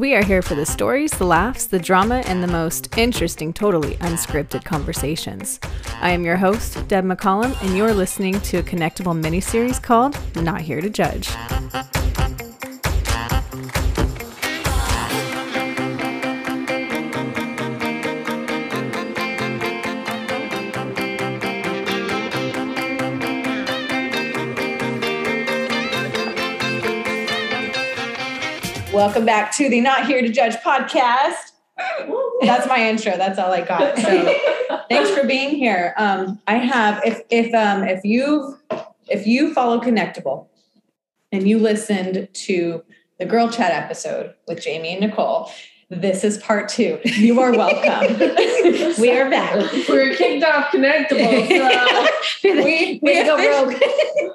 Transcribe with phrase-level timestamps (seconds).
[0.00, 3.96] We are here for the stories, the laughs, the drama, and the most interesting, totally
[3.96, 5.60] unscripted conversations.
[6.00, 10.62] I am your host, Deb McCollum, and you're listening to a connectable miniseries called Not
[10.62, 11.28] Here to Judge.
[29.00, 31.52] Welcome back to the Not Here to Judge podcast.
[32.42, 33.16] That's my intro.
[33.16, 33.96] That's all I got.
[33.96, 34.34] So
[34.90, 35.94] thanks for being here.
[35.96, 38.58] Um, I have if if um if you
[39.08, 40.48] if you follow Connectable
[41.32, 42.84] and you listened to
[43.18, 45.50] the girl chat episode with Jamie and Nicole,
[45.90, 47.00] this is part two.
[47.04, 48.16] You are welcome.
[49.00, 49.56] we are back.
[49.88, 51.48] We're kicked off connectable.
[51.48, 52.08] So
[52.44, 53.74] we we, go rogue.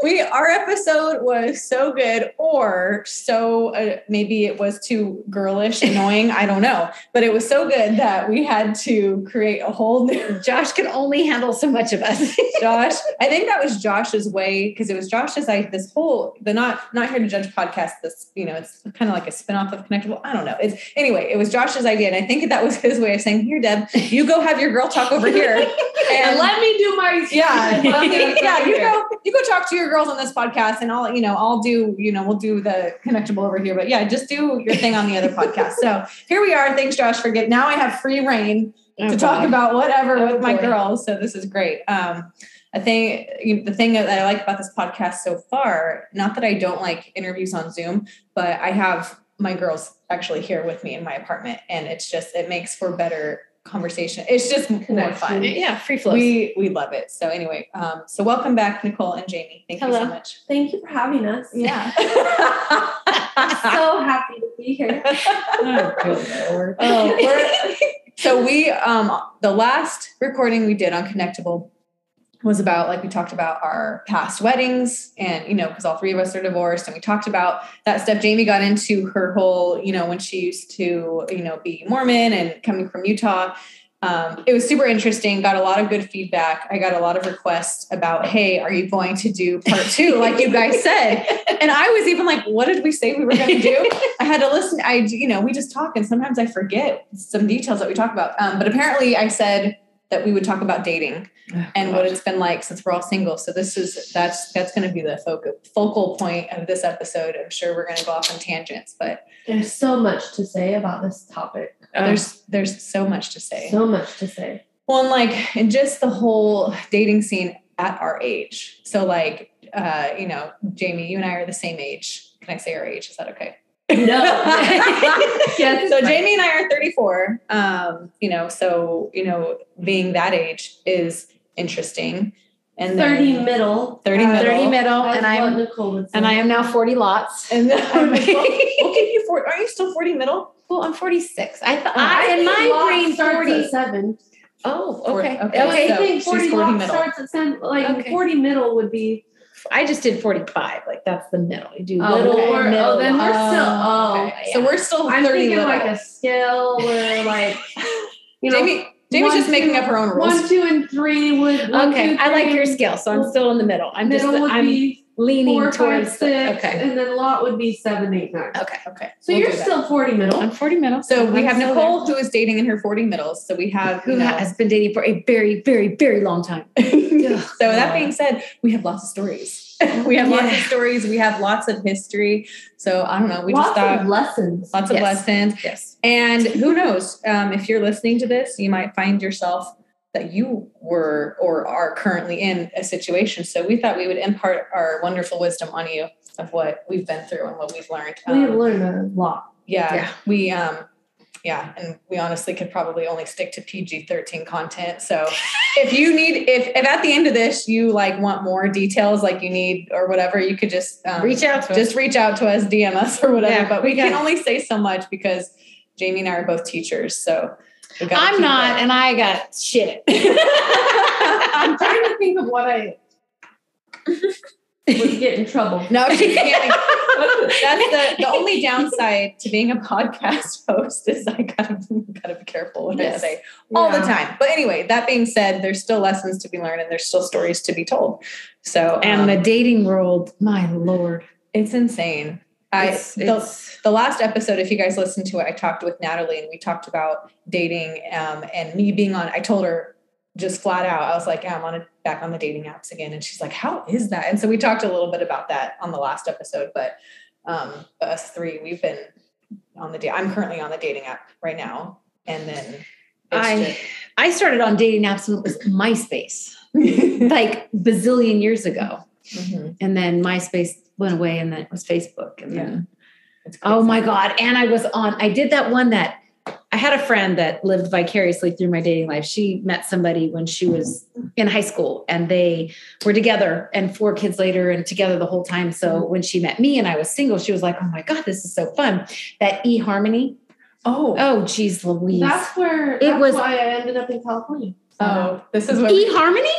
[0.03, 6.29] we our episode was so good, or so uh, maybe it was too girlish, annoying.
[6.29, 10.05] I don't know, but it was so good that we had to create a whole
[10.05, 10.39] new.
[10.39, 12.35] Josh can only handle so much of us.
[12.59, 16.53] Josh, I think that was Josh's way because it was Josh's like this whole the
[16.53, 17.91] not not here to judge podcast.
[18.03, 20.19] This you know it's kind of like a spinoff of Connectable.
[20.25, 20.57] I don't know.
[20.61, 21.29] It's anyway.
[21.31, 23.87] It was Josh's idea, and I think that was his way of saying, "Here, Deb,
[23.93, 25.55] you go have your girl talk over here,
[26.11, 28.65] and, let me do my yeah, yeah.
[28.65, 31.35] You go, you go talk to your girls on this podcast, and I'll, you know,
[31.35, 33.75] I'll do, you know, we'll do the connectable over here.
[33.75, 35.73] But yeah, just do your thing on the other podcast.
[35.81, 36.75] So here we are.
[36.75, 37.49] Thanks, Josh, for getting.
[37.49, 41.05] Now I have free reign oh, to talk about whatever oh, with my girls.
[41.05, 41.81] So this is great.
[41.87, 42.31] Um,
[42.73, 46.35] I think you know, the thing that I like about this podcast so far, not
[46.35, 50.83] that I don't like interviews on Zoom, but I have my girls actually here with
[50.83, 54.25] me in my apartment, and it's just it makes for better conversation.
[54.29, 55.43] It's just more fun.
[55.43, 56.13] Yeah, free flow.
[56.13, 57.11] We we love it.
[57.11, 59.65] So anyway, um, so welcome back, Nicole and Jamie.
[59.67, 59.99] Thank Hello.
[59.99, 60.39] you so much.
[60.47, 61.47] Thank you for having us.
[61.53, 61.91] Yeah.
[61.95, 62.03] so
[64.01, 65.01] happy to be here.
[65.05, 67.75] oh, oh
[68.17, 71.71] so we um the last recording we did on Connectable
[72.45, 76.11] was about like we talked about our past weddings and you know because all three
[76.11, 78.21] of us are divorced and we talked about that stuff.
[78.21, 82.31] Jamie got into her whole you know when she used to you know be mormon
[82.31, 83.55] and coming from utah.
[84.03, 86.67] Um, it was super interesting got a lot of good feedback.
[86.69, 90.19] I got a lot of requests about hey are you going to do part two?
[90.19, 91.25] Like you guys said.
[91.59, 93.89] And i was even like what did we say we were going to do?
[94.19, 94.81] I had to listen.
[94.83, 98.13] I you know we just talk and sometimes i forget some details that we talk
[98.13, 98.39] about.
[98.39, 99.79] Um, but apparently i said
[100.09, 103.01] that we would talk about dating oh, and what it's been like since we're all
[103.01, 103.37] single.
[103.37, 107.35] So this is that's that's going to be the focal focal point of this episode.
[107.35, 110.75] I'm sure we're going to go off on tangents, but there's so much to say
[110.75, 111.75] about this topic.
[111.93, 113.69] There's there's so much to say.
[113.71, 114.65] So much to say.
[114.87, 118.81] Well, and like in just the whole dating scene at our age.
[118.83, 122.31] So like uh, you know, Jamie, you and I are the same age.
[122.41, 123.09] Can I say our age?
[123.09, 123.57] Is that okay?
[123.89, 123.97] No.
[125.59, 125.89] yes.
[125.89, 127.41] So Jamie and I are 34.
[127.49, 132.33] Um, you know, so you know, being that age is interesting.
[132.77, 134.01] And 30 middle.
[134.03, 134.51] 30 uh, middle.
[134.51, 135.03] 30 middle.
[135.05, 136.05] And I'm Nicole.
[136.13, 137.51] and I am now 40 lots.
[137.51, 139.45] And then we'll, we'll give you 40.
[139.49, 140.53] Are you still 40 middle?
[140.69, 141.61] Well, I'm 46.
[141.61, 144.17] I thought I, in my brain 47.
[144.65, 145.39] Oh, okay.
[145.39, 145.45] Okay.
[145.45, 145.93] okay.
[145.93, 146.87] I think 40, 40 middle.
[146.87, 147.59] starts at 10.
[147.61, 148.09] Like okay.
[148.09, 149.25] 40 middle would be
[149.71, 150.83] I just did 45.
[150.87, 151.69] Like that's the middle.
[151.77, 152.49] You do oh, little okay.
[152.49, 152.85] or middle.
[152.85, 153.65] Oh, then we're oh, still.
[153.65, 154.49] Oh, okay.
[154.53, 155.09] so we're still.
[155.09, 155.65] I'm thinking little.
[155.65, 157.57] like a scale where like
[158.41, 158.59] you know.
[158.59, 160.33] Jamie, Jamie's one, just making two, up her own rules.
[160.33, 161.69] One, two, and three would.
[161.69, 163.91] One, okay, two, three, I like your scale, so I'm still in the middle.
[163.93, 164.41] I'm middle just.
[164.41, 168.13] Would I'm be leaning four, towards five, six, okay, and then lot would be seven,
[168.13, 168.51] eight, nine.
[168.59, 169.13] Okay, okay.
[169.19, 170.39] So we'll you're still forty middle.
[170.39, 171.03] I'm forty middle.
[171.03, 173.45] So we have Nicole who is dating in her forty middles.
[173.45, 176.65] So we have who know, has been dating for a very, very, very long time.
[177.37, 179.77] so that being said, we have lots of stories.
[180.05, 180.35] we have yeah.
[180.35, 181.05] lots of stories.
[181.05, 182.47] We have lots of history.
[182.77, 183.43] So I don't know.
[183.45, 184.71] We lots just thought of lessons.
[184.73, 185.03] Lots of yes.
[185.03, 185.63] lessons.
[185.63, 185.97] Yes.
[186.03, 187.21] And who knows?
[187.25, 189.67] Um, if you're listening to this, you might find yourself
[190.13, 193.43] that you were or are currently in a situation.
[193.43, 196.07] So we thought we would impart our wonderful wisdom on you
[196.39, 198.15] of what we've been through and what we've learned.
[198.25, 199.51] Um, we've learned a lot.
[199.67, 200.11] Yeah, yeah.
[200.25, 200.85] We um
[201.45, 204.99] yeah, and we honestly could probably only stick to PG 13 content.
[204.99, 205.27] So
[205.77, 209.21] if you need, if, if at the end of this you like want more details,
[209.21, 211.95] like you need or whatever, you could just um, reach out to just us.
[211.95, 213.53] reach out to us, DM us or whatever.
[213.53, 215.53] Yeah, but we, we can only say so much because
[215.99, 217.15] Jamie and I are both teachers.
[217.15, 217.55] So
[218.01, 220.03] I'm not, and I got shit.
[220.07, 222.97] I'm trying to think of what I
[224.87, 225.79] would get in trouble.
[225.89, 231.79] No, That's the, the only downside to being a podcast host is I gotta,
[232.21, 233.23] gotta be careful what yes.
[233.23, 233.41] I say
[233.73, 233.99] all yeah.
[233.99, 234.35] the time.
[234.39, 237.61] But anyway, that being said, there's still lessons to be learned and there's still stories
[237.63, 238.23] to be told.
[238.61, 241.23] So and um, the dating world, my lord.
[241.53, 242.41] It's insane.
[242.73, 245.99] I it's, the, the last episode, if you guys listened to it, I talked with
[246.01, 249.29] Natalie and we talked about dating um, and me being on.
[249.29, 249.94] I told her
[250.37, 252.91] just flat out, I was like, yeah, I'm on a, back on the dating apps
[252.91, 254.25] again, and she's like, how is that?
[254.25, 256.71] And so we talked a little bit about that on the last episode.
[256.73, 256.97] But
[257.45, 258.99] um, us three, we've been
[259.77, 260.11] on the date.
[260.11, 262.85] I'm currently on the dating app right now, and then
[263.31, 263.79] I just-
[264.17, 266.55] I started on dating apps when it was MySpace,
[267.29, 269.71] like bazillion years ago, mm-hmm.
[269.79, 272.63] and then MySpace went away, and then it was Facebook, and yeah.
[272.63, 272.87] then
[273.63, 274.33] oh my god!
[274.39, 275.15] And I was on.
[275.21, 276.19] I did that one that
[276.71, 279.23] I had a friend that lived vicariously through my dating life.
[279.23, 281.05] She met somebody when she was
[281.37, 282.73] in high school and they
[283.05, 285.71] were together and four kids later and together the whole time.
[285.71, 286.11] So mm-hmm.
[286.11, 288.43] when she met me and I was single, she was like, Oh my God, this
[288.43, 289.07] is so fun.
[289.39, 290.35] That eHarmony.
[290.83, 292.19] Oh, oh, geez, Louise.
[292.19, 294.73] That's where it was why I ended up in California.
[294.99, 296.53] Oh, this is what eHarmony?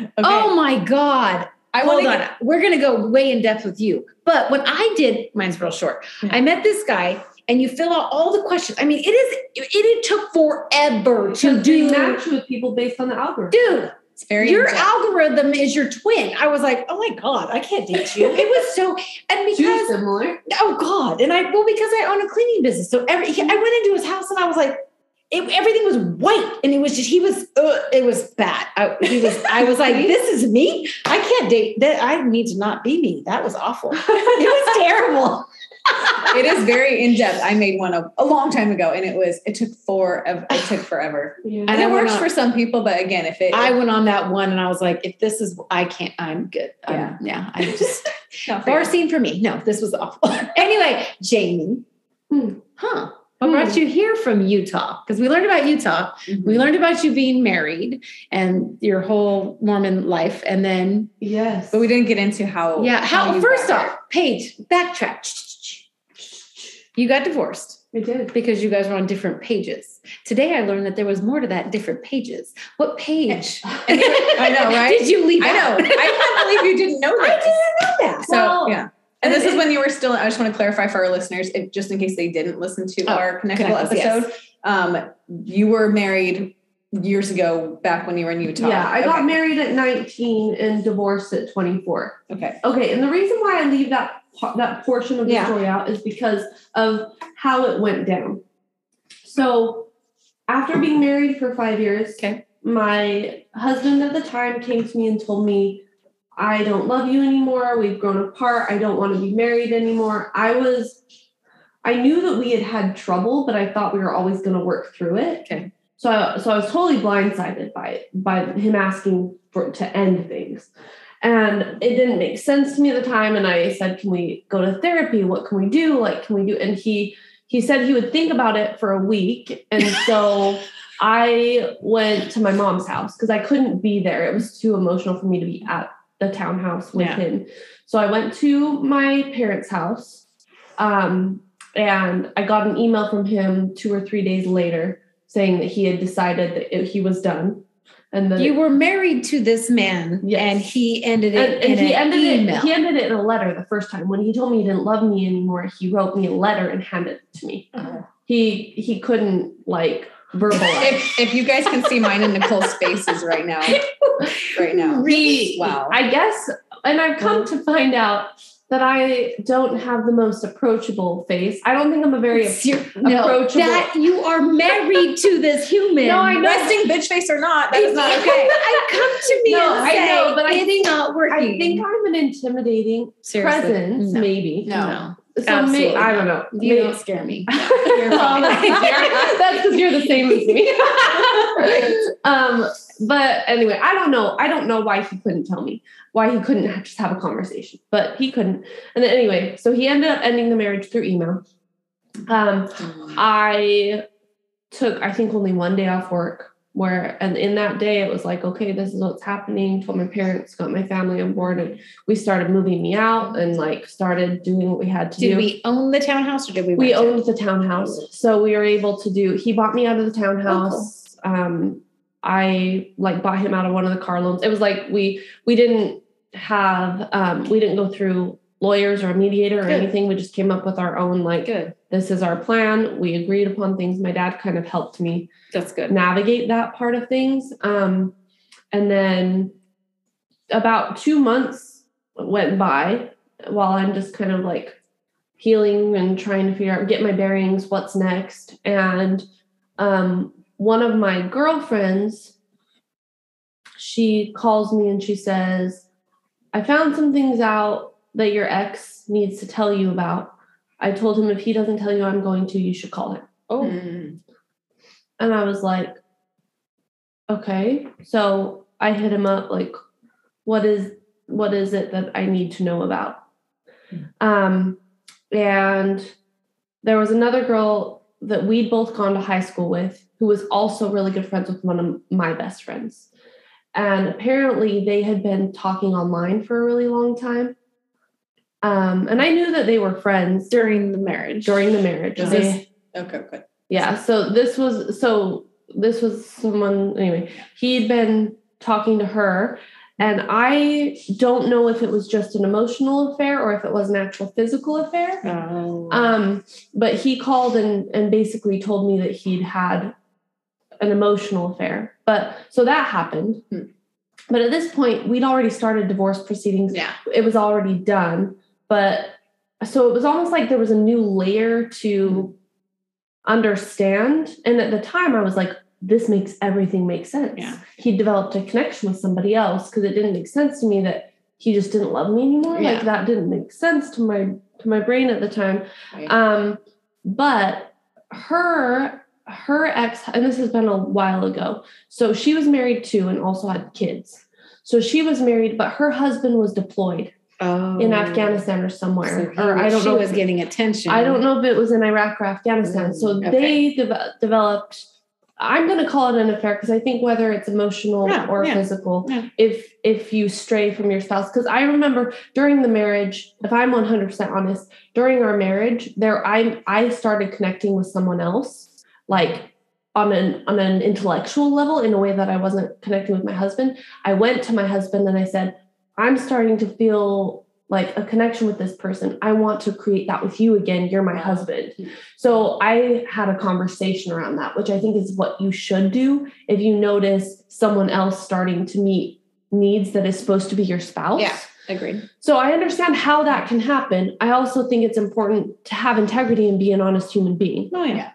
[0.00, 0.10] Okay.
[0.18, 1.48] Oh my God.
[1.72, 2.18] I Hold on.
[2.18, 4.06] Get- We're going to go way in depth with you.
[4.24, 6.04] But when I did, mine's real short.
[6.22, 6.30] Yeah.
[6.32, 8.78] I met this guy and you fill out all the questions.
[8.78, 13.08] I mean, it is it, it took forever to do match with people based on
[13.08, 13.50] the algorithm.
[13.50, 16.36] Dude, it's very your algorithm is your twin.
[16.38, 18.30] I was like, oh my god, I can't date you.
[18.30, 18.96] it was so
[19.28, 20.38] and because Too similar.
[20.60, 23.42] Oh god, and I well because I own a cleaning business, so every I went
[23.48, 24.78] into his house and I was like.
[25.32, 28.96] It, everything was white and it was just he was uh, it was bad I,
[29.00, 32.58] he was I was like this is me I can't date that I need to
[32.58, 35.46] not be me that was awful it was terrible
[36.36, 37.40] it is very in depth.
[37.42, 40.44] I made one a, a long time ago, and it was it took four of
[40.50, 41.64] It took forever, yeah.
[41.68, 42.82] and, it works on, for some people.
[42.82, 45.40] But again, if it, I went on that one, and I was like, if this
[45.40, 46.14] is, I can't.
[46.18, 46.72] I'm good.
[46.88, 47.50] Yeah, I'm, yeah.
[47.54, 48.08] I just
[48.64, 49.40] far scene for me.
[49.40, 50.30] No, this was awful.
[50.56, 51.82] anyway, Jamie,
[52.30, 52.58] hmm.
[52.74, 53.10] huh?
[53.38, 53.52] What hmm.
[53.54, 55.02] brought you here from Utah?
[55.02, 56.14] Because we learned about Utah.
[56.26, 56.46] Mm-hmm.
[56.46, 61.80] We learned about you being married and your whole Mormon life, and then yes, but
[61.80, 62.82] we didn't get into how.
[62.82, 65.22] Yeah, how, how first off, Paige, backtrack
[67.00, 67.82] you got divorced.
[67.94, 68.32] I did.
[68.32, 70.00] Because you guys were on different pages.
[70.26, 72.54] Today I learned that there was more to that different pages.
[72.76, 73.62] What page?
[73.64, 74.98] I know, right?
[74.98, 75.42] Did you leave?
[75.42, 75.78] I know.
[75.80, 77.42] I can't believe you didn't know that.
[77.42, 78.26] I didn't know that.
[78.26, 78.90] So well, yeah.
[79.22, 81.50] And this is when you were still, I just want to clarify for our listeners,
[81.54, 84.32] if, just in case they didn't listen to oh, our Connectable episode, yes.
[84.64, 85.10] um,
[85.44, 86.54] you were married
[86.92, 88.68] years ago back when you were in Utah.
[88.68, 89.08] Yeah, I okay.
[89.08, 92.24] got married at 19 and divorced at 24.
[92.30, 92.60] Okay.
[92.64, 94.19] Okay, and the reason why I leave that
[94.56, 95.46] that portion of the yeah.
[95.46, 96.44] story out is because
[96.74, 98.42] of how it went down.
[99.24, 99.88] So,
[100.48, 102.46] after being married for 5 years, okay.
[102.62, 105.84] my husband at the time came to me and told me
[106.36, 107.78] I don't love you anymore.
[107.78, 108.70] We've grown apart.
[108.70, 110.32] I don't want to be married anymore.
[110.34, 111.02] I was
[111.84, 114.64] I knew that we had had trouble, but I thought we were always going to
[114.64, 115.42] work through it.
[115.42, 115.72] Okay.
[115.96, 120.70] So, so I was totally blindsided by it, by him asking for to end things.
[121.22, 123.36] And it didn't make sense to me at the time.
[123.36, 125.22] And I said, Can we go to therapy?
[125.24, 125.98] What can we do?
[125.98, 126.56] Like, can we do?
[126.56, 129.66] And he he said he would think about it for a week.
[129.70, 130.58] And so
[131.00, 134.30] I went to my mom's house because I couldn't be there.
[134.30, 135.90] It was too emotional for me to be at
[136.20, 137.16] the townhouse with yeah.
[137.16, 137.46] him.
[137.86, 140.26] So I went to my parents' house.
[140.78, 141.42] Um,
[141.76, 145.84] and I got an email from him two or three days later saying that he
[145.84, 147.62] had decided that it, he was done.
[148.12, 150.40] And that you were married to this man, yes.
[150.40, 151.62] and he ended it.
[151.62, 152.56] And, and he ended email.
[152.56, 152.62] it.
[152.62, 154.82] He ended it in a letter the first time when he told me he didn't
[154.82, 155.70] love me anymore.
[155.78, 157.70] He wrote me a letter and handed it to me.
[157.72, 158.02] Uh-huh.
[158.24, 160.92] He he couldn't like verbalize.
[160.92, 163.60] if, if you guys can see mine and Nicole's faces right now,
[164.58, 165.88] right now, Re, wow.
[165.90, 166.50] I guess,
[166.84, 171.60] and I've come to find out that I don't have the most approachable face.
[171.64, 172.44] I don't think I'm a very
[172.96, 173.66] no, approachable.
[173.66, 176.06] That you are married to this human.
[176.06, 176.42] No, I know.
[176.42, 178.30] Resting bitch face or not, that is not okay.
[178.50, 181.36] I come to me no, and say, I know, but I think not working.
[181.36, 183.60] I think I'm an intimidating Seriously.
[183.60, 184.20] presence, no.
[184.20, 184.64] maybe.
[184.66, 184.86] No.
[184.86, 185.16] no.
[185.44, 186.44] So may, I don't know.
[186.52, 187.44] You don't scare me.
[187.48, 187.68] that's
[189.62, 190.70] because you're the same as me.
[192.24, 192.66] um,
[193.06, 194.36] but anyway, I don't know.
[194.38, 197.78] I don't know why he couldn't tell me why he couldn't just have a conversation,
[197.90, 198.64] but he couldn't.
[198.94, 201.44] And then anyway, so he ended up ending the marriage through email.
[202.28, 203.14] Um, mm.
[203.16, 204.06] I
[204.70, 208.24] took I think only one day off work where and in that day it was
[208.24, 211.80] like okay this is what's happening told my parents got my family on board and
[212.06, 215.34] we started moving me out and like started doing what we had to did do
[215.34, 217.26] did we own the townhouse or did we we owned it?
[217.26, 221.16] the townhouse so we were able to do he bought me out of the townhouse
[221.18, 221.34] oh, cool.
[221.34, 221.80] um
[222.22, 225.22] i like bought him out of one of the car loans it was like we
[225.46, 226.02] we didn't
[226.34, 229.72] have um we didn't go through lawyers or a mediator or Good.
[229.82, 230.06] anything.
[230.06, 231.74] We just came up with our own like Good.
[231.90, 232.98] this is our plan.
[232.98, 233.98] We agreed upon things.
[233.98, 237.52] My dad kind of helped me that's good navigate that part of things.
[237.62, 238.14] Um,
[238.72, 239.52] and then
[240.50, 241.84] about two months
[242.16, 243.10] went by
[243.48, 244.74] while I'm just kind of like
[245.36, 249.24] healing and trying to figure out get my bearings what's next and
[249.78, 252.36] um, one of my girlfriends
[253.78, 255.88] she calls me and she says
[256.52, 260.34] i found some things out that your ex needs to tell you about.
[260.80, 263.22] I told him if he doesn't tell you i'm going to you should call him.
[263.48, 264.20] Oh, Mm.
[265.18, 265.94] and i was like
[267.30, 267.86] okay.
[268.04, 269.72] So i hit him up like
[270.44, 270.92] what is
[271.26, 273.22] what is it that i need to know about?
[274.20, 274.76] Um
[275.32, 275.96] and
[276.82, 280.90] there was another girl that we'd both gone to high school with who was also
[280.90, 283.08] really good friends with one of my best friends
[283.74, 287.56] and apparently they had been talking online for a really long time
[288.62, 291.46] um and i knew that they were friends during the marriage.
[291.46, 293.44] during the marriage They- this- Okay, good.
[293.68, 299.58] yeah so this was so this was someone anyway he'd been talking to her
[300.00, 303.90] and i don't know if it was just an emotional affair or if it was
[303.90, 305.20] an actual physical affair.
[305.24, 305.88] Oh.
[305.92, 306.42] um
[306.74, 309.94] but he called and and basically told me that he'd had
[310.80, 311.94] an emotional affair.
[312.06, 313.42] But so that happened.
[313.50, 313.64] Hmm.
[314.28, 316.74] but at this point we'd already started divorce proceedings.
[316.74, 316.92] Yeah.
[317.14, 318.36] it was already done.
[318.68, 319.06] But
[319.62, 322.34] so it was almost like there was a new layer to
[323.26, 324.34] understand.
[324.46, 327.56] And at the time i was like this makes everything make sense Yeah.
[327.76, 331.12] he developed a connection with somebody else because it didn't make sense to me that
[331.38, 332.72] he just didn't love me anymore Yeah.
[332.72, 336.10] like that didn't make sense to my to my brain at the time Right.
[336.10, 336.58] um
[337.04, 337.74] but
[338.12, 343.08] her her ex and this has been a while ago so she was married too
[343.08, 344.26] and also had kids
[344.64, 347.78] so she was married but her husband was deployed Oh.
[347.78, 350.92] in afghanistan or So somewhere he or i don't she know was getting attention.
[350.92, 352.92] I don't know if it was in Iraq or Afghanistan.
[352.92, 354.84] So Mm, they deve- developed.
[355.42, 358.44] I'm going to call it an affair because I think whether it's emotional Yeah, or
[358.44, 359.28] yeah, physical, yeah.
[359.38, 363.72] if if you stray from your spouse, because I remember during the marriage, if I'm
[363.72, 369.54] 100 percent honest, during our marriage, there I I started connecting with someone else, like
[369.94, 373.32] on an on an intellectual level in a way that I wasn't connecting with my
[373.32, 373.78] husband.
[374.04, 375.56] I went to my husband and I said,
[375.96, 379.16] I'm starting to feel like a connection with this person.
[379.22, 380.88] I want to create that with you again.
[380.88, 381.72] You're my husband.
[382.16, 386.28] So I had a conversation around that, which I think is what you should do
[386.48, 389.20] if you notice someone else starting to meet
[389.52, 391.20] needs that is supposed to be your spouse.
[391.20, 391.38] Yeah.
[391.68, 392.10] Agreed.
[392.18, 394.16] So I understand how that can happen.
[394.20, 397.84] I also think it's important to have integrity and be an honest human being Oh
[397.84, 398.10] yeah.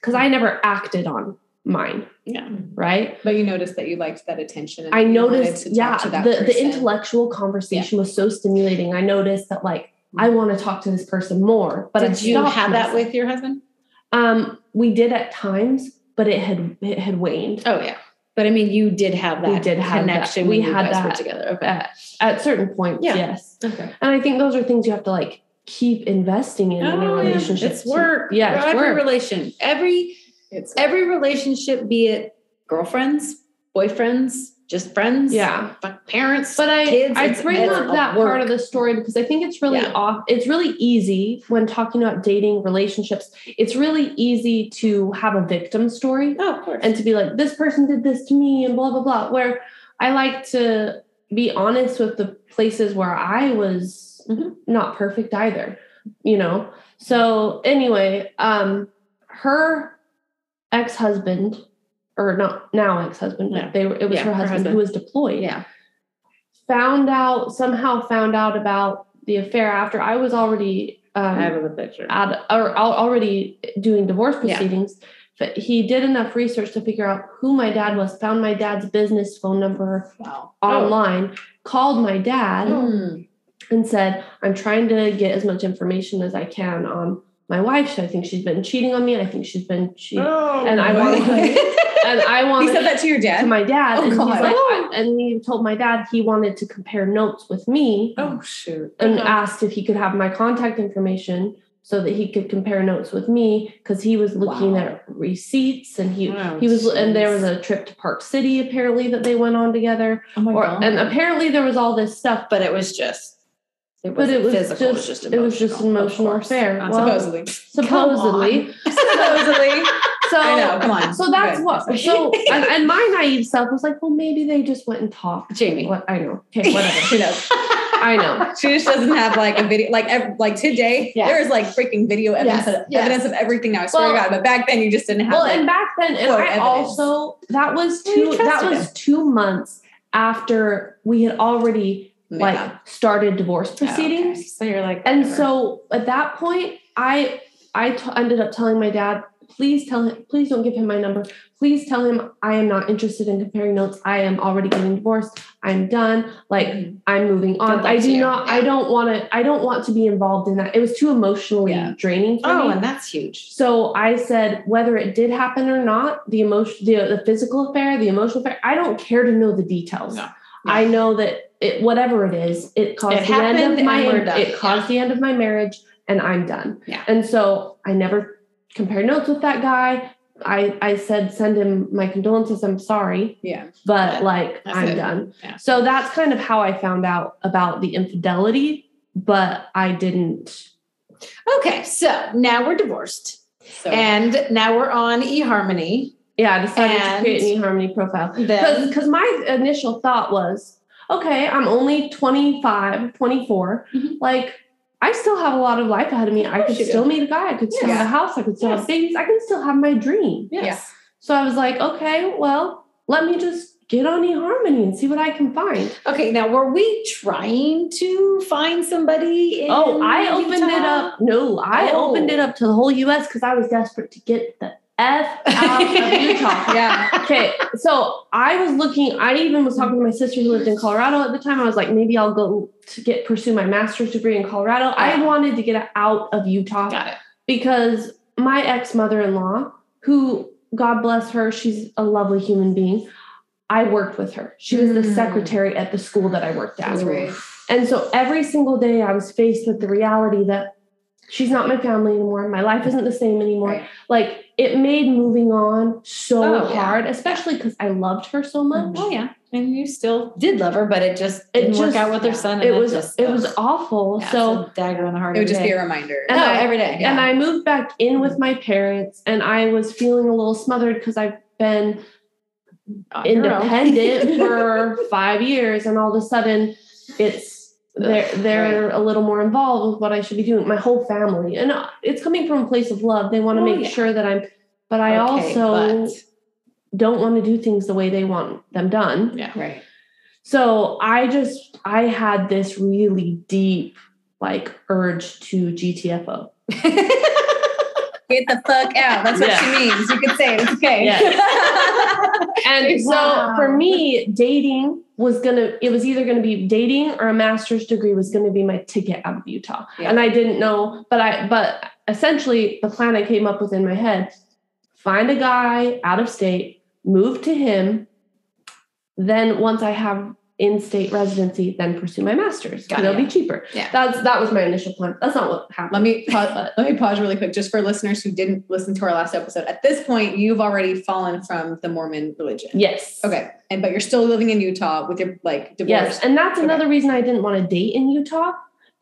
[0.00, 2.48] because I never acted on mine, Yeah.
[2.74, 3.18] right?
[3.24, 4.88] But you noticed that you liked that attention.
[4.92, 8.94] I noticed, yeah, that the, the intellectual conversation was so stimulating.
[8.94, 12.44] I noticed that like I want to talk to this person more, but Did you
[12.44, 13.62] have that with your husband?
[14.12, 17.62] Um, we did at times, but it had it had waned.
[17.66, 17.96] Oh yeah.
[18.36, 20.00] But I mean, you did have that We did have that.
[20.12, 20.48] connection.
[20.48, 21.14] We had that.
[21.14, 21.50] together.
[21.50, 21.66] Okay.
[21.66, 21.90] At,
[22.20, 23.14] at certain points, Yeah.
[23.14, 23.58] yes.
[23.64, 23.92] Okay.
[24.02, 27.16] And I think those are things you have to like keep investing in in your
[27.16, 27.70] relationship.
[27.70, 28.32] Oh, It's work.
[28.32, 28.96] Yeah, it's every work.
[28.96, 30.16] relation, every
[30.54, 32.36] It's every relationship, be it
[32.68, 33.42] girlfriends,
[33.76, 35.74] boyfriends, just friends, Yeah.
[36.06, 37.14] parents, But I, kids.
[37.18, 38.28] I bring up that work.
[38.28, 39.92] part of the story because I think it's really Yeah.
[39.94, 40.24] off.
[40.26, 43.30] It's really easy when talking about dating relationships.
[43.58, 46.80] It's really easy to have a victim story Oh, of course.
[46.82, 49.30] and to be like, this person did this to me and blah blah blah.
[49.30, 49.60] Where
[50.00, 51.02] I like to
[51.34, 54.54] be honest with the places where I was Mhm.
[54.66, 55.78] not perfect either,
[56.22, 56.68] you know.
[56.96, 58.88] So anyway, um,
[59.26, 59.93] her
[60.80, 61.56] ex-husband,
[62.16, 63.70] or not now ex-husband, Yeah.
[63.74, 64.72] they were it was Yeah, her her husband, husband.
[64.74, 65.64] who was deployed yeah.
[66.68, 71.62] found out somehow found out about the affair after I was already um, I have
[71.64, 72.06] a picture.
[72.10, 74.56] ad, or al- already doing divorce Yeah.
[74.56, 74.98] proceedings.
[75.38, 78.86] But he did enough research to figure out who my dad was, found my dad's
[78.86, 80.52] business phone number wow.
[80.62, 83.26] online, called my dad, Mm.
[83.70, 87.98] and said, I'm trying to get as much information as I can on my wife.
[87.98, 89.20] I think she's been cheating on me.
[89.20, 90.24] I think she's been cheating.
[90.26, 91.58] Oh, And I want wanted
[92.06, 92.66] and I want.
[92.68, 93.42] he said that to your dad.
[93.42, 93.98] to my dad.
[93.98, 94.28] Oh, and he's God.
[94.40, 94.90] like, Oh.
[94.92, 98.94] I- and he told my dad he wanted to compare notes with me oh shoot.
[99.00, 99.28] and Uh-huh.
[99.28, 103.28] asked if he could have my contact information so that he could compare notes with
[103.28, 104.78] me because he was looking Wow.
[104.78, 108.60] at receipts and he Oh, he was and there was a trip to Park City
[108.66, 110.82] apparently that they went on together Oh my or god.
[110.84, 113.33] and apparently there was all this stuff But it was just.
[114.04, 114.76] It but it was physical.
[114.76, 117.46] just, it was just it was just an emotional, of affair Uh, well, supposedly.
[117.46, 119.84] supposedly supposedly.
[120.30, 120.78] so I know.
[120.80, 121.14] Come on.
[121.14, 121.64] so that's Good.
[121.64, 125.10] what so and, and my naive self was like well maybe they just went and
[125.10, 125.86] talked Jamie.
[125.86, 127.48] what I know okay whatever Who knows?
[128.06, 131.10] I know She just doesn't have like a video, like ev- like today.
[131.16, 131.26] Yeah.
[131.28, 133.00] There is like freaking video evidence, Yes, of, yes.
[133.00, 133.84] evidence of everything now.
[133.84, 134.30] I swear Well- to God.
[134.30, 135.32] But back then, you just didn't have.
[135.32, 136.60] well like, and back then and quote i evidence.
[136.98, 139.80] also that was two that was two months
[140.12, 142.78] after we had already like Yeah.
[142.84, 143.86] started divorce Oh, okay.
[143.86, 144.52] proceedings.
[144.56, 147.40] So you're like, And so at that point, I
[147.74, 150.98] I t- ended up telling my dad, please tell him, please don't give him my
[150.98, 151.24] number.
[151.58, 153.98] Please tell him I am not interested in comparing notes.
[154.04, 155.40] I am already getting divorced.
[155.64, 156.26] I'm done.
[156.50, 156.98] Like Mhm.
[157.08, 157.80] I'm moving on.
[157.84, 158.20] I do you.
[158.20, 158.48] not.
[158.48, 159.34] I don't want to.
[159.36, 160.74] I don't want to be involved in that.
[160.76, 161.94] It was too emotionally Yeah.
[161.96, 162.72] draining for oh, me.
[162.74, 163.52] and that's huge.
[163.52, 167.98] So I said, whether it did happen or not, the emotion, the, the physical affair,
[167.98, 170.14] the emotional affair, I don't care to know the details.
[170.16, 170.26] No.
[170.66, 174.06] I know that it, whatever it is, it caused It the end of my, and
[174.12, 174.40] we're done.
[174.40, 176.80] it caused the end of my marriage, and I'm done.
[176.86, 177.02] Yeah.
[177.06, 178.40] And so I never
[178.74, 180.10] compared notes with that guy.
[180.44, 182.62] I I said send him my condolences.
[182.64, 183.66] I'm sorry, Yeah.
[183.86, 184.94] but Yeah, like I'm it.
[184.96, 185.32] done.
[185.42, 185.56] Yeah.
[185.56, 190.70] So that's kind of how I found out about the infidelity, but I didn't.
[191.58, 193.42] Okay, so now we're divorced,
[193.82, 196.12] So and now we're on eHarmony.
[196.36, 198.32] Yeah, I decided And- to create an eHarmony profile.
[198.36, 200.78] Because my initial thought was
[201.10, 204.16] okay i'm only 25 24 Mhm.
[204.20, 204.54] like
[205.02, 206.90] i still have a lot of life ahead of me i could you do.
[206.90, 207.98] still meet a guy i could still Yes.
[207.98, 208.78] have a house i could still Yes.
[208.80, 212.86] have babies i can still have my dream yes, so i was like okay well
[213.06, 216.32] let me just get on eharmony and see what i can find okay.
[216.32, 219.66] Now, were we trying to find somebody?
[219.66, 222.08] In oh i opened it up no i Oh.
[222.10, 225.40] opened it up to the whole us because i was desperate to get the f
[225.46, 225.88] out of
[226.22, 227.10] utah yeah.
[227.24, 229.18] okay, so I was looking.
[229.18, 231.58] I even was talking to my sister who lived in Colorado at the time.
[231.60, 234.86] I was like, maybe I'll go to get pursue my master's degree in Colorado.
[234.96, 237.14] I wanted to get out of Utah Got it.
[237.46, 243.08] because my ex mother in law, who God bless her, she's a lovely human being.
[243.70, 244.54] I worked with her.
[244.58, 245.14] She was the Mm.
[245.14, 246.98] secretary at the school that I worked at.
[247.02, 247.32] Great.
[247.68, 250.76] And so every single day I was faced with the reality that
[251.30, 252.46] she's not my family anymore.
[252.48, 253.70] My life isn't the same anymore.
[253.70, 253.84] Right.
[254.08, 256.84] Like it made moving on so Oh, yeah.
[256.84, 258.94] hard, especially because I loved her so much.
[258.96, 262.12] Oh yeah, and you still did love her, but it just It didn't work out
[262.12, 262.34] with her yeah.
[262.34, 262.60] son.
[262.60, 264.18] And It was just, it was awful.
[264.20, 265.36] Yeah, so a dagger in the heart.
[265.36, 266.16] It would every just be a reminder.
[266.28, 266.98] And no, I- every day.
[267.02, 270.96] and I moved back in with my parents and I was feeling a little smothered
[270.96, 272.04] because I've been
[273.12, 273.62] On your own.
[273.62, 276.76] independent for five years and all of a sudden
[277.18, 277.53] it's
[277.96, 280.66] they're they're a little more involved with what I should be doing.
[280.66, 281.56] My whole family.
[281.56, 283.30] And uh, it's coming from a place of love.
[283.30, 283.88] They want to Oh, make yeah.
[283.90, 284.42] sure that I'm
[284.90, 286.10] but I Okay, also but-
[286.96, 289.36] don't want to do things the way they want them done.
[289.36, 289.52] yeah.
[289.58, 289.82] Right.
[290.42, 293.96] So I just I had this really deep
[294.40, 296.50] like urge to GTFO.
[298.30, 299.24] Get the fuck out.
[299.24, 299.58] That's what Yeah.
[299.60, 300.10] she means.
[300.10, 300.60] You can say it.
[300.62, 301.38] It's okay.
[302.66, 307.34] And so for me, dating was gonna it was either gonna be dating or a
[307.34, 309.86] master's degree was gonna be my ticket out of Utah.
[309.98, 310.10] Yeah.
[310.10, 313.84] And I didn't know, but I but essentially the plan I came up with in
[313.84, 314.32] my head,
[314.94, 318.06] find a guy out of state, move to him,
[319.16, 322.86] then once I have in-state residency, then pursue my master's.
[322.86, 323.24] Got it, It'll yeah.
[323.26, 323.66] be cheaper.
[323.74, 323.88] Yeah.
[323.92, 325.16] That's that was my initial plan.
[325.20, 325.92] That's not what happened.
[325.94, 329.04] Let me pause, let me pause really quick, just for listeners who didn't listen to
[329.04, 329.64] our last episode.
[329.64, 332.70] At this point, you've already fallen from the Mormon religion.
[332.72, 333.20] Yes.
[333.24, 335.90] Okay, and but you're still living in Utah with your like divorce.
[335.90, 336.20] Yes.
[336.22, 336.64] And that's Okay.
[336.64, 338.52] another reason I didn't want to date in Utah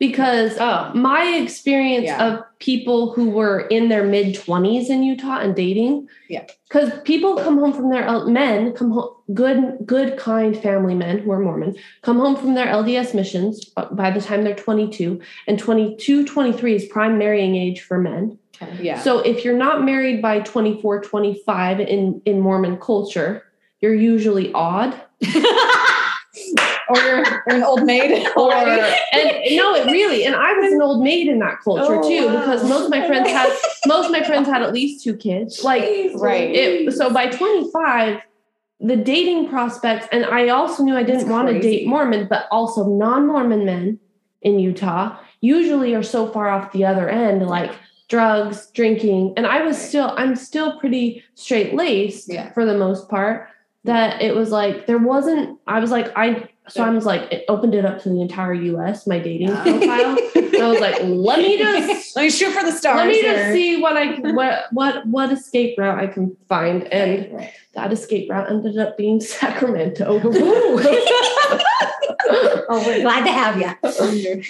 [0.07, 2.25] because Oh, my experience Yeah.
[2.27, 6.07] of people who were in their mid 20s in Utah and dating.
[6.29, 6.43] Yeah.
[6.67, 11.31] Because people come home from their men, come home, good, good, kind family men who
[11.31, 15.21] are Mormon, come home from their LDS missions uh, by the time they're 22.
[15.47, 18.37] And 22, 23 is prime marrying age for men.
[18.81, 18.99] Yeah.
[18.99, 23.43] So if you're not married by 24, 25 in, in Mormon culture,
[23.81, 24.99] you're usually odd.
[26.89, 30.25] or you're, you're an old maid or and no, it really.
[30.25, 32.39] And I was an old maid in that culture Oh, too, wow.
[32.39, 35.63] because most of my friends had most of my friends had at least two kids.
[35.63, 35.83] Like
[36.15, 36.49] Right.
[36.53, 38.21] it, so by 25,
[38.79, 42.47] the dating prospects, and I also knew I didn't That's want to date Mormon, but
[42.51, 43.99] also non-Mormon men
[44.41, 47.71] in Utah usually are so far off the other end, like
[48.09, 49.33] drugs, drinking.
[49.37, 52.51] And I was still, I'm still pretty straight laced Yeah.
[52.51, 53.47] for the most part.
[53.85, 55.59] That it was like there wasn't.
[55.67, 56.47] I was like I.
[56.69, 59.05] So I was like it opened it up to the entire U.S.
[59.05, 59.63] My dating Yeah.
[59.63, 60.17] profile.
[60.35, 62.97] and I was like, let me just Let me shoot for the stars.
[62.97, 63.33] let me here.
[63.35, 67.53] just see what I what what what escape route I can find, and Right, right.
[67.73, 70.21] That escape route ended up being Sacramento.
[72.69, 73.71] oh, we're glad to have you.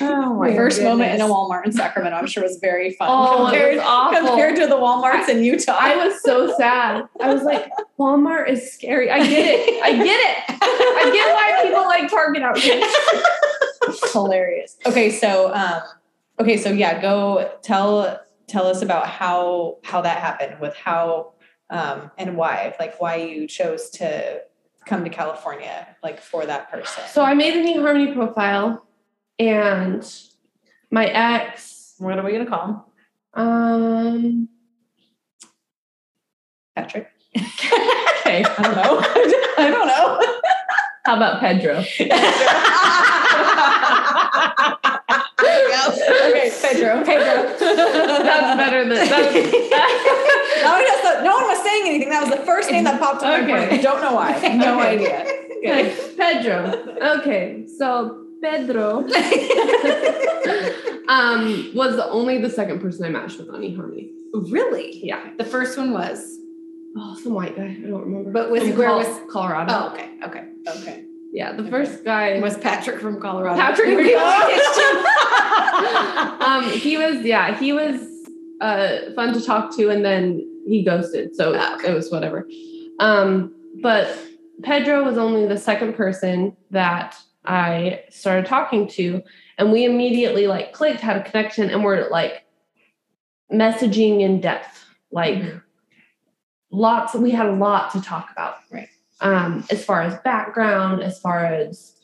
[0.02, 1.28] Oh My first moment in a.
[1.28, 3.08] Walmart in Sacramento, I'm sure was very fun.
[3.10, 4.28] Oh, it compared, was awful.
[4.28, 5.78] compared to the Walmarts in Utah.
[5.80, 7.08] I was so sad.
[7.22, 9.10] I was like, Walmart is scary.
[9.10, 9.84] I get it.
[9.84, 10.44] I get it.
[10.62, 12.84] I get why people like Target out here.
[14.12, 14.78] hilarious.
[14.86, 15.82] Okay, so um,
[16.40, 21.33] okay, so yeah, go tell tell us about how how that happened with how
[21.74, 24.42] um and why like why you chose to
[24.86, 27.04] come to California, like for that person?
[27.10, 28.86] So I made an eHarmony profile,
[29.40, 30.10] and
[30.92, 32.82] my ex, what are we gonna call him?
[33.34, 34.50] um,
[36.76, 37.10] Patrick.
[37.38, 39.00] okay, I don't know.
[39.58, 40.42] I don't know.
[41.06, 41.84] how about Pedro?
[45.44, 46.30] there you go.
[46.30, 47.04] Okay, Pedro.
[47.06, 47.58] Pedro.
[48.24, 49.34] That's better than that's,
[50.64, 52.10] no, one no one was saying anything.
[52.10, 53.44] That was the first name that popped up.
[53.44, 53.66] Okay.
[53.68, 53.82] Okay.
[53.82, 54.32] Don't know why.
[54.58, 54.90] No Okay.
[54.90, 55.26] idea.
[55.66, 57.20] Okay, Pedro.
[57.20, 59.00] Okay, so Pedro
[61.08, 64.10] um, was the only the second person I matched with on eHarmony.
[64.34, 65.00] really?
[65.04, 65.32] Yeah.
[65.38, 66.38] The first one was.
[66.96, 67.76] Oh, some white guy.
[67.84, 68.32] I don't remember.
[68.32, 69.74] But was where Col- was- Colorado?
[69.74, 70.44] Oh, okay, okay.
[70.68, 71.06] Okay.
[71.34, 71.72] Yeah, the Okay.
[71.72, 73.60] first guy Was Patrick from Colorado?
[73.60, 74.54] Patrick from Colorado.
[76.46, 78.08] um, he was yeah, he was
[78.62, 81.36] uh fun to talk to and then he ghosted.
[81.36, 81.90] So Ah, okay.
[81.92, 82.48] it was whatever.
[83.00, 84.16] Um, but
[84.62, 89.22] Pedro was only the second person that I started talking to,
[89.58, 92.46] and we immediately like clicked, had a connection, and we're like
[93.52, 94.86] messaging in depth.
[95.12, 95.62] Like Mhm.
[96.72, 98.58] lots, we had a lot to talk about.
[98.72, 98.88] Right.
[99.24, 101.96] Um, as far as background, as far as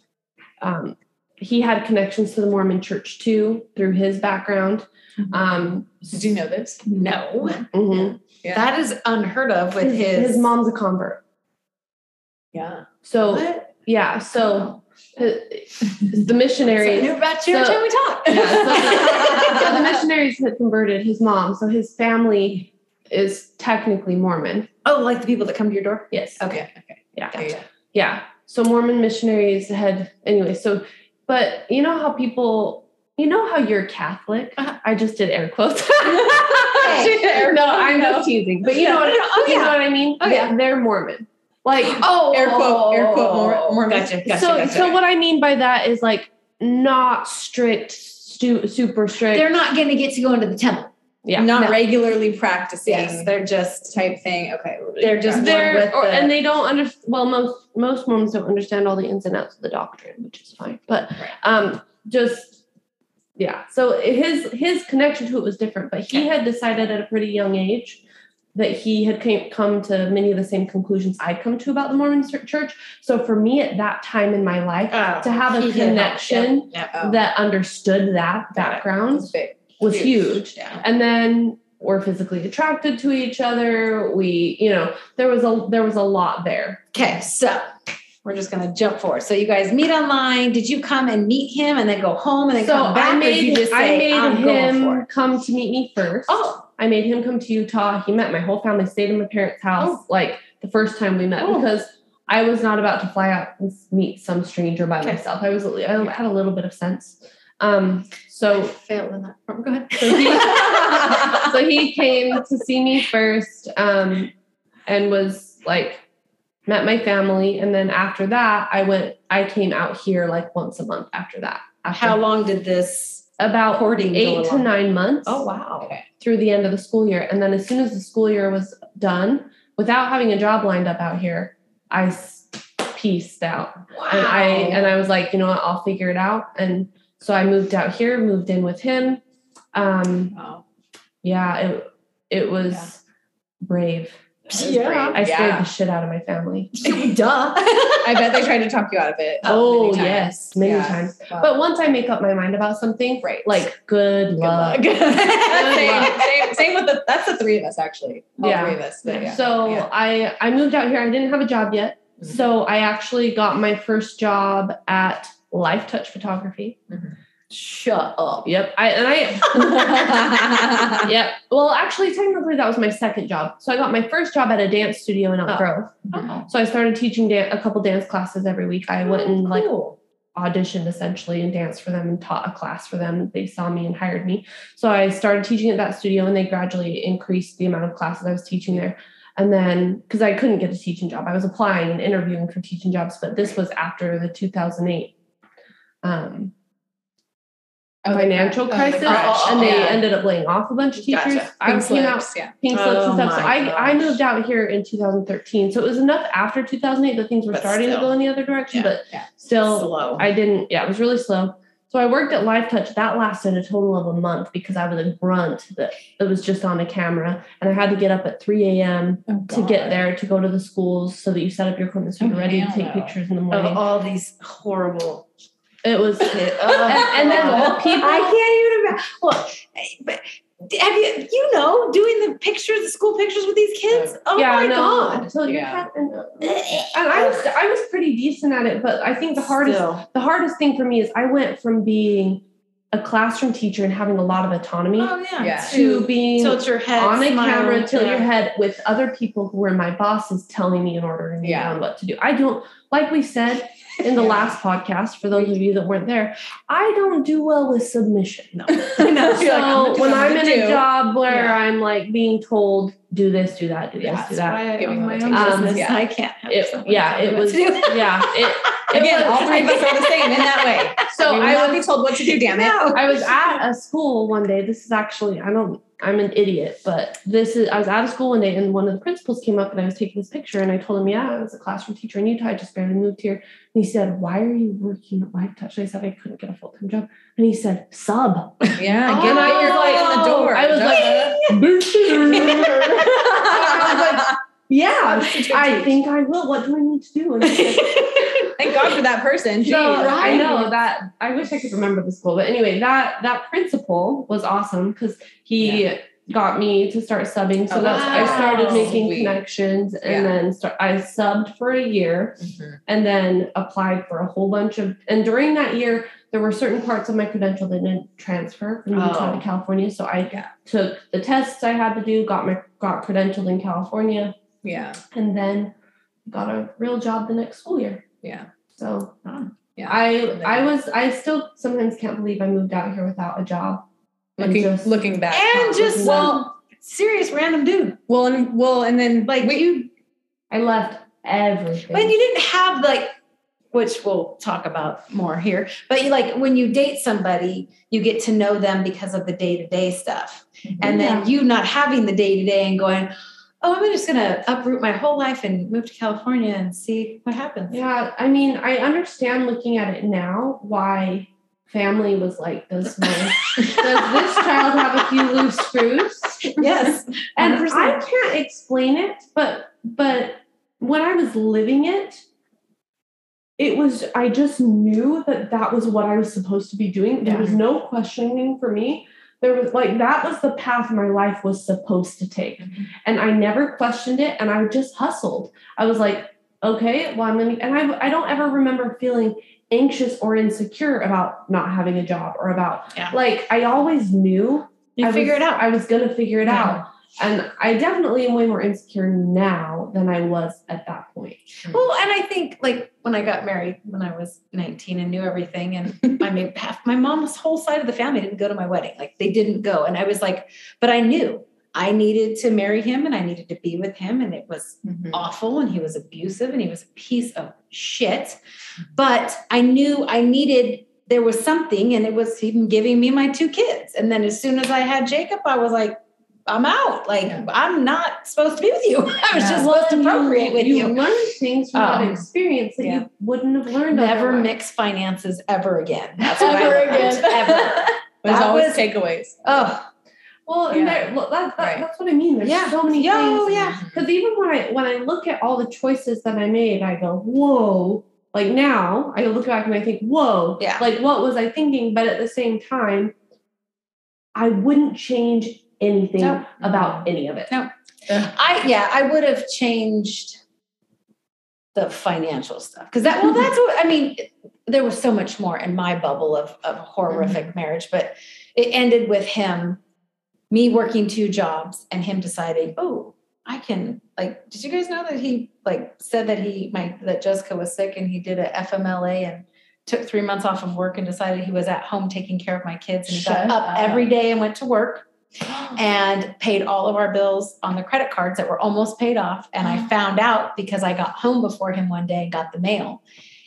[0.61, 0.95] um,
[1.35, 4.87] he had connections to the Mormon church too through his background.
[5.33, 6.79] Um, Did you know this?
[6.87, 8.21] No, mhm.
[8.43, 8.55] Yeah.
[8.55, 10.29] that is unheard of with his.
[10.29, 11.25] his mom's a convert.
[12.53, 12.85] yeah.
[13.01, 13.75] So What?
[13.85, 14.81] yeah, so
[15.17, 17.01] the I missionaries.
[17.03, 18.27] knew about you So- we talked.
[18.29, 18.63] Yeah, so,
[19.53, 22.73] the, so the missionaries had converted his mom, so his family
[23.11, 24.67] is technically Mormon.
[24.85, 26.07] oh, like the people that come to your door.
[26.11, 26.37] Yes.
[26.41, 26.71] Okay.
[26.77, 27.03] Okay.
[27.17, 27.31] Yeah.
[27.31, 27.63] Gotcha.
[27.93, 28.21] Yeah.
[28.45, 30.53] So Mormon missionaries had anyway.
[30.55, 30.85] So,
[31.27, 34.53] but you know how people, you know how you're Catholic.
[34.57, 34.79] Uh-huh.
[34.85, 35.81] I just did air quotes.
[36.89, 38.13] Air no, quotes, I'm no.
[38.13, 38.63] just teasing.
[38.63, 39.09] But you know what?
[39.31, 40.17] Oh, you know what I mean?
[40.21, 40.55] Oh, yeah.
[40.55, 41.27] They're Mormon.
[41.65, 43.99] Like Oh, Air quote- air quote Mor- Mormon.
[43.99, 44.23] Gotcha.
[44.25, 44.39] Gotcha.
[44.39, 44.57] so.
[44.57, 44.71] gotcha.
[44.71, 49.37] So what I mean by that is like not strict, stu- super strict.
[49.37, 50.88] they're not going to get to go into the temple.
[51.25, 51.43] Yeah.
[51.43, 51.69] Not No.
[51.69, 52.93] regularly practicing.
[52.93, 54.53] Yes, they're just type thing.
[54.53, 54.79] Okay.
[55.01, 55.43] They're just-.
[55.45, 57.03] They're, with or, the- and they don't understand.
[57.07, 60.41] Well, most most Mormons don't understand all the ins and outs of the doctrine, which
[60.41, 60.79] is fine.
[60.87, 61.29] But Right.
[61.43, 62.65] um, just
[63.35, 63.63] yeah.
[63.71, 66.27] So his his connection to it was different, but he Okay.
[66.27, 68.03] had decided at a pretty young age
[68.55, 71.91] that he had came, come to many of the same conclusions I'd come to about
[71.91, 72.75] the Mormon Church.
[72.99, 75.75] So for me at that time in my life, oh, to have a he did
[75.75, 75.89] help.
[75.89, 76.89] connection Yep, yep.
[76.95, 79.21] Oh, that understood that got background.
[79.79, 80.55] Was huge.
[80.57, 80.81] Yeah.
[80.85, 84.13] And then we're physically attracted to each other.
[84.13, 86.83] We, you know, there was a there was a lot there.
[86.89, 87.61] Okay, so
[88.25, 89.23] we're just gonna jump forward.
[89.23, 90.51] So you guys meet online.
[90.51, 93.13] Did you come and meet him and then go home and then so come back?
[93.13, 95.93] I or did you made just I say, made I'm him come to meet me
[95.95, 96.27] first.
[96.29, 98.03] Oh, I made him come to Utah.
[98.03, 101.25] He met my whole family, stayed in my parents' house like the first time we
[101.27, 101.55] met Oh.
[101.61, 101.85] because
[102.27, 105.13] I was not about to fly out and meet some stranger by Okay.
[105.13, 105.41] myself.
[105.41, 107.23] I was I had a little bit of sense.
[107.61, 108.03] Um
[108.39, 109.35] so failed in that.
[109.47, 109.87] Go ahead.
[109.91, 114.31] so he, so he came to see me first um,
[114.87, 115.99] and was like
[116.67, 120.79] met my family and then after that i went i came out here like once
[120.79, 123.27] a month after that after How long did this?
[123.39, 125.81] about eight to nine months Oh wow.
[125.85, 126.03] Okay.
[126.21, 128.49] through the end of the school year and then as soon as the school year
[128.51, 131.57] was done without having a job lined up out here,
[131.89, 132.13] I
[132.95, 134.09] pieced out Wow.
[134.11, 134.43] and I
[134.75, 136.47] and I was like, you know what, I'll figure it out.
[136.57, 139.21] And so I moved out here, moved in with him.
[139.73, 140.65] Um, Wow.
[141.23, 141.91] yeah, it
[142.29, 143.13] it was Yeah.
[143.61, 144.11] brave.
[144.65, 145.11] Yeah.
[145.13, 145.59] I scared yeah.
[145.59, 146.71] the shit out of my family.
[147.13, 147.53] Duh.
[148.07, 149.41] I bet they tried to talk you out of it.
[149.43, 150.87] Oh, many yes, many Yeah.
[150.87, 151.21] times.
[151.29, 151.41] Wow.
[151.43, 153.45] But once I make up my mind about something, Right.
[153.45, 154.77] like good, Good luck.
[154.79, 154.83] luck.
[154.83, 154.97] same,
[155.91, 156.21] luck.
[156.21, 157.03] same, same with the.
[157.07, 158.23] That's the three of us actually.
[158.41, 158.63] All Yeah.
[158.65, 159.01] three of us.
[159.05, 159.35] But yeah.
[159.35, 159.89] So Yeah.
[159.91, 160.99] I I moved out here.
[160.99, 161.99] I didn't have a job yet.
[162.23, 162.25] Mhm.
[162.35, 166.79] So I actually got my first job at Lifetouch Photography.
[166.91, 167.13] Mm-hmm.
[167.51, 168.47] Shut up.
[168.47, 168.75] Yep.
[168.77, 171.33] I and I yeah.
[171.49, 173.55] Well, actually, technically, that was my second job.
[173.59, 175.57] So I got my first job at a dance studio in Elk Oh.
[175.57, 175.89] Grove.
[176.13, 178.87] Oh, So I started teaching dan- a couple dance classes every week.
[178.89, 179.99] I went and like cool.
[180.37, 183.31] auditioned essentially and danced for them and taught a class for them.
[183.33, 184.45] They saw me and hired me.
[184.75, 188.27] So I started teaching at that studio, and they gradually increased the amount of classes
[188.27, 188.95] I was teaching there.
[189.37, 192.61] And then, because I couldn't get a teaching job, I was applying and interviewing for
[192.61, 195.15] teaching jobs, but this was after the 2008
[196.03, 196.53] um,
[198.05, 198.63] Oh, the financial.
[198.65, 199.41] Oh, crisis, crash.
[199.51, 199.87] and they Yeah.
[199.87, 201.33] ended up laying off a bunch of teachers.
[201.35, 201.51] Gotcha.
[201.59, 202.51] I Pink came out slips, yeah.
[202.61, 203.39] pink slips Oh and stuff.
[203.41, 205.71] So I, I moved out here in 2013.
[205.73, 208.29] So it was enough after 2008 that things were But starting to go in the
[208.29, 209.25] other direction, Yeah, but yeah.
[209.35, 210.17] still Slow.
[210.17, 211.55] I didn't, yeah, it was really slow.
[211.89, 212.95] so I worked at Lifetouch.
[212.95, 216.41] That lasted a total of a month because I was a grunt that it was
[216.41, 219.25] just on a camera, and I had to get up at 3 a.m.
[219.27, 221.89] Oh, to get there to go to the schools so that you set up your
[221.89, 223.65] equipment so you're Oh, ready to take pictures in the morning.
[223.65, 223.77] Of morning.
[223.77, 225.27] all these horrible.
[225.85, 229.05] It was, and, and then the people- I can't even imagine.
[229.21, 229.49] Well,
[230.01, 230.21] but
[230.81, 234.17] have you, you know, doing the pictures, the school pictures with these kids?
[234.25, 234.75] Oh yeah, my no.
[234.75, 235.31] God.
[235.31, 235.87] So you Yeah.
[235.95, 239.41] and, uh, and I was I was pretty decent at it, but I think the
[239.41, 240.09] hardest Still.
[240.13, 242.43] the hardest thing for me is I went from being
[242.91, 245.43] a classroom teacher and having a lot of autonomy Oh, yeah.
[245.45, 245.67] Yeah.
[245.73, 248.09] to being tilt your head on a smile, camera, tilt yeah.
[248.17, 251.71] your head with other people who were my bosses telling me and ordering me Yeah.
[251.71, 252.17] on what to do.
[252.19, 254.27] I don't, like we said in the Yeah.
[254.27, 256.35] last podcast, for those of you that weren't there,
[256.69, 258.45] I don't do well with submission.
[258.53, 259.33] No, I know.
[259.35, 261.55] So like, I'm when I'm I'm in gonna a job where Yeah.
[261.57, 264.53] I'm like being told, do this, do that, do Yeah, this, do that.
[264.53, 265.31] why I my own attention.
[265.31, 265.71] business.
[265.71, 265.95] Um, yeah.
[265.95, 266.31] I can't.
[266.33, 268.55] Have It, someone yeah, it was, yeah, it,
[268.95, 271.05] it Again, was- all three of us are the same in that way.
[271.13, 272.63] So we will I not be told what to do, damn it.
[272.63, 272.93] No.
[272.95, 274.65] I was at a school one day.
[274.65, 278.09] This is actually I don't I'm an idiot, but this is I was out of
[278.09, 280.29] school one day and one of the principals came up and I was taking this
[280.29, 282.47] picture and I told him, Yeah, I was a classroom teacher in Utah.
[282.47, 283.33] I just barely moved here.
[283.33, 285.77] And he said, Why are you working at Lifetouch?
[285.77, 287.09] And I said, I couldn't get a full-time job.
[287.35, 288.55] And he said, Sub.
[288.79, 290.55] Yeah, Oh, get out your foot in the oh, door.
[290.55, 290.99] I was like,
[293.51, 294.37] I was like,
[294.69, 295.19] Yeah,
[295.55, 296.47] I think I will.
[296.47, 297.39] What do I need to do?
[298.59, 299.65] Thank God for that person.
[299.65, 299.79] So.
[300.05, 304.27] I know that I wish I could remember the school, but anyway, that that principal
[304.29, 305.89] was awesome because he
[306.31, 307.67] got me to start subbing.
[307.67, 309.17] So Oh, that's I started making Sweet.
[309.25, 310.21] connections, and Yeah.
[310.21, 312.79] then start, I subbed for a year, Mhm.
[312.87, 314.95] and then applied for a whole bunch of.
[315.07, 318.93] And during that year, there were certain parts of my credential that didn't transfer from
[318.93, 319.35] Utah Oh.
[319.35, 319.89] to California.
[319.89, 320.45] So I Yeah.
[320.65, 325.35] took the tests I had to do, got my got credentialed in California, Yeah, and
[325.37, 325.73] then
[326.29, 328.05] got a real job the next school year.
[328.21, 328.45] yeah,
[328.75, 329.15] So
[329.77, 329.89] yeah.
[329.89, 333.85] I I was I still sometimes can't believe I moved out here without a job.
[334.37, 335.35] looking just- looking back.
[335.35, 337.97] and just Well- serious random dude.
[338.07, 339.89] well, and well, and then Like we, you,
[340.51, 341.91] I left everything.
[341.93, 343.09] but you didn't have like,
[343.71, 345.67] which we'll talk about more here.
[345.89, 349.33] But you like when you date somebody, you get to know them because of the
[349.33, 350.45] day to day stuff,
[350.81, 353.09] and then you not having the day to day and going.
[353.61, 357.35] Oh, I'm just gonna uproot my whole life and move to California and see what
[357.35, 357.75] happens.
[357.75, 361.27] yeah, I mean, I understand looking at it now why
[361.65, 363.07] family was like, does my
[363.55, 366.19] does this child have a few loose screws?
[366.61, 367.05] Yes.
[367.37, 367.71] And 100%.
[367.71, 370.35] I can't explain it, but but
[370.79, 372.21] when I was living it,
[373.57, 377.25] it was I just knew that that was what I was supposed to be doing.
[377.25, 379.07] There was no questioning for me.
[379.41, 382.61] There was like that was the path my life was supposed to take,
[383.05, 384.35] and I never questioned it.
[384.39, 385.51] And I just hustled.
[385.77, 386.29] I was like,
[386.61, 387.53] okay, well I'm gonna.
[387.61, 389.35] And I I don't ever remember feeling
[389.71, 393.11] anxious or insecure about not having a job or about Yeah.
[393.13, 395.61] like I always knew You I figure was- it out.
[395.61, 396.63] I was gonna figure it Yeah.
[396.63, 396.88] out.
[397.21, 401.35] And I definitely am way more insecure now than I was at that point.
[401.73, 405.21] Well, and I think like when I got married when I was 19 and knew
[405.23, 408.53] everything, and I mean, half my mom's whole side of the family didn't go to
[408.55, 408.93] my wedding.
[408.97, 409.85] Like they didn't go.
[409.85, 411.43] And I was like, but I knew
[411.75, 414.21] I needed to marry him and I needed to be with him.
[414.21, 415.09] And it was Mhm.
[415.13, 418.37] awful and he was abusive and he was a piece of shit.
[418.95, 423.27] But I knew I needed, there was something, and it was him giving me my
[423.29, 423.93] two kids.
[423.95, 425.97] And then as soon as I had Jacob, I was like,
[426.49, 427.07] I'm out.
[427.07, 427.45] Like, Yeah.
[427.49, 428.97] I'm not supposed to be with you.
[428.99, 429.01] I
[429.35, 429.49] was Yeah.
[429.51, 430.75] just supposed to procreate with you.
[430.75, 432.99] You learn things from Um, that experience that yeah.
[433.01, 433.97] you wouldn't have learned.
[433.97, 434.43] Never otherwise.
[434.43, 436.09] mix finances ever again.
[436.17, 437.17] That's what Ever I learned.
[437.17, 437.23] again.
[437.25, 437.85] Ever.
[438.23, 439.27] There's always was- takeaways.
[439.45, 439.85] Oh,
[440.47, 441.79] Well, and there, well, that, that, Right.
[441.79, 442.37] that's what I mean.
[442.37, 442.71] There's Yeah.
[442.71, 443.53] so many Yo, things.
[443.53, 443.77] yeah.
[443.85, 446.95] Because even when I when I look at all the choices that I made, I
[446.95, 448.03] go, whoa.
[448.33, 450.57] Like now, I look back and I think, whoa.
[450.59, 450.77] Yeah.
[450.81, 451.93] Like what was I thinking?
[451.93, 453.13] But at the same time,
[454.35, 456.45] I wouldn't change anything No.
[456.61, 457.47] about any of it.
[457.51, 457.69] No.
[458.09, 460.37] I yeah, I would have changed
[461.75, 464.15] the financial stuff because that well, that's what I mean.
[464.67, 467.59] There was so much more in my bubble of of horrific mm-hmm.
[467.59, 468.15] marriage, but
[468.55, 469.79] it ended with him,
[470.51, 473.15] me working two jobs, and him deciding, oh,
[473.45, 474.49] I can like.
[474.49, 477.95] Did you guys know that he like said that he my that Jessica was sick
[477.97, 479.45] and he did a FMLA and
[479.85, 482.63] took three months off of work and decided he was at home taking care of
[482.63, 483.79] my kids and he Shut got up up.
[483.79, 485.08] every day and went to work
[485.77, 489.47] and paid all of our bills on the credit cards that were almost paid off.
[489.53, 492.59] And I found out because I got home before him one day and got the
[492.59, 493.03] mail.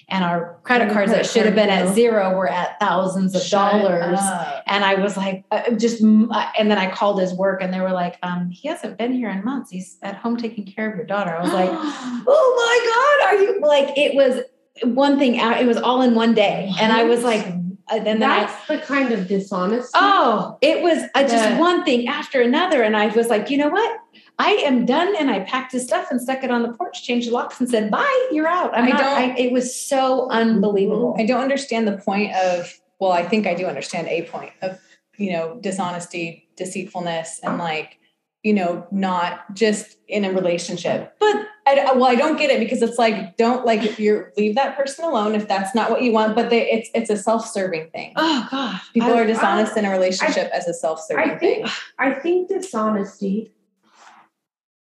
[0.08, 3.42] And our credit Your cards that should have been at zero were at thousands of
[3.42, 4.18] Shut dollars.
[4.20, 4.62] up.
[4.66, 6.30] And I was like, uh, just, and
[6.70, 9.42] then I called his work and they were like, um, he hasn't been here in
[9.42, 9.70] months.
[9.70, 11.34] He's at home taking care of your daughter.
[11.34, 14.42] I was like, oh my God, are you like, it was
[14.84, 16.72] one thing out, it was all in one day.
[16.78, 17.46] And I was like,
[17.90, 19.90] and then I, That's the kind of dishonesty.
[19.94, 22.82] oh, it was uh, just The- one thing after another.
[22.82, 23.98] And I was like, you know what?
[24.38, 25.14] I am done.
[25.18, 27.68] And I packed his stuff and stuck it on the porch, changed the locks, and
[27.68, 28.76] said, bye, you're out.
[28.76, 31.14] I'm I not, don't- I, it was so unbelievable.
[31.18, 34.78] I don't understand the point of, well, I think I do understand a point of,
[35.18, 37.98] you know, dishonesty, deceitfulness, and like,
[38.42, 41.14] you know, not just in a relationship.
[41.20, 44.56] But I, well, I don't get it because it's like, don't like if you're leave
[44.56, 46.34] that person alone if that's not what you want.
[46.34, 48.12] But they, it's it's a self-serving thing.
[48.16, 48.80] Oh, God.
[48.92, 51.74] People I- are dishonest in a relationship as a self-serving I think thing.
[51.98, 53.52] I think dishonesty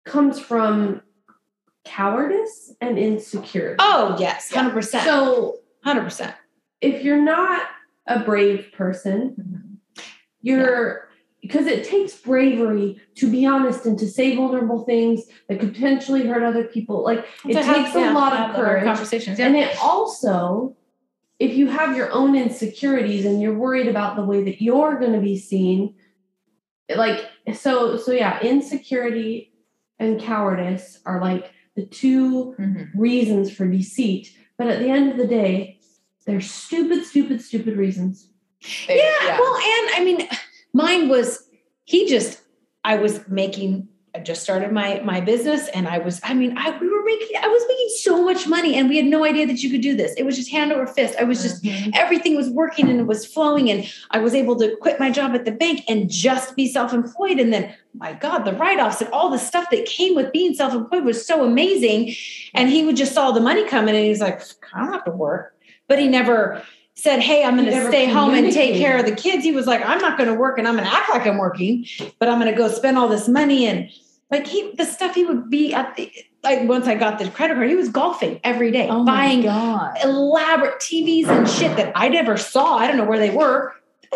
[0.06, 1.02] comes from
[1.84, 3.76] cowardice and insecurity.
[3.78, 5.04] Oh, yes, 100%.
[5.04, 6.34] So 100%.
[6.80, 7.66] if you're not
[8.06, 10.02] a brave person, Mm-hmm.
[10.42, 11.09] you're
[11.42, 16.26] because it takes bravery to be honest and to say vulnerable things that could potentially
[16.26, 17.02] hurt other people.
[17.02, 18.84] Like it To have- takes a yeah, lot of courage.
[18.84, 19.38] Conversations.
[19.38, 19.46] Yeah.
[19.46, 20.76] And it also,
[21.38, 25.12] if you have your own insecurities and you're worried about the way that you're going
[25.14, 25.94] to be seen,
[26.94, 27.24] like
[27.54, 29.52] so so yeah, insecurity
[29.98, 32.88] and cowardice are like the two Mhm.
[32.94, 34.34] reasons for deceit.
[34.58, 35.78] But at the end of the day,
[36.26, 38.28] they're stupid, stupid, stupid reasons.
[38.86, 40.28] They- yeah, Well, and I mean,
[40.72, 41.48] mine was
[41.84, 42.40] he just
[42.84, 46.76] I was making I just started my my business and I was I mean I
[46.78, 49.62] we were making I was making so much money and we had no idea that
[49.62, 50.12] you could do this.
[50.14, 51.14] It was just hand over fist.
[51.20, 51.92] I was just Mhm.
[51.94, 55.32] everything was working and it was flowing and I was able to quit my job
[55.34, 59.30] at the bank and just be self-employed and then my god the write-offs and all
[59.30, 62.14] the stuff that came with being self-employed was so amazing
[62.54, 64.40] and he would just saw the money coming and he's like
[64.74, 65.54] I don't have to work
[65.88, 66.62] but he never
[66.96, 69.66] said hey I'm going to stay home and take care of the kids he was
[69.66, 71.86] like I'm not going to work and I'm going to act like I'm working
[72.18, 73.90] but I'm going to go spend all this money and
[74.30, 77.54] like he the stuff he would be at the like once I got the credit
[77.54, 79.44] card he was golfing every day Oh buying
[80.02, 82.76] elaborate TVs and shit that I never saw.
[82.76, 83.74] I don't know where they were.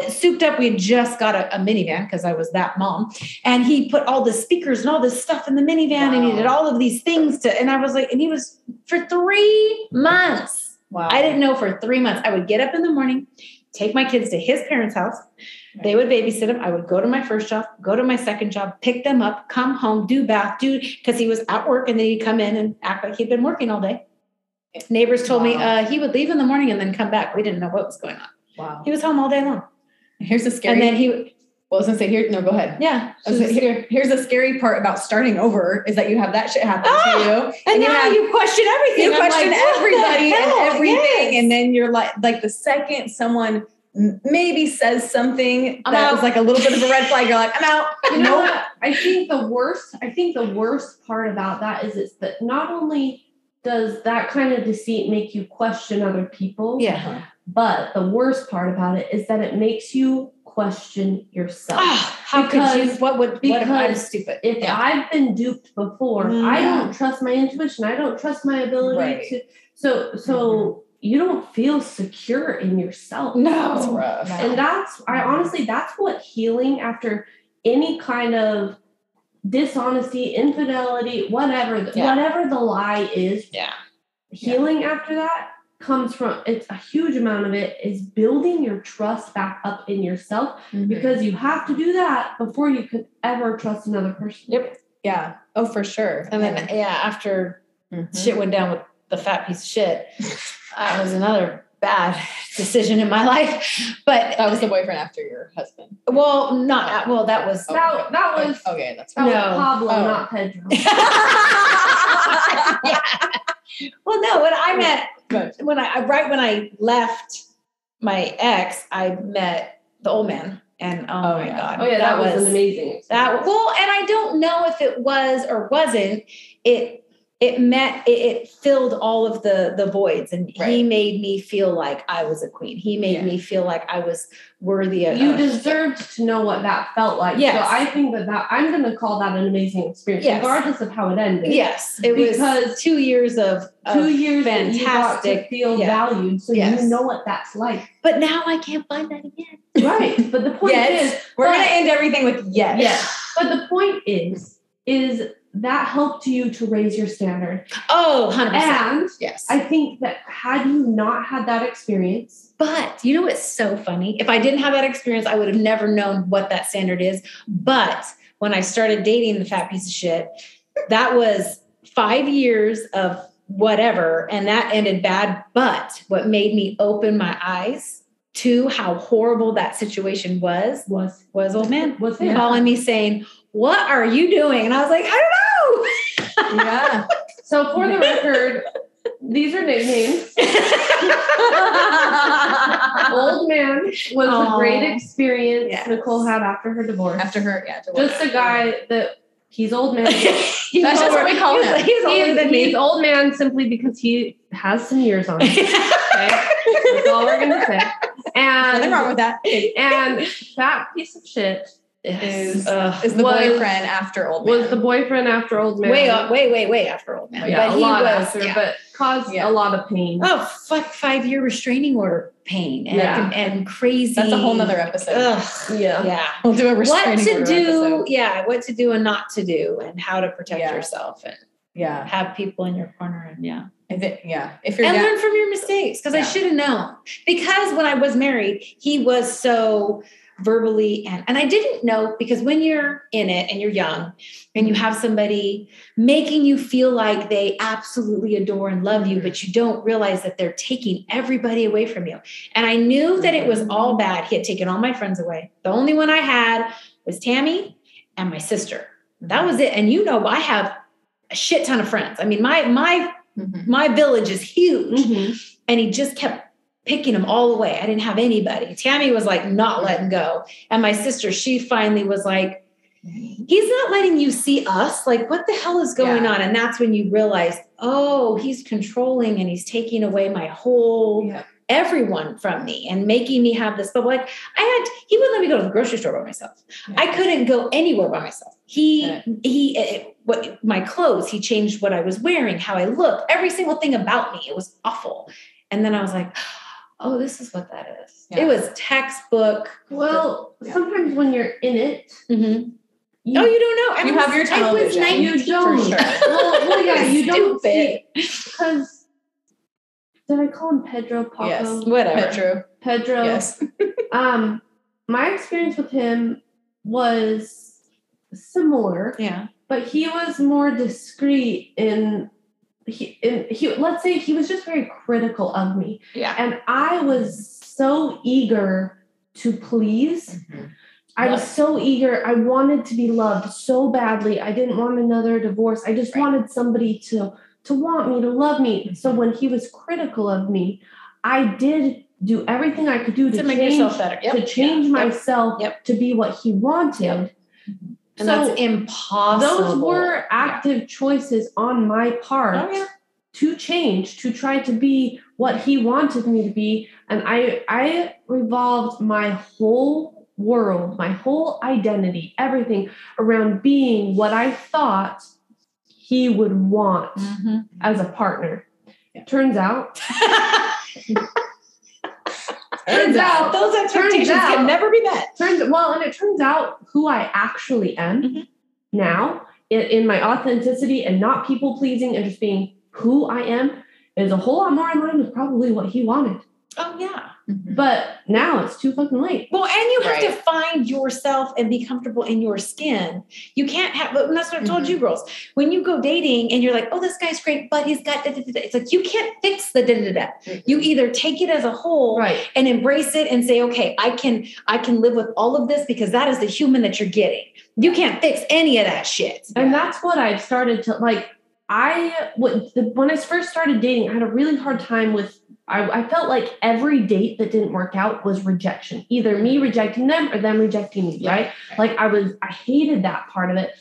[0.08, 3.12] Souped up, we had just got a, a minivan because I was that mom.
[3.44, 6.32] And he put all the speakers and all this stuff in the minivan and he
[6.32, 9.88] did all of these things to, and I was like, and he was for three
[9.92, 10.63] months.
[10.94, 11.08] Wow.
[11.10, 12.22] I didn't know for three months.
[12.24, 13.26] I would get up in the morning,
[13.72, 15.16] take my kids to his parents' house.
[15.82, 16.60] They would babysit him.
[16.60, 19.48] I would go to my first job, go to my second job, pick them up,
[19.48, 22.56] come home, do bath, do because he was at work and then he'd come in
[22.56, 24.06] and act like he'd been working all day.
[24.88, 27.34] Neighbors told me uh, he would leave in the morning and then come back.
[27.34, 28.28] We didn't know what was going on.
[28.56, 28.82] Wow.
[28.84, 29.62] He was home all day long.
[30.20, 30.74] Here's the scary.
[30.74, 31.33] And then he,
[31.74, 32.30] well, I was gonna say here.
[32.30, 32.78] No, go ahead.
[32.80, 33.14] yeah.
[33.26, 36.32] I was gonna- here- here's the scary part about starting over is that you have
[36.32, 37.14] that shit happen Ah!
[37.18, 39.04] to you, And, you now have- you question everything.
[39.06, 41.42] you I'm question like, everybody and everything, Yes.
[41.42, 43.66] and then you're like, like the second someone
[44.24, 46.12] maybe says something I'm that out.
[46.14, 47.86] was like a little bit of a red flag, you're like, I'm out.
[48.12, 48.50] You know Nope.
[48.50, 48.64] what?
[48.82, 49.96] I think the worst.
[50.02, 53.24] I think the worst part about that is it's that not only
[53.64, 57.22] does that kind of deceit make you question other people, yeah.
[57.46, 61.80] but the worst part about it is that it makes you question yourself.
[61.82, 62.92] Ah, how could you?
[62.96, 63.32] What would?
[63.32, 64.38] What if I'm because stupid?
[64.44, 64.76] if Yeah.
[64.78, 67.84] I've been duped before, Mm, I don't trust my intuition.
[67.84, 69.22] I don't trust my ability Right.
[69.30, 69.40] to.
[69.74, 73.34] So so you don't feel secure in yourself.
[73.36, 73.76] No.
[73.76, 74.28] It's rough.
[74.28, 74.34] No.
[74.36, 77.26] And that's I honestly that's what healing after
[77.64, 78.76] any kind of
[79.48, 82.14] dishonesty, infidelity, whatever the- Yeah.
[82.14, 83.72] whatever the lie is, Yeah.
[84.30, 85.48] healing after that
[85.84, 90.02] comes from it's a huge amount of it is building your trust back up in
[90.02, 90.88] yourself Mhm.
[90.88, 94.46] because you have to do that before you could ever trust another person.
[94.48, 94.78] Yep.
[95.02, 95.34] yeah.
[95.54, 96.26] Oh, for sure.
[96.32, 98.08] And then yeah, after Mhm.
[98.24, 100.06] shit went down with the fat piece of shit,
[100.76, 102.16] that was another bad
[102.56, 104.00] decision in my life.
[104.06, 105.96] But that was the boyfriend after your husband.
[106.08, 107.26] well, not well.
[107.26, 107.74] That was Oh.
[107.74, 108.94] That, that was okay.
[108.96, 109.40] That's that was No.
[109.42, 110.02] Pablo, Oh.
[110.04, 110.62] not Pedro.
[112.84, 113.00] Yeah.
[114.04, 114.40] Well, no.
[114.42, 115.66] When I met Good.
[115.66, 117.42] when I right when I left
[118.00, 121.56] my ex, I met the old man, and oh, Oh, my yeah.
[121.56, 123.06] god, Oh yeah, that, was, an amazing experience.
[123.08, 126.24] that well and i don't know if it was or wasn't
[126.64, 127.03] it
[127.40, 131.72] it met it, it filled all of the the voids and he made me feel
[131.74, 133.22] like i was a queen he made Yeah.
[133.24, 134.28] me feel like i was
[134.60, 137.36] worthy of you of- deserved to know what that felt like.
[137.38, 137.54] Yes.
[137.68, 140.42] So I think that, that I'm going to call that an amazing experience, Yes.
[140.42, 141.52] regardless of how it ended.
[141.52, 145.86] yes it Because was two years of, Two of years got to fantastic feel yeah.
[146.08, 146.82] valued, so Yes.
[146.82, 147.90] you know what that's like.
[148.02, 150.16] but now i can't find that again Right.
[150.32, 151.12] But the point Yes.
[151.14, 152.80] is, We're gonna end everything with yes.
[152.80, 153.32] yes.
[153.36, 157.64] But the point is, is that helped you to raise your standard.
[157.88, 163.14] oh 100% And yes I think that had you not had that experience, But you
[163.14, 164.16] know what's so funny?
[164.20, 167.22] If I didn't have that experience, I would have never known what that standard is.
[167.48, 168.04] But
[168.38, 170.28] when I started dating the fat piece of shit,
[170.88, 171.60] that was
[171.94, 175.44] five years of whatever, and that ended bad.
[175.52, 178.02] But what made me open my eyes
[178.34, 182.34] to how horrible that situation was Was was old man was Yeah.
[182.34, 185.43] calling me saying, "What are you doing?" And I was like, "I don't know."
[186.38, 187.06] Yeah.
[187.44, 188.62] So for the record,
[189.20, 190.32] these are nicknames.
[193.12, 194.54] Old man was Aw.
[194.54, 195.88] a great experience Yes.
[195.88, 197.20] Nicole had after her divorce.
[197.20, 197.82] After her, yeah.
[197.82, 198.08] divorce.
[198.10, 199.16] Just a guy that
[199.48, 200.06] he's old man.
[200.70, 201.84] He's That's just what we call he's- him.
[201.86, 202.74] He's older He's, than he's me.
[202.74, 205.66] old man simply because he has some years on him.
[206.14, 206.28] Okay?
[206.28, 207.80] That's all we're gonna say.
[208.36, 209.40] Nothing wrong with that.
[209.76, 210.24] and
[210.56, 211.68] that piece of shit
[212.04, 213.02] Is Ugh.
[213.04, 214.58] is the Was- boyfriend after old man?
[214.60, 215.90] was the boyfriend after old man.
[215.90, 217.48] way, up- way, way, way after old man.
[217.48, 218.54] yeah, but a he lot was, after, yeah.
[218.54, 219.48] but caused Yeah.
[219.48, 220.20] a lot of pain.
[220.22, 223.30] oh fuck, five year restraining order pain and Yeah.
[223.32, 224.12] and crazy.
[224.12, 225.14] That's a whole nother episode.
[225.16, 225.80] Ugh.
[225.80, 226.04] Yeah.
[226.04, 226.26] Yeah.
[226.44, 227.84] We'll do a restraining What restraining to order do?
[227.94, 228.08] episode.
[228.08, 230.74] Yeah, what to do and not to do, and how to protect Yeah.
[230.74, 231.36] yourself and
[231.74, 232.06] Yeah.
[232.06, 233.30] have people in your corner.
[233.34, 234.50] And yeah, If it, yeah.
[234.62, 236.96] If you're and down, learn from your mistakes because I should have known.
[237.24, 240.02] Because when I was married, he was so
[240.40, 244.12] verbally and and I didn't know because when you're in it and you're young
[244.54, 249.42] and you have somebody making you feel like they absolutely adore and love you, but
[249.42, 252.20] you don't realize that they're taking everybody away from you.
[252.54, 254.24] And I knew that it was all bad.
[254.24, 255.52] He had taken all my friends away.
[255.62, 256.72] The only one I had
[257.06, 257.78] was Tammy
[258.16, 258.86] and my sister.
[259.20, 259.72] That was it.
[259.72, 260.72] And you know, I have
[261.30, 262.18] a shit ton of friends.
[262.20, 263.66] I mean, my my Mhm.
[263.66, 265.56] my village is huge Mhm.
[265.66, 266.43] and he just kept
[266.84, 267.78] picking them all away.
[267.80, 268.74] I didn't have anybody.
[268.74, 270.44] Tammy was like not letting go.
[270.70, 272.64] And my sister, she finally was like,
[273.02, 275.06] he's not letting you see us.
[275.06, 276.32] Like, what the hell is going Yeah.
[276.34, 276.40] on?
[276.40, 281.42] And that's when you realize, oh, he's controlling and he's taking away my whole Yeah.
[281.70, 283.90] everyone from me and making me have this.
[283.92, 286.52] But like I had, he wouldn't let me go to the grocery store by myself.
[286.88, 286.94] Yeah.
[286.98, 288.54] I couldn't go anywhere by myself.
[288.66, 293.30] He he eh, what my clothes, he changed what I was wearing, how I looked,
[293.30, 294.40] every single thing about me.
[294.48, 295.30] It was awful.
[295.70, 296.34] And then I was like,
[297.00, 298.26] oh, this is what that is.
[298.30, 298.40] Yeah.
[298.44, 299.68] It was textbook.
[299.90, 300.72] Well, Yeah.
[300.72, 302.72] sometimes when you're in it, Mhm.
[303.24, 304.02] you, oh, you don't know.
[304.02, 305.78] I You was- have your I was you don't.
[305.80, 305.96] Sure.
[306.28, 309.06] Well, well, yeah, you don't see because
[310.28, 311.46] did I call him Pedro Paco?
[311.46, 311.84] Yes.
[311.86, 312.20] Whatever.
[312.22, 312.64] Petro.
[312.80, 313.24] Pedro.
[313.24, 313.62] Yes.
[314.12, 314.62] Um,
[315.08, 316.40] my experience with him
[316.84, 317.80] was
[318.32, 319.48] similar, Yeah.
[319.68, 322.30] but he was more discreet in
[322.86, 326.00] he eh, he let's say he was just very critical of me.
[326.14, 326.34] Yeah.
[326.38, 328.98] And I was so eager
[329.34, 330.40] to please.
[330.50, 330.66] Mm-hmm.
[331.16, 332.26] I was so eager.
[332.26, 334.40] I wanted to be loved so badly.
[334.40, 335.82] I didn't want another divorce.
[335.86, 336.20] I just Right.
[336.22, 337.32] wanted somebody to
[337.64, 338.84] to want me, to love me.
[338.86, 338.94] Mm-hmm.
[338.94, 340.82] So when he was critical of me,
[341.22, 344.18] I did do everything I could do to, To make change yourself better.
[344.22, 344.34] Yep.
[344.36, 344.92] to change Yep.
[344.92, 345.84] myself Yep.
[345.84, 347.32] to be what he wanted.
[347.68, 347.93] Mm-hmm.
[348.18, 349.56] And So that's impossible.
[349.74, 352.86] Those were active choices on my part Oh, yeah.
[353.34, 358.14] to change to try to be what he wanted me to be and i i
[358.28, 362.88] revolved my whole world my whole identity everything
[363.18, 365.24] around being what i thought
[365.88, 367.66] he would want Mhm.
[367.80, 368.64] as a partner
[369.14, 369.24] Yeah.
[369.24, 370.00] turns out
[372.88, 375.36] Turns out those expectations out- can never be met.
[375.38, 378.46] turns well and it turns out who i actually am Mhm.
[378.92, 383.70] now in, in my authenticity and not people pleasing and just being who i am
[384.16, 386.38] is a whole lot more in line with probably what he wanted
[386.76, 387.30] Oh yeah.
[387.48, 387.74] Mhm.
[387.76, 389.48] But now it's too fucking late.
[389.50, 393.22] Well, and you have to find yourself and be comfortable in your skin.
[393.54, 395.22] You can't have, and that's what I've told you girls.
[395.54, 398.30] When you go dating and you're like, oh, this guy's great, but he's got da
[398.32, 398.60] da da da.
[398.60, 400.60] It's like you can't fix the da da da.
[400.64, 402.48] You either take it as a whole Right.
[402.56, 405.84] and embrace it and say, okay, I can, I can live with all of this
[405.86, 407.44] because that is the human that you're getting.
[407.76, 409.48] You can't fix any of that shit.
[409.56, 411.26] And that's what I've started to like.
[411.68, 415.40] I the, when I first started dating, I had a really hard time with.
[415.66, 420.08] I, I felt like every date that didn't work out was rejection, either me rejecting
[420.08, 421.26] them or them rejecting me.
[421.26, 421.52] Right?
[421.78, 423.72] Like I was, I hated that part of it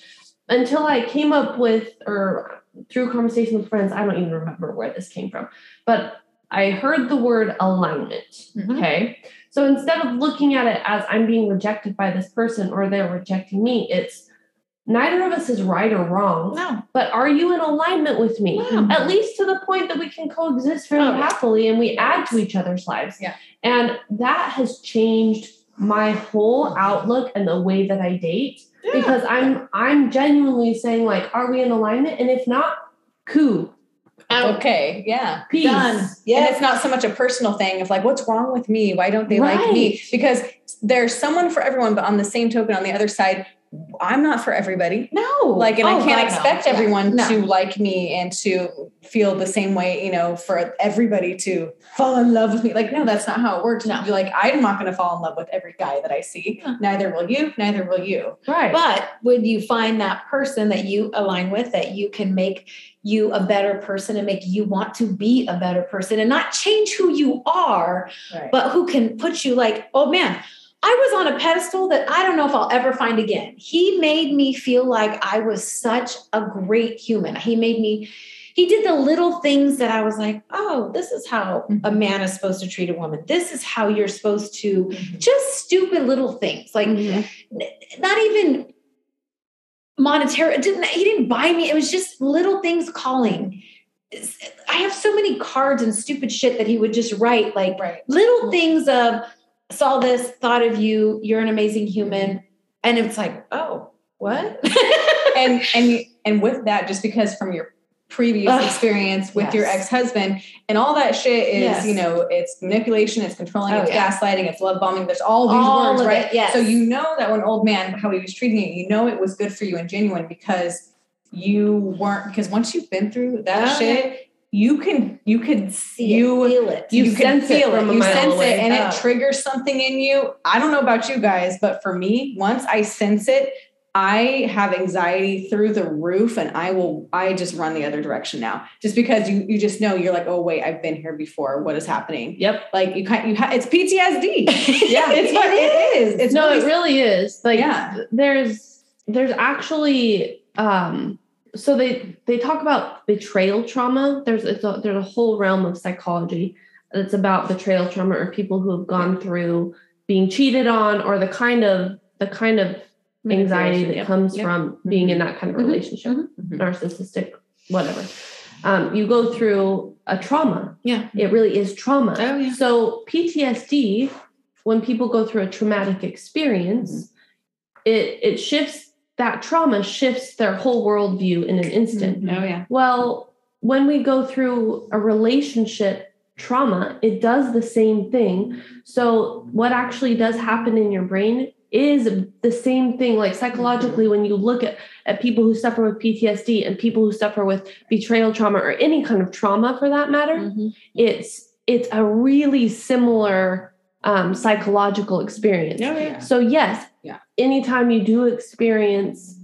[0.47, 3.91] until I came up with, or through conversation with friends.
[3.91, 5.49] I don't even remember where this came from,
[5.86, 6.17] but
[6.51, 8.31] I heard the word alignment.
[8.55, 8.77] Mhm.
[8.77, 9.17] Okay.
[9.49, 13.11] So instead of looking at it as I'm being rejected by this person or they're
[13.11, 14.29] rejecting me, it's
[14.86, 16.84] neither of us is right or wrong, No.
[16.93, 18.57] but are you in alignment with me?
[18.57, 18.88] Wow.
[18.89, 22.25] At least to the point that we can coexist very Oh, happily and we add
[22.27, 23.17] to each other's lives.
[23.21, 23.36] Yeah.
[23.63, 28.61] And that has changed my whole outlook and the way that I date
[28.91, 32.19] because I'm I'm genuinely saying like, are we in alignment?
[32.19, 32.75] And if not,
[33.25, 33.73] cool.
[34.29, 34.57] Out.
[34.57, 35.03] Okay.
[35.07, 35.43] Yeah.
[35.49, 35.63] Peace.
[35.65, 35.97] Done.
[35.99, 36.49] And Yeah.
[36.51, 38.93] it's not so much a personal thing of like, what's wrong with me?
[38.93, 40.01] Why don't they like me?
[40.11, 40.43] Because
[40.81, 43.45] there's someone for everyone, but on the same token, on the other side,
[44.01, 45.09] I'm not for everybody.
[45.11, 45.24] No.
[45.47, 46.24] Like, and Oh, I can't God, no.
[46.24, 46.74] expect Yeah.
[46.74, 47.28] everyone No.
[47.30, 48.69] to like me and to
[49.01, 52.74] feel the same way, you know, for everybody to fall in love with me.
[52.74, 53.86] Like, no, that's not how it works.
[53.86, 54.01] No.
[54.03, 56.61] You're like, I'm not going to fall in love with every guy that I see.
[56.65, 56.78] No.
[56.82, 57.53] Neither will you.
[57.57, 58.38] Neither will you.
[58.47, 58.71] Right.
[58.71, 62.69] But when you find that person that you align with, that you can make
[63.03, 66.51] you a better person and make you want to be a better person and not
[66.51, 68.49] change who you are, Right.
[68.51, 70.41] but who can put you like, oh man,
[70.86, 73.55] I was on a pedestal that I don't know if I'll ever find again.
[73.57, 77.38] He made me feel like I was such a great human.
[77.38, 78.09] He made me,
[78.53, 81.97] he did the little things that I was like, oh, this is how a Mhm.
[81.97, 83.23] man is supposed to treat a woman.
[83.27, 85.19] This is how you're supposed to, Mhm.
[85.19, 86.71] just stupid little things.
[86.75, 87.25] Like, Mhm.
[87.99, 88.73] not even
[89.99, 93.61] monetary didn't he didn't buy me it was just little things calling
[94.67, 97.99] i have so many cards and stupid shit that he would just write like Right.
[98.07, 99.21] little things of
[99.72, 102.43] saw this thought of you you're an amazing human
[102.84, 104.59] and it's like oh what
[105.38, 107.74] and and and with that, just because from your
[108.07, 111.86] previous Ugh, experience with your ex-husband and all that shit is, Yes.
[111.86, 114.09] you know, it's manipulation, it's controlling, Oh, it's yeah.
[114.09, 115.05] gaslighting, it's love bombing.
[115.07, 116.30] There's all these All words, right?
[116.32, 116.53] yes.
[116.53, 119.20] So you know that when old man, how he was treating you, you know it
[119.20, 120.91] was good for you and genuine because
[121.32, 124.22] you weren't because once you've been through that Oh, shit,
[124.55, 127.89] you can you can see you it, feel it You can sense it feel from
[127.89, 128.53] a You sense away.
[128.53, 128.87] it, and Oh.
[128.87, 130.31] it triggers something in you.
[130.45, 133.51] I don't know about you guys, but for me, once I sense it,
[133.95, 137.09] I have anxiety through the roof, and I will.
[137.11, 140.27] I just run the other direction now, just because you you just know you're like,
[140.27, 141.63] oh wait, I've been here before.
[141.63, 142.35] What is happening?
[142.39, 142.55] Yep.
[142.73, 144.45] Like you can't you ha- it's PTSD.
[144.91, 146.19] yeah it's what it is.
[146.19, 147.41] It's no, really, it really is.
[147.43, 147.97] Like Yeah.
[148.11, 151.17] there's there's actually um
[151.55, 154.23] so they they talk about betrayal trauma.
[154.25, 156.55] There's it's a, there's a whole realm of psychology
[156.91, 159.75] that's about betrayal trauma or people who have gone through
[160.07, 162.75] being cheated on or the kind of the kind of
[163.29, 165.65] anxiety that comes from being in that kind of Mhm.
[165.65, 166.57] relationship, Mhm.
[166.57, 167.31] narcissistic,
[167.69, 168.03] whatever.
[168.65, 170.77] Um, you go through a trauma.
[170.83, 171.09] Yeah.
[171.15, 172.15] It really is trauma.
[172.17, 172.53] Oh, yeah.
[172.53, 174.09] So PTSD,
[174.63, 177.11] when people go through a traumatic experience,
[177.85, 182.28] it it shifts that trauma shifts their whole worldview in an instant.
[182.30, 188.61] oh yeah Well, when we go through a relationship trauma, it does the same thing.
[188.84, 193.16] So, what actually does happen in your brain is the same thing.
[193.18, 197.11] Like psychologically, when you look at, at people who suffer with PTSD and people who
[197.11, 200.74] suffer with betrayal trauma or any kind of trauma for that matter, Mhm.
[200.95, 205.82] it's it's a really similar um, psychological experience.
[205.82, 206.20] Oh, yeah.
[206.20, 207.19] So yes, Yeah.
[207.37, 209.37] anytime you do experience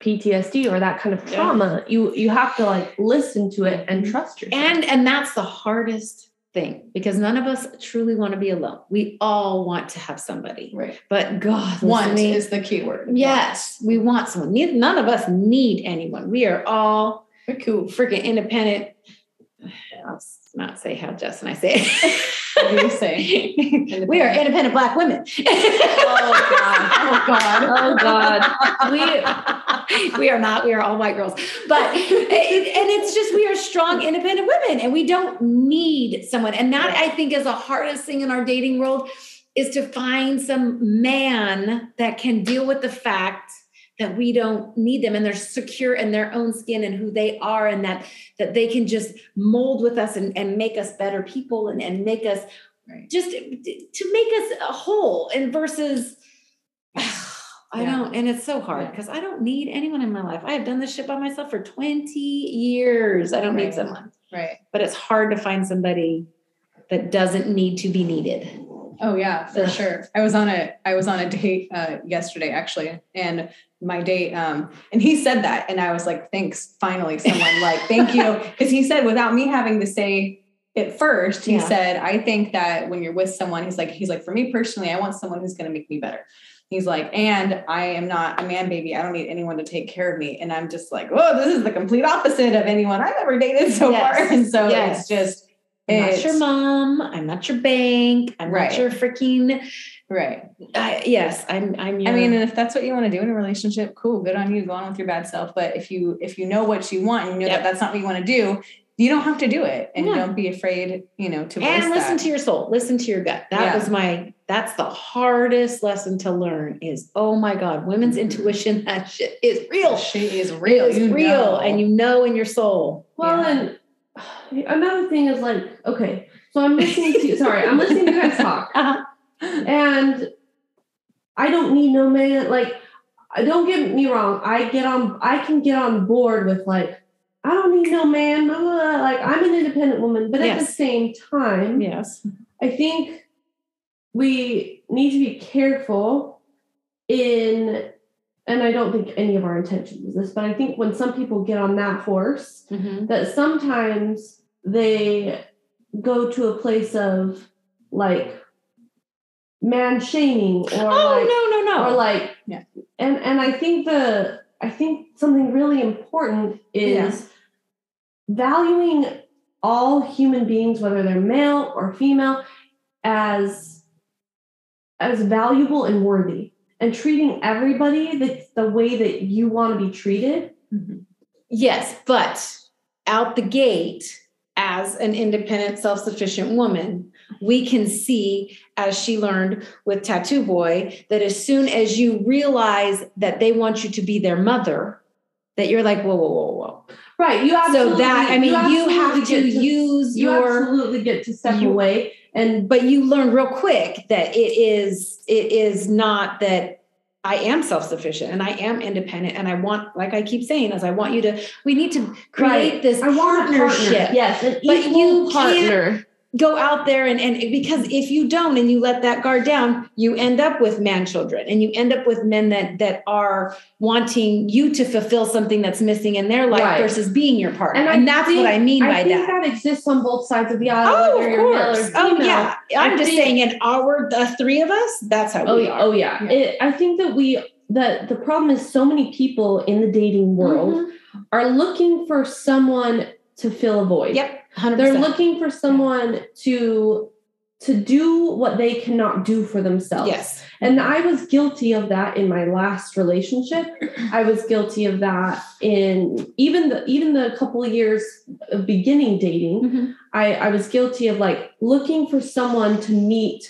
[0.00, 1.36] PTSD or that kind of Yeah.
[1.36, 4.10] trauma, you you have to like listen to it and mm-hmm.
[4.10, 4.62] trust yourself.
[4.64, 8.80] and and that's the hardest thing because none of us truly want to be alone
[8.90, 11.00] we all want to have somebody right.
[11.08, 12.34] but god Want me.
[12.34, 13.08] is the key word.
[13.12, 17.84] yes we want someone Neither, none of us need anyone we are all We're cool.
[17.84, 18.88] freaking independent
[20.08, 20.20] i'll
[20.56, 22.20] not say how Jess and i say it
[22.62, 24.04] What do you say?
[24.08, 26.32] we are independent black women oh,
[27.02, 27.62] oh God.
[27.78, 28.90] oh God.
[30.12, 31.32] we we are not we are all white girls
[31.68, 36.54] but it- and it's just we are strong independent women and we don't need someone
[36.54, 39.08] and that i think is the hardest thing in our dating world
[39.56, 43.50] is to find some man that can deal with the fact
[44.00, 47.38] that we don't need them and they're secure in their own skin and who they
[47.38, 48.04] are and that
[48.38, 52.04] that they can just mold with us and, and make us better people and, and
[52.04, 52.40] make us
[52.88, 53.08] Right.
[53.08, 56.16] just to make us a whole and versus
[57.72, 57.98] I Yeah.
[57.98, 58.90] don't, and it's so hard Yeah.
[58.90, 60.40] because I don't need anyone in my life.
[60.44, 63.32] I have done this shit by myself for 20 years.
[63.32, 64.56] I don't need someone, Right.
[64.72, 66.26] but it's hard to find somebody
[66.88, 68.48] that doesn't need to be needed.
[69.00, 70.04] Oh yeah, for sure.
[70.14, 73.48] I was on a I was on a date uh, yesterday actually, and
[73.80, 77.80] my date um and he said that, and I was like, thanks, finally, someone like
[77.88, 80.42] thank you, because he said without me having to say
[80.74, 81.66] it first, he Yeah.
[81.66, 84.90] said, I think that when you're with someone, he's like he's like for me personally,
[84.90, 86.24] I want someone who's going to make me better.
[86.68, 88.94] He's like, and I am not a man baby.
[88.94, 90.38] I don't need anyone to take care of me.
[90.38, 93.72] And I'm just like, oh, this is the complete opposite of anyone I've ever dated
[93.72, 94.16] so Yes.
[94.16, 94.26] far.
[94.32, 95.00] And so Yes.
[95.00, 95.49] it's just
[95.90, 97.00] I'm not your mom.
[97.02, 98.34] I'm not your bank.
[98.38, 98.70] I'm Right.
[98.70, 99.60] not your freaking.
[100.08, 100.44] right.
[100.74, 101.74] I yes, I'm.
[101.78, 102.00] I'm.
[102.00, 104.22] Your, I mean, and if that's what you want to do in a relationship, cool,
[104.22, 104.62] good on you.
[104.66, 105.54] Go on with your bad self.
[105.54, 107.62] But if you if you know what you want and you know Yep.
[107.62, 108.62] that that's not what you want to do,
[108.96, 110.16] you don't have to do it, and Yeah.
[110.16, 112.22] don't be afraid, you know, to and listen that.
[112.22, 112.68] to your soul.
[112.70, 113.44] Listen to your gut.
[113.50, 113.74] That Yeah.
[113.76, 114.32] was my.
[114.46, 116.78] That's the hardest lesson to learn.
[116.82, 118.22] Is oh my god, women's Mhm.
[118.22, 118.84] intuition.
[118.84, 119.96] That shit is real.
[119.96, 120.86] She is real.
[120.86, 121.56] It's you real, know.
[121.58, 123.06] and you know in your soul.
[123.16, 123.48] Well, Yeah.
[123.48, 123.78] and
[124.50, 127.36] another thing is like, okay, so I'm listening to you.
[127.36, 128.70] sorry, I'm listening to you guys talk.
[129.42, 129.64] Uh-huh.
[129.66, 130.28] And
[131.34, 132.50] I don't need no man.
[132.50, 132.74] Like,
[133.36, 134.42] don't get me wrong.
[134.44, 135.18] I get on.
[135.22, 137.00] I can get on board with like,
[137.42, 138.48] I don't need no man.
[138.48, 139.00] Blah, blah, blah.
[139.00, 142.26] Like I'm an independent woman, but at the same time, Yes.
[142.60, 143.24] I think
[144.12, 146.40] we need to be careful
[147.08, 147.90] in,
[148.46, 151.12] and I don't think any of our intention is this, but I think when some
[151.14, 153.06] people get on that horse, Mhm.
[153.08, 155.44] that sometimes they
[156.00, 157.48] go to a place of
[157.92, 158.36] like
[159.62, 161.90] man shaming or Oh like no no no.
[161.90, 162.62] or like Yeah.
[162.98, 167.28] and and i think the i think something really important is
[168.28, 168.36] Yeah.
[168.36, 169.06] valuing
[169.62, 172.42] all human beings whether they're male or female
[173.04, 173.84] as
[175.00, 176.49] as valuable and worthy
[176.80, 180.52] and treating everybody the, the way that you want to be treated?
[180.72, 180.98] Mm-hmm.
[181.50, 182.56] Yes, but
[183.06, 184.20] out the gate,
[184.56, 187.10] as an independent, self sufficient woman,
[187.40, 193.04] we can see, as she learned with Tattoo Boy, that as soon as you realize
[193.16, 195.00] that they want you to be their mother,
[195.56, 196.84] that you're like, whoa, whoa, whoa, whoa.
[197.18, 201.02] right you So that, I mean, you, have to absolutely get use you your, absolutely
[201.02, 205.50] get to step you- away and but you learn real quick that it is, it
[205.52, 206.82] is not that
[207.22, 209.36] I am self sufficient and I am independent.
[209.36, 212.14] And I want, like I keep saying, is I want you to, we need to
[212.32, 212.82] create Right.
[212.82, 214.10] this I want a partnership.
[214.14, 216.06] Yes, But you can't- partner.
[216.36, 219.90] Go out there and, and because if you don't and you let that guard down
[219.96, 223.56] you end up with man children and you end up with men that that are
[223.80, 226.80] wanting you to fulfill something that's missing in their life Right.
[226.80, 229.40] versus being your partner and, And that's think- what i mean I by think that
[229.42, 229.52] that.
[229.52, 230.88] exists on both sides of the aisle.
[230.94, 234.08] oh of you're male or course oh yeah i'm I just think- saying in our
[234.08, 236.22] the three of us that's how Oh we are Oh yeah.
[236.22, 236.30] Yeah.
[236.30, 240.36] It, I think that we that the problem is so many people in the dating
[240.36, 240.90] world Mhm.
[241.32, 243.06] are looking for someone
[243.40, 244.14] to fill a void.
[244.16, 247.10] yep 100% They're looking for someone to
[247.60, 250.08] to do what they cannot do for themselves.
[250.08, 253.66] yes And I was guilty of that in my last relationship.
[254.12, 258.02] I was guilty of that in even the even the couple of years
[258.54, 259.56] of beginning dating.
[259.62, 259.94] Mhm.
[260.12, 263.42] I, I was guilty of like looking for someone to meet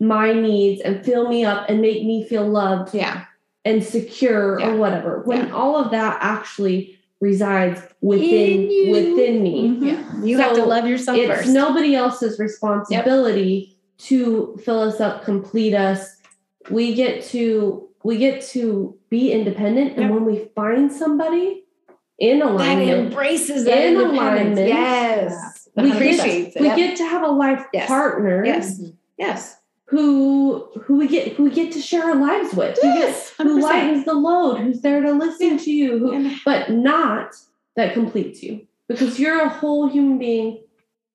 [0.00, 3.24] my needs and fill me up and make me feel loved yeah
[3.64, 4.68] and secure Yeah.
[4.68, 5.22] or whatever.
[5.24, 5.54] When Yeah.
[5.54, 8.90] all of that actually resides within you.
[8.90, 9.68] within me.
[9.68, 9.86] Mhm.
[9.86, 10.24] Yeah.
[10.24, 13.76] you have to love yourself It's first nobody else's responsibility
[14.08, 16.16] to fill us up, complete us.
[16.70, 20.10] We get to we get to be independent, and Yep.
[20.10, 21.64] when we find somebody
[22.18, 24.58] in alignment, that embraces that In alignment.
[24.68, 25.94] yes we 100%.
[25.94, 26.76] appreciates we it.
[26.76, 27.86] get to have a life Yes.
[27.88, 28.80] partner yes
[29.18, 29.56] yes
[29.92, 32.78] who who we get who we get to share our lives with.
[32.82, 35.56] Yes who lightens the load, who's there to listen Yeah.
[35.58, 37.34] to you, who And- but not
[37.76, 40.60] that completes you because you're a whole human being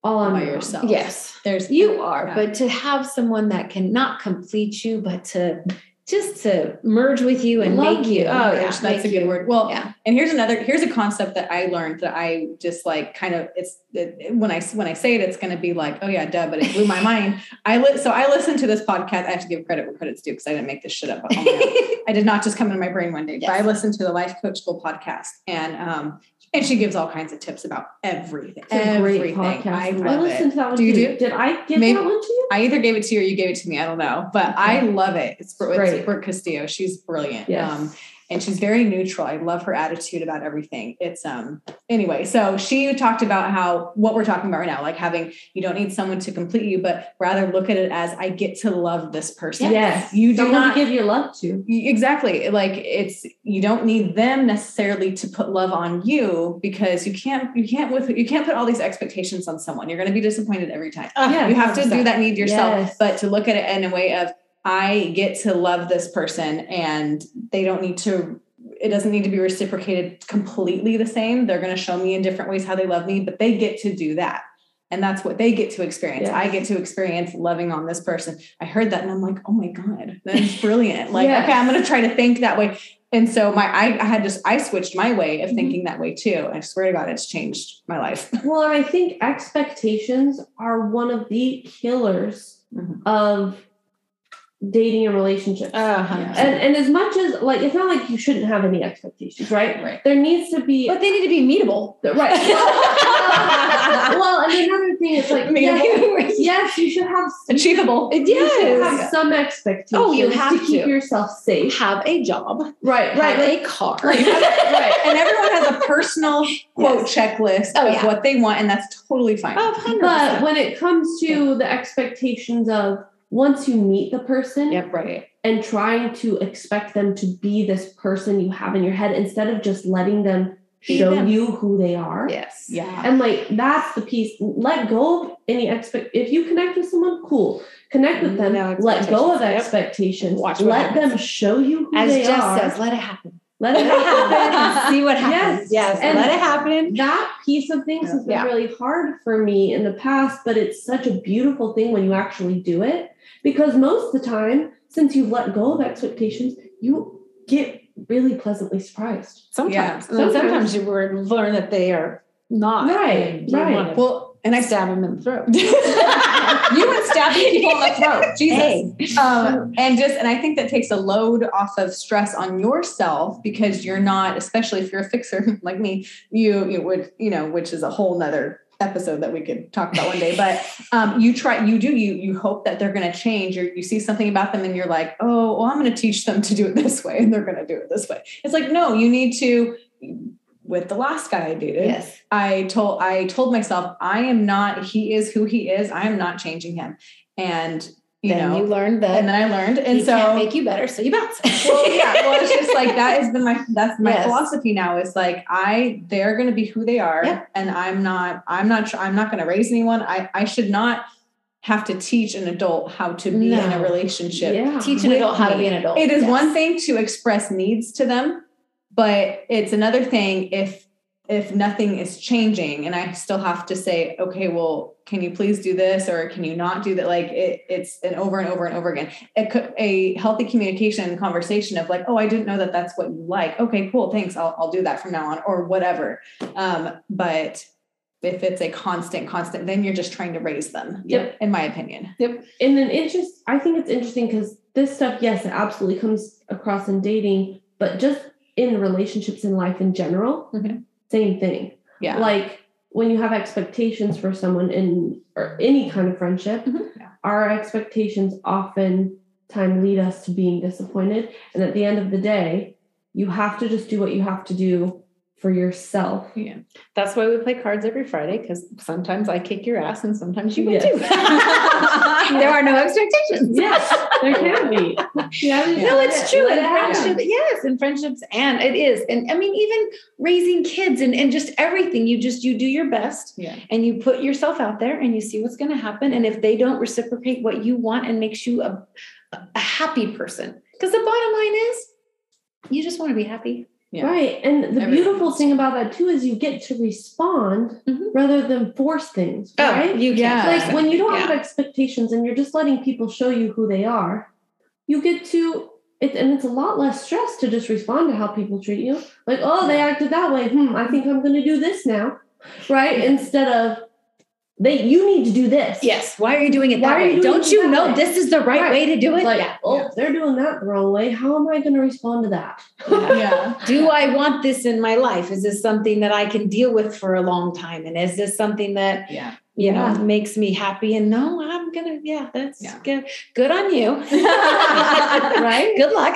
[0.04, 0.56] all on by your own.
[0.56, 0.90] yourself.
[0.90, 2.28] Yes, There's you are.
[2.28, 2.36] Yeah.
[2.36, 5.64] But to have someone that can not complete you, but to
[6.08, 8.22] just to merge with you and Love make you.
[8.22, 8.26] you.
[8.28, 9.46] Oh, yeah, That's a good you- word.
[9.48, 9.92] Well, Yeah.
[10.06, 13.50] and here's another here's a concept that I learned that I just like kind of
[13.58, 16.26] it's it, when I when I say it it's going to be like oh yeah
[16.26, 17.40] duh but it blew my mind.
[17.66, 19.26] I li- so I listened to this podcast.
[19.26, 21.24] I have to give credit where credit's due because I didn't make this shit up.
[21.26, 21.98] on my own.
[22.08, 24.14] I did not just come into my brain one day, but I listened to the
[24.14, 26.22] Life Coach School podcast and um
[26.58, 28.64] and she gives all kinds of tips about everything.
[28.70, 29.36] It's a great everything.
[29.38, 29.68] podcast.
[29.74, 30.50] I I love listened it.
[30.52, 31.08] to that one Do you too.
[31.14, 31.18] do?
[31.18, 32.48] Did I give Maybe- that one to you?
[32.52, 33.80] I either gave it to you or you gave it to me.
[33.80, 35.38] I don't know, but I love it.
[35.40, 36.06] It's, it's.
[36.06, 36.68] Brooke Castillo.
[36.68, 37.50] She's brilliant.
[37.50, 37.72] Yes.
[37.72, 37.92] Um,
[38.30, 39.26] and she's very neutral.
[39.26, 40.96] I love her attitude about everything.
[41.00, 42.26] It's um anyway.
[42.26, 45.76] So she talked about how what we're talking about right now, like having you don't
[45.76, 49.12] need someone to complete you, but rather look at it as I get to love
[49.12, 49.72] this person.
[49.72, 50.14] Yes.
[50.14, 51.64] You do Someone not to give your love to.
[51.68, 52.50] Exactly.
[52.50, 57.56] Like it's you don't need them necessarily to put love on you because you can't
[57.56, 59.88] you can't with you can't put all these expectations on someone.
[59.90, 61.10] You're going to be disappointed every time.
[61.16, 61.48] Ah, Yeah.
[61.48, 62.96] you have to do that need yourself, Yes.
[63.00, 64.32] but to look at it in a way of
[64.68, 68.42] I get to love this person and they don't need to
[68.80, 71.48] it doesn't need to be reciprocated completely the same.
[71.48, 73.80] They're going to show me in different ways how they love me, but they get
[73.82, 74.44] to do that.
[74.92, 76.28] And that's what they get to experience.
[76.28, 76.34] Yes.
[76.34, 78.38] I get to experience loving on this person.
[78.62, 81.12] I heard that and I'm like, oh my God, that is brilliant.
[81.12, 81.44] Like, Yes.
[81.44, 82.78] okay, I'm going to try to think that way.
[83.12, 85.56] And so my, I, I had just, I switched my way of Mhm.
[85.56, 86.50] thinking that way too.
[86.54, 88.30] I swear to God, it's changed my life.
[88.46, 93.02] Well, I think expectations are one of the killers Mhm.
[93.06, 93.66] of
[94.72, 95.72] dating and relationships.
[95.74, 96.36] Uh, 100%.
[96.36, 99.82] and and as much as like it's not like you shouldn't have any expectations, right?
[99.84, 100.04] Right.
[100.04, 101.98] There needs to be but they need to be meetable.
[102.16, 102.34] right.
[104.18, 108.10] well, and another thing is like yes, yes, you should have Achievable.
[108.14, 109.12] you should have Yes.
[109.12, 109.94] some expectations.
[109.94, 110.90] Oh, you have to keep to.
[110.90, 111.78] yourself safe.
[111.78, 112.62] Have a job.
[112.82, 113.38] Right, right.
[113.38, 114.00] Have like- a car.
[114.04, 114.94] like, right.
[115.06, 116.46] and everyone has a personal
[116.76, 118.06] quote checklist Oh, of yeah.
[118.06, 119.56] what they want, and that's totally fine.
[119.58, 120.02] Oh, 100%.
[120.02, 123.00] But when it comes to the expectations of
[123.30, 124.94] once you meet the person Yep.
[124.94, 125.26] Right.
[125.44, 129.48] and trying to expect them to be this person you have in your head instead
[129.50, 130.58] of just letting them
[130.88, 131.28] Be show them.
[131.28, 132.28] you who they are.
[132.30, 132.66] Yes.
[132.70, 133.02] Yeah.
[133.06, 134.34] And like that's the piece.
[134.40, 136.10] Let go of any expect.
[136.14, 137.64] If you connect with someone, cool.
[137.92, 138.54] Connect with mm, them.
[138.54, 139.42] No let go of expectations.
[139.42, 139.60] Yep.
[139.62, 140.40] expectations.
[140.40, 142.60] Watch what let them show you who As they Jeff are.
[142.60, 143.40] says, let it happen.
[143.60, 144.32] Let Let it it happen.
[144.52, 144.92] happen.
[144.94, 145.72] See what happens.
[145.72, 145.96] Yes.
[145.96, 146.00] Yes.
[146.02, 146.94] And- let it happen.
[146.96, 148.44] that piece of things has been Yeah.
[148.44, 152.14] really hard for me in the past, but it's such a beautiful thing when you
[152.14, 153.12] actually do it.
[153.44, 158.80] Because most of the time, since you've let go of expectations, you get really pleasantly
[158.80, 159.48] surprised.
[159.52, 160.08] Sometimes.
[160.08, 160.34] And Sometimes.
[160.34, 162.88] sometimes you learn that they are not.
[162.90, 163.98] Right, right.
[163.98, 165.46] Well, and I stab them in the throat.
[166.76, 168.38] you went stabbing people in the throat.
[168.38, 168.58] Jesus.
[168.58, 169.16] Hey.
[169.18, 173.42] Um, and just and I think that takes a load off of stress on yourself
[173.44, 177.50] because you're not, especially if you're a fixer like me, you you would, you know,
[177.50, 180.36] which is a whole nother episode that we could talk about one day.
[180.36, 183.64] But um, you try, you do, you you hope that they're going to change, or
[183.64, 186.42] you see something about them, and you're like, oh, well, I'm going to teach them
[186.42, 188.22] to do it this way, and they're going to do it this way.
[188.44, 189.78] It's like, no, you need to.
[190.68, 192.22] With the last guy I dated, Yes.
[192.32, 195.92] I told I told myself I am not he is who he is.
[195.92, 196.98] I am not changing him.
[197.38, 197.90] And
[198.24, 199.78] you then know, you learned that and then I learned.
[199.80, 201.40] And so make you better, so you bounce.
[201.66, 204.24] well, yeah, well, it's just like that has been my that's my Yes.
[204.26, 207.44] philosophy now is like I they're going to be who they are Yeah.
[207.56, 210.02] and I'm not I'm not I'm not going to raise anyone.
[210.02, 211.06] I I should not
[211.62, 214.56] have to teach an adult how to be in a relationship.
[214.56, 214.80] Yeah.
[214.80, 215.98] Teach an adult how to be an adult.
[215.98, 216.30] It is Yes.
[216.30, 218.44] one thing to express needs to them,
[218.98, 220.86] but it's another thing if
[221.30, 225.62] if nothing is changing and I still have to say, okay, well, can you please
[225.62, 227.08] do this or can you not do that?
[227.08, 229.12] Like it, it's an over and over and over again.
[229.36, 233.10] It could a healthy communication conversation of like, oh, I didn't know that that's what
[233.10, 233.60] you like.
[233.60, 234.38] Okay, cool, thanks.
[234.38, 236.22] I'll I'll do that from now on or whatever.
[236.56, 237.66] Um, but
[238.24, 241.04] if it's a constant, constant, then you're just trying to raise them.
[241.06, 241.38] Yep.
[241.40, 242.16] In my opinion.
[242.18, 246.42] yep And an interest, I think it's interesting because this stuff, yes, it absolutely comes
[246.50, 248.22] across in dating, but just
[248.58, 250.84] in relationships in life in general, Mhm.
[251.10, 251.72] same thing.
[252.02, 252.18] Yeah.
[252.18, 256.90] Like when you have expectations for someone in or any kind of friendship, Mhm.
[257.00, 257.10] Yeah.
[257.24, 259.16] our expectations often
[259.48, 261.30] time lead us to being disappointed.
[261.54, 262.76] And at the end of the day,
[263.14, 265.02] you have to just do what you have to do
[265.40, 266.28] for yourself.
[266.36, 266.56] yeah.
[266.96, 270.58] That's why we play cards every Friday because sometimes I kick your ass and sometimes
[270.58, 270.84] you will Yes.
[270.84, 270.98] too.
[272.40, 273.56] there are no expectations.
[273.56, 273.88] Yes,
[274.24, 274.98] there can be.
[275.42, 276.48] Yeah, No, it's true.
[276.48, 279.02] In friendship, yes, in friendships, and it is.
[279.10, 282.90] And I mean, even raising kids and, and just everything, you just you do your
[282.90, 283.56] best Yeah.
[283.70, 286.14] and you put yourself out there and you see what's going to happen.
[286.14, 288.88] And if they don't reciprocate what you want and makes you a,
[289.34, 291.86] a happy person, because the bottom line is
[292.72, 293.68] you just want to be happy.
[293.92, 294.06] Yeah.
[294.06, 294.40] Right.
[294.44, 298.10] And the Everyone beautiful thing about that too is you get to respond Mhm.
[298.14, 299.54] rather than force things.
[299.58, 299.96] Right?
[299.96, 300.44] you Yeah.
[300.44, 300.66] can't.
[300.66, 301.20] like when you don't Yeah.
[301.22, 304.30] have expectations and you're just letting people show you who they are,
[304.88, 305.70] you get to
[306.02, 309.00] it and it's a lot less stress to just respond to how people treat you.
[309.26, 310.50] Like, oh, they acted that way.
[310.50, 312.18] Hmm, I think I'm gonna do this now.
[312.70, 313.04] Right?
[313.04, 313.84] Instead of
[314.60, 315.84] they you need to do this.
[315.84, 316.18] Yes.
[316.18, 317.22] Why are you doing it Why that are you way?
[317.22, 317.94] doing Don't it you that know way?
[317.94, 318.72] this is the right, Right.
[318.72, 319.24] way to do it?
[319.24, 319.58] Like, yeah.
[319.64, 319.88] oh, Yeah.
[319.96, 321.12] they're doing that the wrong way.
[321.12, 322.62] How am I gonna respond to that?
[322.90, 323.54] Yeah.
[323.68, 325.30] do I want this in my life?
[325.32, 327.86] Is this something that I can deal with for a long time?
[327.86, 329.34] And is this something that, Yeah.
[329.58, 329.94] You Yeah.
[329.94, 330.96] know, makes me happy?
[330.96, 332.78] And no, I'm gonna, yeah, that's Yeah.
[332.84, 333.06] good.
[333.34, 333.92] Good on you.
[335.48, 335.74] Right?
[335.78, 336.16] Good luck.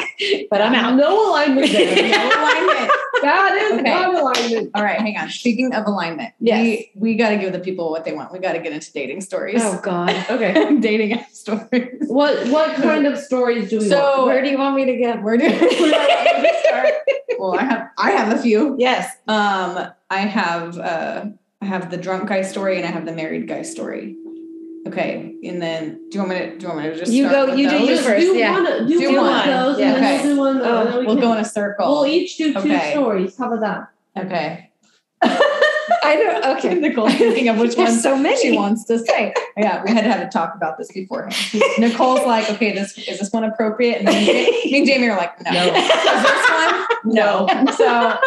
[0.50, 0.96] But I'm out.
[0.96, 1.96] No alignment there.
[2.12, 2.92] No alignment.
[3.22, 3.82] That is Okay.
[3.84, 4.72] not alignment.
[4.76, 5.30] All right, hang on.
[5.30, 6.62] Speaking of alignment, Yes.
[6.64, 8.32] we we got to give the people what they want.
[8.32, 9.62] We got to get into dating stories.
[9.64, 10.10] Oh God.
[10.30, 10.78] Okay.
[10.80, 12.08] dating stories.
[12.08, 14.26] What what kind of stories do we So- want?
[14.28, 16.94] Where do you want me to get Where do where do I to start?
[17.40, 18.76] Well, I have I have a few.
[18.78, 19.06] Yes.
[19.28, 21.26] Um, I have uh,
[21.62, 24.16] I have the drunk guy story and I have the married guy story.
[24.88, 27.30] Okay, and then do you want me to do you want me to just You
[27.30, 27.88] start go- with you do those?
[27.88, 28.54] yours Just first, do yeah.
[28.54, 29.50] one, of- do, Do one, one.
[29.50, 29.86] of those, Yeah.
[29.96, 30.22] and Okay.
[30.26, 30.62] we'll do one.
[30.64, 31.92] Oh, and then we We'll can- go in a circle.
[31.92, 32.92] We'll each do two Okay.
[32.92, 33.38] stories.
[33.38, 34.24] How about that?
[34.26, 34.72] okay.
[36.04, 36.58] I don't.
[36.58, 36.74] Okay.
[36.76, 38.42] Nicole's thinking of which one so many.
[38.42, 39.34] she wants to say.
[39.56, 41.36] Yeah, we had to have a talk about this beforehand.
[41.78, 44.00] Nicole's like, okay, this is this one appropriate?
[44.00, 44.34] And then me
[44.66, 45.52] me and Jamie are like, no.
[45.52, 45.76] No.
[45.76, 46.86] Is this one?
[47.14, 47.48] No.
[47.78, 48.18] So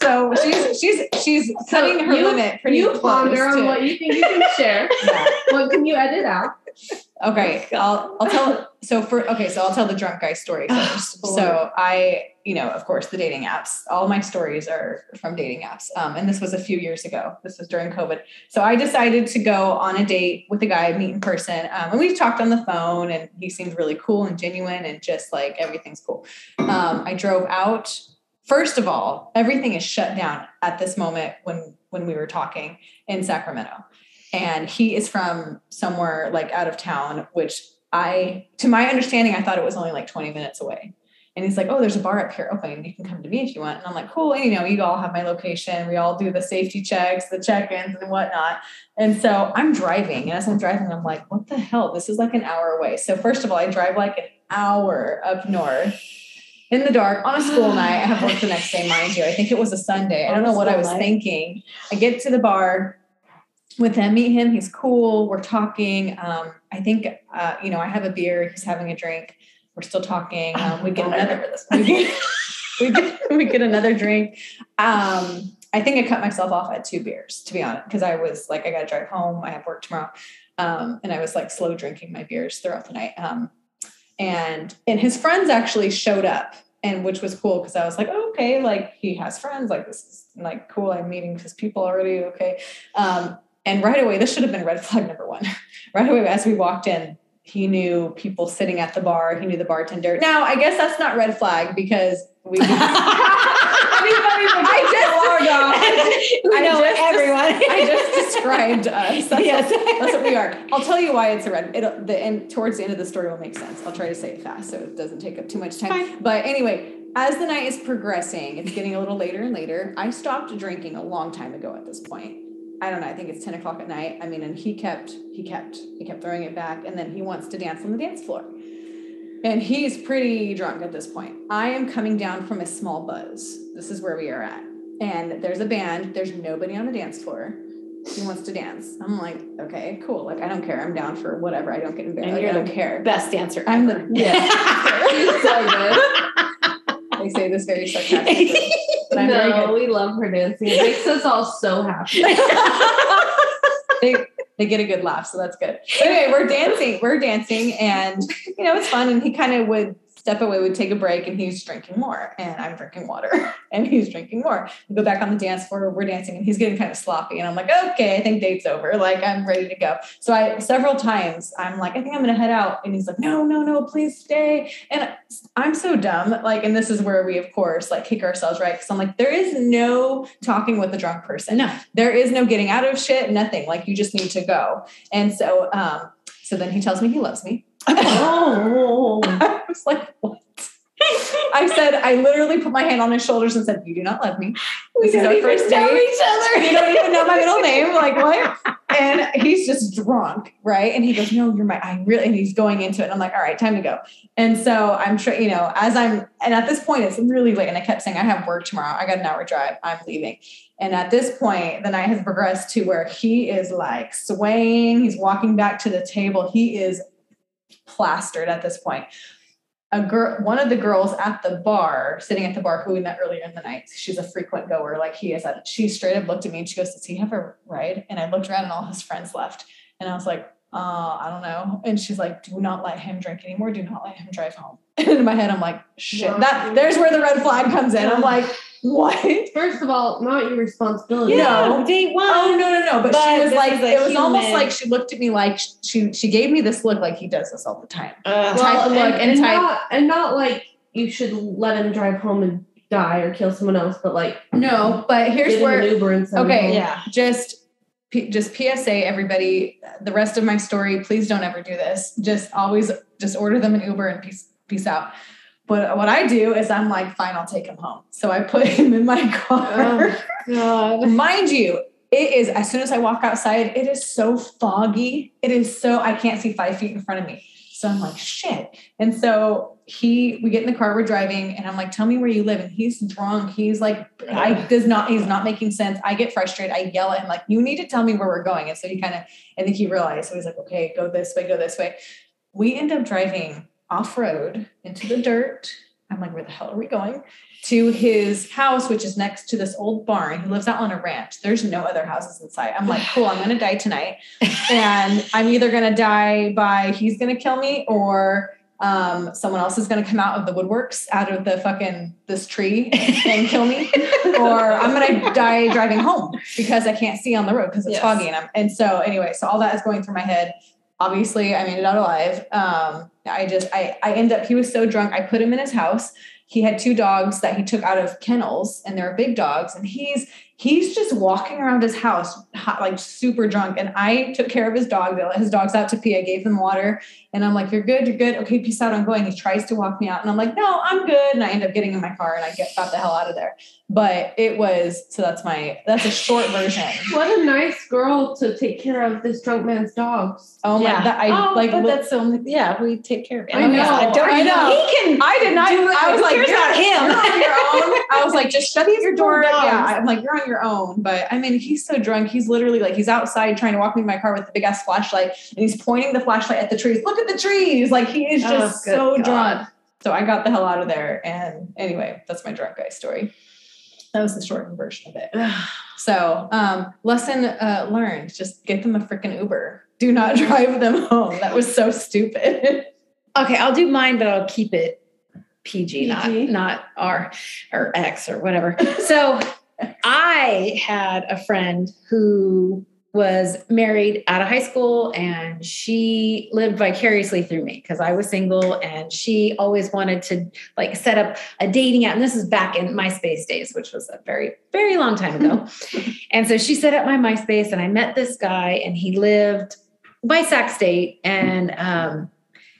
[0.00, 4.14] so she's she's she's cutting her you- limit pretty you ponder on what you think
[4.14, 4.88] you can share.
[5.04, 5.26] Yeah.
[5.50, 6.50] what can you edit out?
[7.24, 8.70] Okay, I'll I'll tell.
[8.82, 11.22] So for okay, so I'll tell the drunk guy story Oh, first.
[11.24, 11.36] Lord.
[11.38, 13.82] so I, you know, of course, the dating apps.
[13.88, 15.88] All my stories are from dating apps.
[15.96, 17.36] Um, and this was a few years ago.
[17.44, 18.20] This was during COVID.
[18.48, 21.92] So I decided to go on a date with a guy, meet in person, um,
[21.92, 25.32] and we talked on the phone, and he seemed really cool and genuine, and just
[25.32, 26.26] like everything's cool.
[26.58, 27.98] Um, I drove out.
[28.44, 32.78] First of all, everything is shut down at this moment when when we were talking
[33.06, 33.72] in Sacramento
[34.32, 37.62] and he is from somewhere like out of town which
[37.94, 40.94] I, to my understanding, I thought it was only like 20 minutes away.
[41.36, 42.84] And he's like, oh, there's a bar up here open.
[42.84, 43.78] You can come to me if you want.
[43.78, 44.34] And I'm like, cool.
[44.34, 45.88] And, you know, you all have my location.
[45.88, 48.58] We all do the safety checks, the check-ins and whatnot.
[48.96, 50.24] And so I'm driving.
[50.24, 51.92] And as I'm driving, I'm like, what the hell?
[51.92, 52.96] This is like an hour away.
[52.96, 56.00] So first of all, I drive like an hour up north
[56.74, 58.02] in the dark on a school night.
[58.02, 59.24] I have work the next day, mind you.
[59.24, 60.26] I think it was a Sunday.
[60.26, 61.62] I don't know what I was thinking.
[61.90, 62.98] I get to the bar
[63.78, 64.52] with him, meet him.
[64.52, 65.28] He's cool.
[65.28, 66.18] We're talking.
[66.20, 68.48] Um, I think, uh, you know, I have a beer.
[68.48, 69.36] He's having a drink.
[69.74, 70.58] We're still talking.
[70.60, 71.54] Um, we get another.
[71.70, 72.20] We get,
[72.80, 74.38] we get, we get another drink.
[74.78, 78.16] Um, I think I cut myself off at two beers, to be honest, because I
[78.16, 79.44] was like, I got to drive home.
[79.44, 80.10] I have work tomorrow,
[80.58, 83.12] um, and I was like slow drinking my beers throughout the night.
[83.16, 83.50] Um,
[84.18, 86.54] and and his friends actually showed up,
[86.84, 89.70] and which was cool because I was like, oh, okay, like he has friends.
[89.70, 90.92] Like this is like cool.
[90.92, 92.24] I'm meeting his people already.
[92.24, 92.60] Okay.
[92.94, 95.44] Um, and right away, this should have been red flag number one.
[95.94, 99.40] right away, as we walked in, he knew people sitting at the bar.
[99.40, 100.18] He knew the bartender.
[100.18, 102.58] Now, I guess that's not red flag because we.
[102.60, 105.13] I just, we know I just,
[106.96, 107.38] everyone.
[107.70, 109.28] I just described us.
[109.28, 109.70] That's, Yes.
[110.00, 110.56] that's what we are.
[110.72, 111.74] I'll tell you why it's a red.
[111.74, 113.84] It'll, the end towards the end of the story will make sense.
[113.86, 115.90] I'll try to say it fast so it doesn't take up too much time.
[115.90, 116.22] Fine.
[116.22, 119.94] But anyway, as the night is progressing, it's getting a little later and later.
[119.96, 122.38] I stopped drinking a long time ago at this point.
[122.82, 123.06] I don't know.
[123.08, 124.18] I think it's ten o'clock at night.
[124.20, 127.22] I mean, and he kept, he kept, he kept throwing it back, and then he
[127.22, 128.44] wants to dance on the dance floor.
[129.44, 131.36] And he's pretty drunk at this point.
[131.50, 133.58] I am coming down from a small buzz.
[133.74, 134.64] This is where we are at.
[135.00, 137.54] And there's a band, there's nobody on the dance floor.
[138.14, 138.86] He wants to dance.
[139.00, 140.24] I'm like, okay, cool.
[140.26, 140.80] Like, I don't care.
[140.80, 141.72] I'm down for whatever.
[141.72, 142.26] I don't get embarrassed.
[142.28, 143.02] And Like, you're I don't the care.
[143.02, 143.64] Best dancer.
[143.66, 144.06] I'm ever.
[144.06, 145.08] the yeah.
[145.08, 145.98] She's so good.
[147.12, 148.70] I say this very sarcastically.
[149.08, 149.74] But I'm very no, good.
[149.74, 150.68] we love her dancing.
[150.68, 152.22] It makes us all so happy.
[154.02, 154.26] they
[154.58, 155.78] they get a good laugh, so that's good.
[155.98, 158.22] But anyway, we're dancing, we're dancing, and
[158.58, 159.08] you know it's fun.
[159.08, 162.32] And he kind of would step away, would take a break, and he's drinking more,
[162.38, 164.70] and I'm drinking water, and he's drinking more.
[164.88, 167.38] We go back on the dance floor, we're dancing, and he's getting kind of sloppy,
[167.38, 169.98] and I'm like, okay, I think date's over, like I'm ready to go.
[170.20, 173.18] So I several times I'm like, I think I'm gonna head out, and he's like,
[173.18, 174.72] no, no, no, please stay.
[174.90, 175.12] And
[175.56, 178.72] I'm so dumb, like, and this is where we of course like kick ourselves right
[178.72, 181.70] because I'm like, there is no talking with a drunk person No.
[181.92, 183.66] there is no getting out of shit, nothing.
[183.66, 184.86] Like you just need to go.
[185.12, 186.10] And so, um,
[186.42, 187.66] so then he tells me he loves me.
[187.88, 189.20] oh.
[189.74, 190.38] Was like, what?
[191.52, 194.22] I said, I literally put my hand on his shoulders and said, You do not
[194.24, 194.54] love me.
[194.98, 196.08] We This is don't our first know date.
[196.08, 196.64] each other.
[196.64, 197.94] You don't even know my middle name.
[197.94, 198.76] Like, what?
[198.96, 200.94] And he's just drunk, right?
[200.94, 203.06] And he goes, No, you're my, I really, and he's going into it.
[203.06, 203.98] And I'm like, All right, time to go.
[204.36, 207.66] And so I'm sure, you know, as I'm, and at this point, it's really late.
[207.68, 208.96] And I kept saying, I have work tomorrow.
[208.96, 209.78] I got an hour drive.
[209.82, 210.38] I'm leaving.
[210.78, 215.02] And at this point, the night has progressed to where he is like swaying.
[215.02, 216.48] He's walking back to the table.
[216.52, 217.02] He is
[217.86, 219.06] plastered at this point.
[219.94, 223.00] A girl, one of the girls at the bar, sitting at the bar, who we
[223.00, 225.44] met earlier in the night, she's a frequent goer, like he is.
[225.44, 228.04] At, she straight up looked at me and she goes, "Does he have a ride?"
[228.10, 229.66] And I looked around and all his friends left,
[230.00, 233.20] and I was like, uh, "I don't know." And she's like, "Do not let him
[233.20, 233.70] drink anymore.
[233.70, 236.96] Do not let him drive home." And in my head, I'm like, "Shit!" That there's
[236.96, 238.04] where the red flag comes in.
[238.04, 238.46] I'm like,
[238.84, 241.34] "What?" First of all, not your responsibility.
[241.34, 241.68] Yeah.
[241.68, 242.26] No, date one.
[242.28, 243.02] Oh no no no!
[243.02, 245.58] But, But she was like, is it was almost like she looked at me like
[245.82, 248.12] she she gave me this look like he does this all the time.
[248.24, 248.56] Ugh.
[248.56, 251.76] type Well, of and, look and and type- not and not like you should let
[251.84, 255.80] him drive home and die or kill someone else, but like No, but here's where
[255.80, 256.74] an Uber and Okay.
[256.74, 257.00] yeah.
[257.10, 257.56] just
[258.10, 262.52] P- just PSA everybody the rest of my story please don't ever do this just
[262.52, 265.10] always just order them an Uber and peace peace out
[265.66, 268.02] but what I do is I'm like fine I'll take him home.
[268.10, 270.16] So I put him in my car.
[270.48, 271.08] Oh, God.
[271.08, 275.34] mind you it is as soon as I walk outside it is so foggy.
[275.42, 277.44] It is so I can't see five feet in front of me.
[277.72, 278.76] So I'm like shit.
[278.98, 282.18] And so he we get in the car we're driving and I'm like tell me
[282.18, 282.60] where you live.
[282.60, 283.52] And he's drunk.
[283.52, 285.98] He's like I does not he's not making sense.
[286.04, 286.74] I get frustrated.
[286.74, 288.68] I yell at him like you need to tell me where we're going.
[288.68, 289.22] And so he kind of
[289.58, 290.28] I think he realized.
[290.28, 291.96] So he's like okay go this way go this way.
[292.52, 295.70] We end up driving off road into the dirt.
[296.10, 297.22] I'm like where the hell are we going?
[297.64, 300.42] To his house which is next to this old barn.
[300.42, 301.40] He lives out on a ranch.
[301.40, 302.74] There's no other houses in sight.
[302.78, 304.18] I'm like cool I'm gonna die tonight.
[304.70, 309.88] And I'm either gonna die by he's gonna kill me or um, someone else is
[309.88, 313.90] gonna come out of the woodworks out of the fucking this tree and kill me,
[314.38, 317.94] or I'm gonna die driving home because I can't see on the road because it's
[317.94, 318.02] Yes.
[318.02, 320.52] foggy and I'm and so anyway, so all that is going through my head.
[321.00, 322.46] Obviously, I made it out alive.
[322.52, 325.12] Um, I just I I end up he was so drunk.
[325.12, 326.12] I put him in his house.
[326.46, 329.74] He had two dogs that he took out of kennels, and they're big dogs.
[329.74, 333.76] And he's He's just walking around his house, hot, like super drunk.
[333.76, 335.16] And I took care of his dog.
[335.16, 336.16] They let His dog's out to pee.
[336.16, 337.02] I gave them water.
[337.32, 338.06] And I'm like, You're good.
[338.06, 338.36] You're good.
[338.36, 338.94] Okay, peace out.
[338.94, 339.24] I'm going.
[339.24, 340.20] He tries to walk me out.
[340.20, 341.34] And I'm like, No, I'm good.
[341.34, 343.28] And I end up getting in my car and I get got the hell out
[343.28, 343.56] of there.
[343.90, 346.82] But it was, so that's my, that's a short version.
[347.12, 350.58] What a nice girl to take care of this drunk man's dogs.
[350.64, 351.04] Oh my, Yeah.
[351.04, 352.82] that, I oh, like, but li- that's only yeah.
[352.82, 353.54] We take care of it.
[353.54, 354.70] I know, I, don't, I know.
[354.70, 355.22] He can.
[355.22, 355.68] I did not.
[355.68, 355.96] do it.
[356.02, 357.10] I was like, cares you're, about him?
[357.10, 358.02] you're on your own.
[358.10, 359.42] I was like, just shut your door.
[359.44, 361.02] Yeah, I'm like, you're on your own.
[361.02, 362.30] But I mean, he's so drunk.
[362.30, 364.62] He's literally like, he's outside trying to walk me to my car with the big
[364.64, 367.04] ass flashlight, and he's pointing the flashlight at the trees.
[367.04, 367.90] Look at the trees.
[367.90, 369.24] Like he is Oh, just good so God.
[369.24, 369.68] drunk.
[370.02, 371.24] So I got the hell out of there.
[371.26, 373.32] And anyway, that's my drunk guy story.
[374.14, 375.54] That was the shortened version of it.
[375.96, 379.84] So, um, lesson uh, learned: just get them a freaking Uber.
[379.98, 381.38] Do not drive them home.
[381.40, 382.86] That was so stupid.
[383.36, 385.04] Okay, I'll do mine, but I'll keep it
[385.64, 387.32] PG, not not R
[387.72, 388.76] or X or whatever.
[389.00, 389.40] So
[390.04, 397.44] I had a friend who was married out of high school and she lived vicariously
[397.44, 401.68] through me because I was single and she always wanted to like set up a
[401.70, 402.14] dating app.
[402.14, 405.66] And this is back in MySpace days, which was a very, very long time ago.
[406.32, 409.76] and so she set up my MySpace and I met this guy and he lived
[410.24, 411.20] by Sac State.
[411.22, 412.30] And um,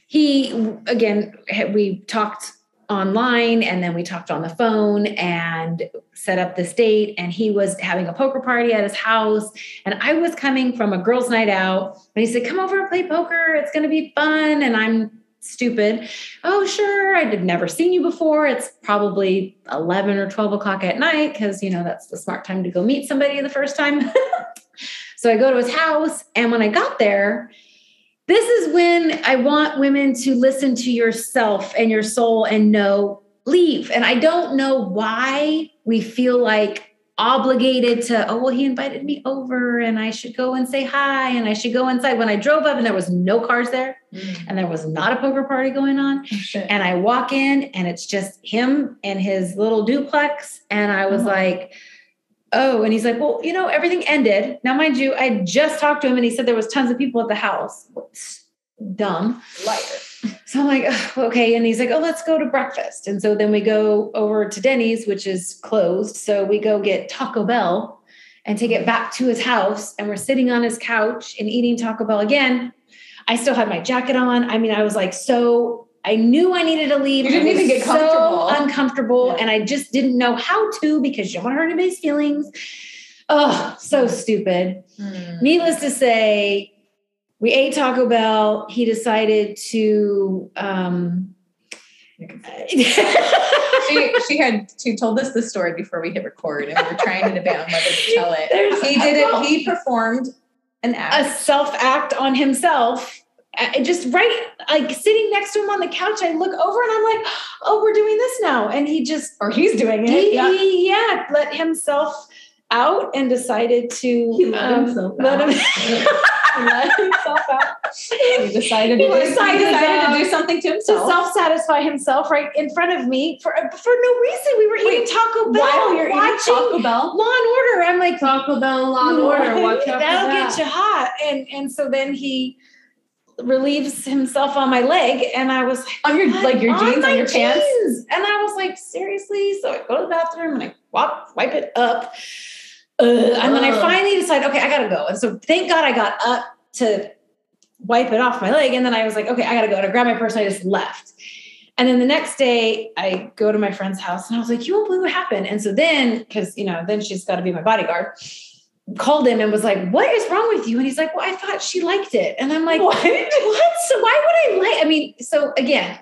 [0.08, 0.50] he,
[0.88, 1.38] again,
[1.72, 2.52] we talked
[2.88, 7.50] online and then we talked on the phone and set up this date and he
[7.50, 9.50] was having a poker party at his house
[9.84, 12.88] and i was coming from a girls night out and he said come over and
[12.88, 15.10] play poker it's going to be fun and i'm
[15.40, 16.08] stupid.
[16.42, 21.34] Oh sure i'd never seen you before it's probably 11 or 12 o'clock at night
[21.34, 24.10] because you know that's the smart time to go meet somebody the first time.
[25.16, 27.50] So i go to his house and when i got there
[28.26, 33.22] this is when I want women to listen to yourself and your soul and know
[33.46, 33.90] leave.
[33.90, 39.22] And I don't know why we feel like obligated to, oh, well, he invited me
[39.24, 42.18] over and I should go and say hi and I should go inside.
[42.18, 44.44] When I drove up and there was no cars there mm.
[44.48, 46.66] and there was not a poker party going on, oh, Shit.
[46.68, 50.60] and I walk in and it's just him and his little duplex.
[50.70, 51.26] And I was Oh.
[51.26, 51.72] like,
[52.54, 54.58] oh, and he's like, well, you know, everything ended.
[54.64, 56.98] Now, mind you, I just talked to him and he said there was tons of
[56.98, 57.88] people at the house.
[58.94, 59.42] Dumb.
[59.66, 59.78] Liar.
[60.46, 61.54] So I'm like, "Ugh, okay.
[61.54, 63.06] And he's like, oh, let's go to breakfast.
[63.08, 66.16] And so then we go over to Denny's, which is closed.
[66.16, 68.00] So we go get Taco Bell
[68.46, 69.94] and take it back to his house.
[69.98, 72.72] And we're sitting on his couch and eating Taco Bell again.
[73.28, 74.48] I still had my jacket on.
[74.50, 77.24] I mean, I was like, so I knew I needed to leave.
[77.24, 78.48] You didn't even get comfortable.
[78.50, 79.26] so uncomfortable.
[79.28, 79.36] Yeah.
[79.40, 82.50] And I just didn't know how to because you don't want to hurt anybody's feelings.
[83.30, 84.84] Oh, so stupid.
[85.40, 86.72] Needless to say,
[87.40, 88.66] we ate Taco Bell.
[88.68, 90.50] He decided to.
[90.56, 91.34] Um,
[92.68, 96.98] she she had she told us the story before we hit record, and we were
[97.02, 98.48] trying to debate on whether to tell it.
[98.50, 99.46] There's- He did it.
[99.46, 100.28] He performed
[100.82, 103.20] an a self act on himself.
[103.82, 107.04] Just right, like sitting next to him on the couch, I look over and I'm
[107.04, 107.32] like,
[107.62, 110.10] "Oh, we're doing this now." And he just or he's doing it.
[110.10, 110.50] he, yeah.
[110.50, 112.28] he yeah let himself
[112.70, 115.52] out and decided to He let um, himself let out.
[115.52, 116.06] him-
[116.66, 117.74] let himself out.
[118.10, 121.82] He decided, He to, do- he decided, decided to do something to himself to self-satisfy
[121.82, 124.52] himself right in front of me for for no reason.
[124.58, 127.82] We were eating Taco Bell While you're watching Taco Bell, Law and Order.
[127.90, 129.60] I'm like, Taco Bell Law and Order.
[129.62, 130.48] Watch That'll that.
[130.50, 131.10] get you hot.
[131.22, 132.56] And and so then he
[133.42, 137.12] relieves himself on my leg, and I was like, on your like your jeans my
[137.12, 137.64] on your pants.
[137.64, 138.06] jeans.
[138.10, 139.58] And I was like, seriously?
[139.60, 142.14] So I go to the bathroom and I wipe, wipe it up.
[143.00, 145.06] Uh, and then I finally decide, okay, I gotta go.
[145.06, 147.10] And so thank God I got up to
[147.80, 148.72] wipe it off my leg.
[148.72, 149.76] And then I was like, okay, I gotta go.
[149.76, 151.12] And I grabbed my purse and I just left.
[151.76, 154.66] And then the next day I go to my friend's house and I was like,
[154.66, 155.48] you won't believe what happened.
[155.48, 158.14] And so then, because you know, then she's got to be my bodyguard,
[158.98, 160.76] called him and was like, what is wrong with you?
[160.78, 162.36] And he's like, well, I thought she liked it.
[162.38, 162.96] And I'm like, What?
[162.96, 163.72] what?
[163.88, 164.84] So why would I like?
[164.84, 165.98] I mean, so again,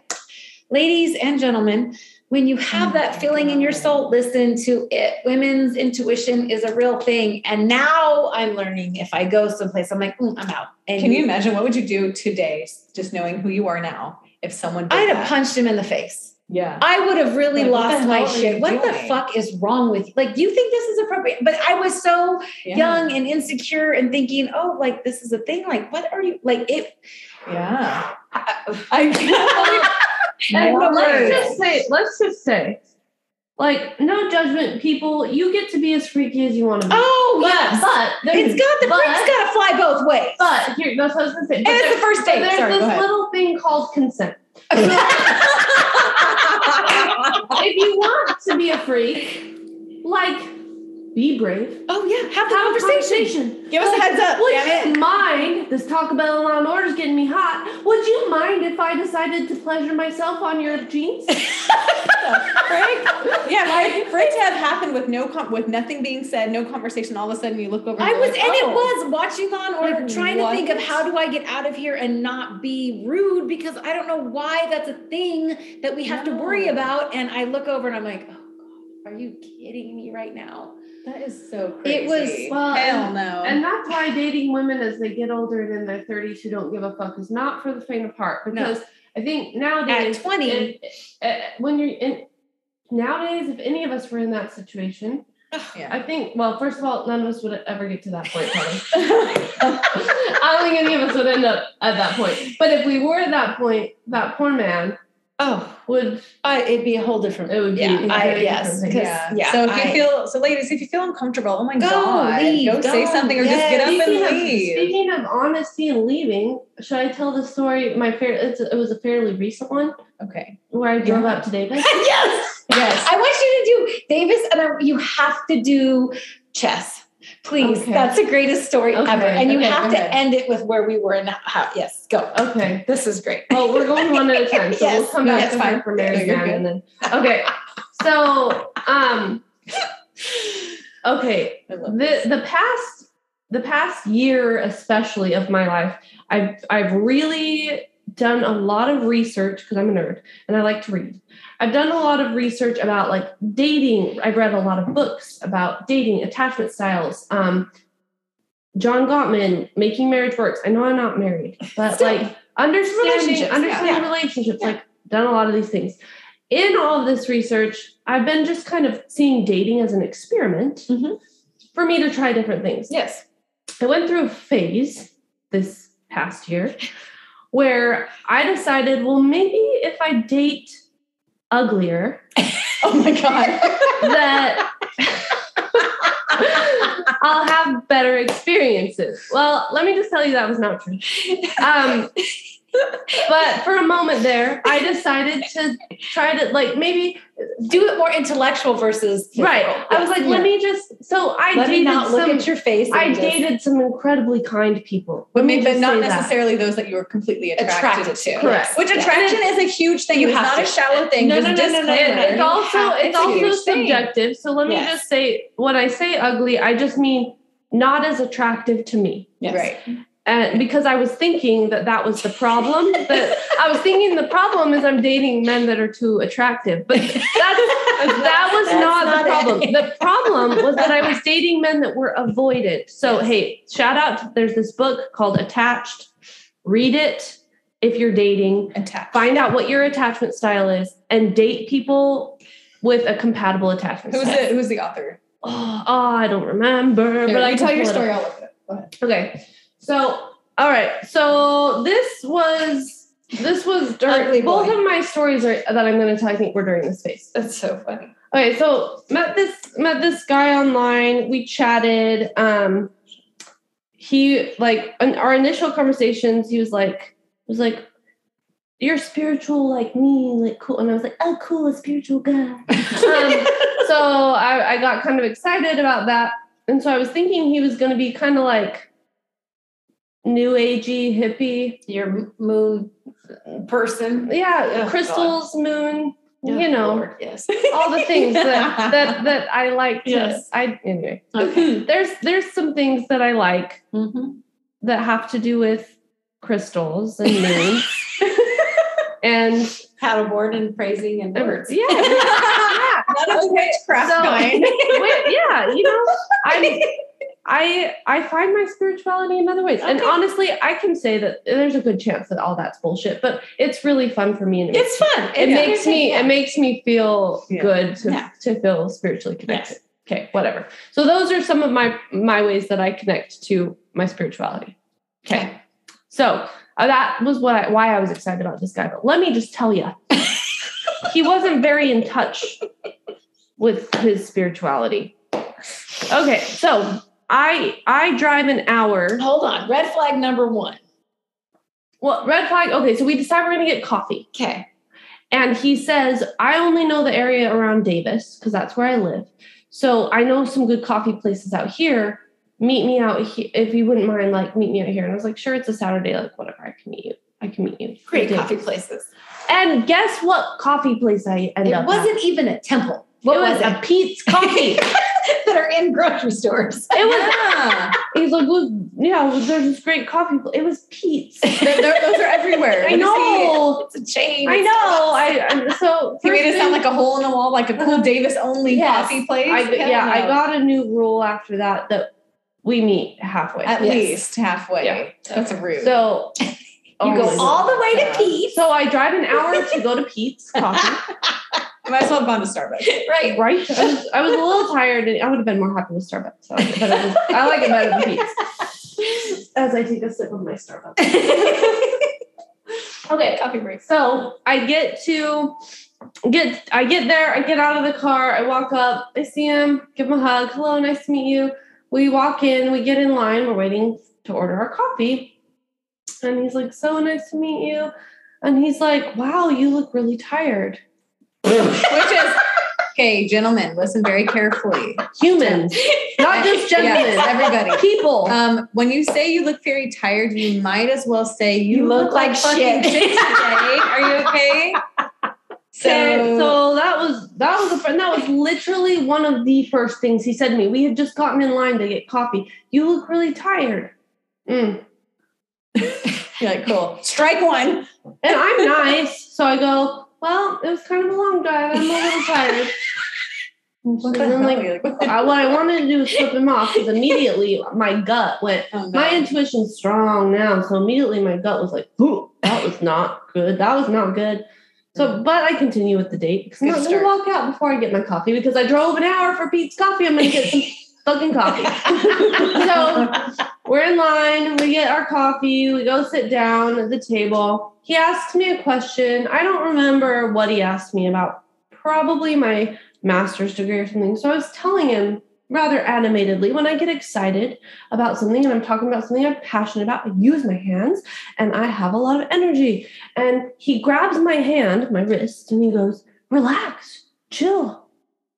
[0.71, 1.97] ladies and gentlemen,
[2.29, 5.17] when you have that feeling in your soul, listen to it.
[5.27, 7.45] Women's intuition is a real thing.
[7.45, 10.69] And now I'm learning if I go someplace, I'm like, "Mm, I'm out.
[10.89, 14.21] And Can you imagine what would you do today, just knowing who you are now,
[14.41, 15.17] if someone did I'd that?
[15.17, 16.32] have punched him in the face.
[16.49, 16.79] Yeah.
[16.83, 18.61] I would have really Like, lost my shit.
[18.61, 20.13] What the fuck is wrong with you?
[20.17, 21.39] Like, do you think this is appropriate?
[21.43, 22.77] But I was so yeah.
[22.77, 25.67] young and insecure and thinking, oh, like this is a thing.
[25.67, 26.71] Like, what are you like?
[26.71, 26.95] It.
[27.49, 28.15] Yeah.
[28.33, 29.99] I, I
[30.55, 32.81] And let's just say, let's just say,
[33.59, 35.25] like, no judgment, people.
[35.25, 36.95] You get to be as freaky as you want to be.
[36.97, 37.81] oh but, yes,
[38.25, 40.35] but it's got the but- freak's got to fly both ways.
[40.39, 41.57] but here, that's what I was gonna say.
[41.57, 42.41] and But it's the first date.
[42.41, 44.37] there's Sorry, this little thing called consent.
[47.65, 49.59] if you want to be a freak,
[50.05, 50.62] like
[51.15, 51.83] be brave.
[51.89, 53.43] Oh yeah, have the Have a conversation.
[53.43, 53.71] conversation.
[53.71, 54.99] Give us a heads up, Would damn you it.
[54.99, 57.83] mind this Taco Bell Law and Order is getting me hot?
[57.85, 61.27] Would you mind if I decided to pleasure myself on your jeans?
[62.71, 63.47] Right?
[63.51, 66.65] Yeah, like for it to have happened with no com- with nothing being said, no
[66.65, 68.01] conversation, all of a sudden you look over.
[68.01, 68.71] And I was, like, and it oh.
[68.73, 71.77] was watching on Order, Like, trying to think of how do I get out of
[71.77, 76.05] here and not be rude because I don't know why that's a thing that we
[76.05, 77.15] have to worry about.
[77.15, 78.42] And I look over and I'm like, oh
[79.07, 80.75] are you kidding me right now?
[81.05, 81.99] That is so crazy.
[81.99, 83.43] It was- well, hell and- no.
[83.45, 86.73] And that's why dating women as they get older and in their 30s who don't
[86.73, 88.45] give a fuck is not for the faint of heart.
[88.45, 88.83] Because
[89.17, 90.85] I think nowadays, At 20, it-
[91.21, 92.27] uh, when you're in,
[92.91, 95.25] nowadays, if any of us were in that situation,
[95.77, 95.89] yeah.
[95.91, 98.49] I think, well, first of all, none of us would ever get to that point.
[98.55, 102.57] I don't think any of us would end up at that point.
[102.59, 104.97] But if we were at that point, that poor man
[105.39, 107.53] oh, would, I, it'd be a whole different.
[107.53, 108.91] it would be Yeah, I- yes, different thing.
[108.93, 109.35] because- yeah.
[109.35, 111.89] yeah, So if you I- feel so, ladies, if you feel uncomfortable, oh my Go,
[111.89, 113.89] god, leave, go say something or just get up.
[113.89, 114.73] And of, leave.
[114.73, 117.95] speaking of honesty and leaving, should I tell the story?
[117.97, 120.59] My fair, it's, it was a fairly recent one okay.
[120.69, 121.35] where I drove Yeah.
[121.37, 121.79] out to Davis.
[121.85, 123.07] yes, Yes.
[123.11, 126.13] I want you to do Davis, and I, you have to do
[126.55, 127.02] chess.
[127.45, 127.93] Please, Okay.
[127.93, 130.85] that's the greatest story Okay, ever, and you okay, have to end it with where
[130.87, 131.69] we were in how.
[131.75, 132.33] Yes, go.
[132.39, 132.85] Okay.
[132.87, 133.45] This is great.
[133.51, 135.75] Well, we're going one at a time, so we'll come back to fine.
[135.75, 136.83] her for married man, and then
[137.13, 137.45] okay.
[138.03, 139.43] So, um,
[141.05, 143.07] okay, the the past
[143.51, 145.95] the past year especially of my life
[146.31, 147.83] i've i've really
[148.15, 151.21] done a lot of research because i'm a nerd and i like to read
[151.63, 155.39] i've done a lot of research about like dating i've read a lot of books
[155.43, 157.71] about dating attachment styles um
[158.77, 162.15] john gottman making marriage works i know i'm not married but Still.
[162.15, 163.55] like understanding Relationships, yeah.
[163.55, 165.97] understanding relationships like done a lot of these things
[166.51, 170.87] in all of this research i've been just kind of seeing dating as an experiment
[170.91, 171.19] Mhm.
[171.75, 173.27] for me to try different things Yes.
[173.81, 175.11] I went through a phase
[175.51, 176.77] this past year
[177.51, 180.71] where I decided, well, maybe if I date
[181.53, 182.21] uglier,
[182.85, 183.47] Oh my god.
[184.11, 184.73] that
[187.23, 189.25] I'll have better experiences.
[189.33, 190.99] Well, let me just tell you that was not true.
[191.63, 192.11] Um,
[193.29, 197.19] but for a moment there, I decided to try to like maybe
[197.71, 199.67] Do it more intellectual versus right.
[199.91, 200.29] I was like, Yes.
[200.31, 202.31] let me just so I Let me dated not look some.
[202.39, 202.89] at your face.
[202.93, 205.29] I just- dated some incredibly kind people.
[205.35, 206.09] But Let me maybe just not say that.
[206.17, 208.33] necessarily those that you were completely attracted, Attracted to.
[208.35, 208.79] to, Correct.
[208.79, 209.01] Which Yeah.
[209.01, 210.21] attraction is a huge thing.
[210.21, 210.63] You it's have not to.
[210.63, 211.29] a shallow thing.
[211.29, 212.17] No, no, no, no, no, no, disclaimer.
[212.17, 212.23] no.
[212.29, 213.87] It's also it's it's also huge thing.
[213.89, 214.37] subjective.
[214.37, 214.93] So let me Yes.
[214.93, 217.35] just say when I say ugly, I just mean
[217.73, 219.29] not as attractive to me.
[219.41, 219.55] Yes.
[219.55, 219.79] Right.
[220.25, 224.29] And because I was thinking that that was the problem, that I was thinking the
[224.29, 226.87] problem is I'm dating men that are too attractive.
[226.87, 229.63] But that was That's not, not the problem.
[229.63, 229.73] it.
[229.73, 232.89] The problem was that I was dating men that were avoided.
[232.89, 233.27] So Yes.
[233.27, 234.19] hey, shout out!
[234.19, 236.09] To, there's this book called Attached.
[236.65, 237.39] Read it
[237.81, 238.73] if you're dating.
[238.77, 239.13] Attached.
[239.13, 242.39] Find out what your attachment style is, and date people
[242.83, 244.49] with a compatible attachment Who's style.
[244.49, 245.21] the Who's the author?
[245.43, 248.11] Oh, I don't remember, Here, but I you can tell your story.
[248.11, 248.53] I'll look it up.
[248.69, 248.97] Go ahead.
[249.03, 249.47] Okay,
[249.83, 255.55] so all right, so this was this was during Ugly both of my stories are,
[255.55, 256.29] that I'm going to tell.
[256.29, 257.31] I think were during this phase.
[257.35, 258.15] That's so funny.
[258.35, 261.31] Okay, so met this met this guy online.
[261.31, 262.31] We chatted.
[262.37, 262.91] Um,
[263.97, 266.49] he like in our initial conversations.
[266.49, 267.17] He was like,
[267.47, 267.89] was like,
[268.79, 272.33] "You're spiritual like me, like cool," and I was like, "Oh, cool, a spiritual guy."
[272.69, 273.47] um,
[273.89, 276.35] so I, I got kind of excited about that,
[276.69, 278.92] and so I was thinking he was going to be kind of like
[280.25, 282.91] new agey hippie, Your moon
[283.69, 284.29] person.
[284.33, 286.15] yeah, Oh, crystals, moon,
[286.45, 287.47] Oh, you know, Lord, yes.
[287.73, 290.05] all the things that that that I like.
[290.05, 290.49] To, Yes.
[290.53, 291.23] I anyway.
[291.35, 291.79] Okay.
[291.87, 294.39] There's there's some things that I like Mhm.
[294.83, 295.97] that have to do with
[296.41, 297.87] crystals and moons
[299.23, 299.55] and
[300.03, 301.71] Paddleboard and praising and words.
[301.71, 303.03] yeah, yeah.
[303.29, 304.23] None of witchcraft So-
[305.31, 306.05] yeah, you know,
[306.45, 306.59] I
[307.45, 309.81] I I find my spirituality in other ways.
[309.83, 313.43] And honestly, I can say that there's a good chance that all that's bullshit, but
[313.59, 315.31] it's really fun for me and it It's fun.
[315.35, 315.55] it Yeah.
[315.57, 317.63] makes me it makes me feel Yeah.
[317.63, 318.29] good to, Yeah.
[318.43, 319.79] to feel spiritually connected.
[320.07, 320.67] Okay, whatever.
[320.93, 324.77] So those are some of my my ways that I connect to my spirituality.
[325.27, 325.61] Okay.
[326.11, 328.87] So uh, that was what I, why I was excited about this guy.
[328.89, 329.91] But let me just tell you,
[331.13, 332.59] he wasn't very in touch
[333.59, 335.17] with his spirituality.
[336.13, 337.01] Okay, so
[337.33, 339.17] I I drive an hour.
[339.19, 339.69] Hold on.
[339.69, 340.79] Red flag number one.
[342.01, 342.71] Well, red flag.
[342.71, 344.67] Okay, so we decide we're gonna get coffee, Okay.
[345.31, 349.27] and he says, "I only know the area around Davis because that's where I live.
[349.71, 352.21] So I know some good coffee places out here.
[352.59, 354.31] Meet me out here if you wouldn't mind.
[354.33, 355.05] Like meet me out here.
[355.05, 356.15] And I was like, sure, it's a Saturday.
[356.15, 357.15] Like whatever, I can meet you.
[357.41, 357.97] I can meet you.
[358.07, 359.05] Great coffee places.
[359.49, 361.85] And guess what coffee place I ended It up?
[361.85, 362.25] It wasn't At?
[362.25, 363.07] even a temple.
[363.23, 363.77] What it was, was it?
[363.77, 364.75] a Pete's Coffee.
[365.47, 366.87] that are in grocery stores.
[366.91, 367.35] it was.
[367.55, 367.93] Yeah.
[368.15, 370.37] He's like, well, yeah, well, there's this great coffee.
[370.53, 371.41] It was Pete's.
[371.61, 372.85] They're- they're- those are everywhere.
[372.89, 373.81] I know.
[373.87, 374.49] It's a chain.
[374.49, 374.71] I know.
[375.15, 377.75] I I- so He made it sound like a hole in the wall, like a
[377.75, 379.03] cool Davis only Yes.
[379.03, 379.47] coffee place.
[379.49, 382.17] I, Hell yeah, I got a new rule after that that
[382.65, 383.65] we meet halfway.
[383.65, 383.95] at Yes.
[383.95, 384.85] least halfway.
[384.85, 385.11] Yeah.
[385.29, 385.83] That's rude.
[385.85, 386.49] So You
[387.01, 388.17] oh go all the way to Yeah.
[388.17, 388.55] Pete's.
[388.57, 390.97] So I drive an hour to go to Pete's Coffee.
[391.85, 392.87] I might as well have gone to Starbucks.
[393.09, 393.39] Right.
[393.39, 393.71] Right?
[393.71, 396.09] I was, I was a little tired, and I would have been more happy with
[396.09, 396.33] Starbucks.
[396.41, 399.53] So, but it was, I like it better than Pete's.
[399.57, 400.99] As I take a sip of my Starbucks.
[403.11, 403.83] Okay, Coffee break.
[403.83, 405.55] so I get to
[406.31, 409.45] get I get there, I get out of the car, I walk up, I see
[409.47, 410.51] him, give him a hug.
[410.53, 411.53] Hello, nice to meet you.
[411.91, 415.39] We walk in, we get in line, we're waiting to order our coffee.
[416.23, 417.91] And he's like, So nice to meet you.
[418.43, 420.79] And he's like, Wow, you look really tired.
[421.45, 422.35] Which is
[422.93, 424.97] okay, gentlemen, listen very carefully.
[425.21, 425.77] Humans,
[426.21, 427.81] not just gentlemen, Yes, everybody.
[427.81, 428.27] people.
[428.29, 431.87] Um, when you say you look very tired, you might as well say you, You
[431.89, 432.93] look, look like, like fucking shit.
[432.93, 433.17] today.
[433.17, 434.75] Are you okay?
[435.75, 437.99] So, so that was that was a friend.
[437.99, 440.69] That was literally one of the first things he said to me.
[440.69, 442.53] We had just gotten in line to get coffee.
[442.71, 443.91] You look really tired.
[444.49, 444.85] Mm.
[446.41, 446.99] Like, cool.
[447.03, 447.87] Strike one.
[448.25, 450.02] And I'm nice, so I go.
[450.23, 451.77] Well, it was kind of a long drive.
[451.77, 452.69] I'm a little tired.
[453.83, 454.85] What the then, like?
[455.09, 458.67] I, what I wanted to do was flip him off because immediately my gut went.
[458.73, 458.91] Oh, no.
[459.01, 463.59] My intuition's strong now, so immediately my gut was like, "Ooh, that was not good.
[463.59, 464.45] That was not good."
[464.95, 465.25] So, mm.
[465.25, 467.81] but I continue with the date because I'm not going to walk out before I
[467.81, 470.07] get my coffee because I drove an hour for Pete's Coffee.
[470.07, 470.63] I'm going to get some
[471.05, 471.65] fucking coffee.
[472.67, 474.57] so we're in line.
[474.57, 475.73] We get our coffee.
[475.73, 477.75] We go sit down at the table.
[477.83, 479.27] He asked me a question.
[479.29, 481.45] I don't remember what he asked me about.
[481.71, 484.17] Probably my master's degree or something.
[484.17, 485.23] So I was telling him
[485.53, 487.59] rather animatedly when I get excited
[487.91, 491.03] about something and I'm talking about something I'm passionate about, I use my hands
[491.39, 492.89] and I have a lot of energy.
[493.17, 497.82] And he grabs my hand, my wrist, and he goes, Relax, chill.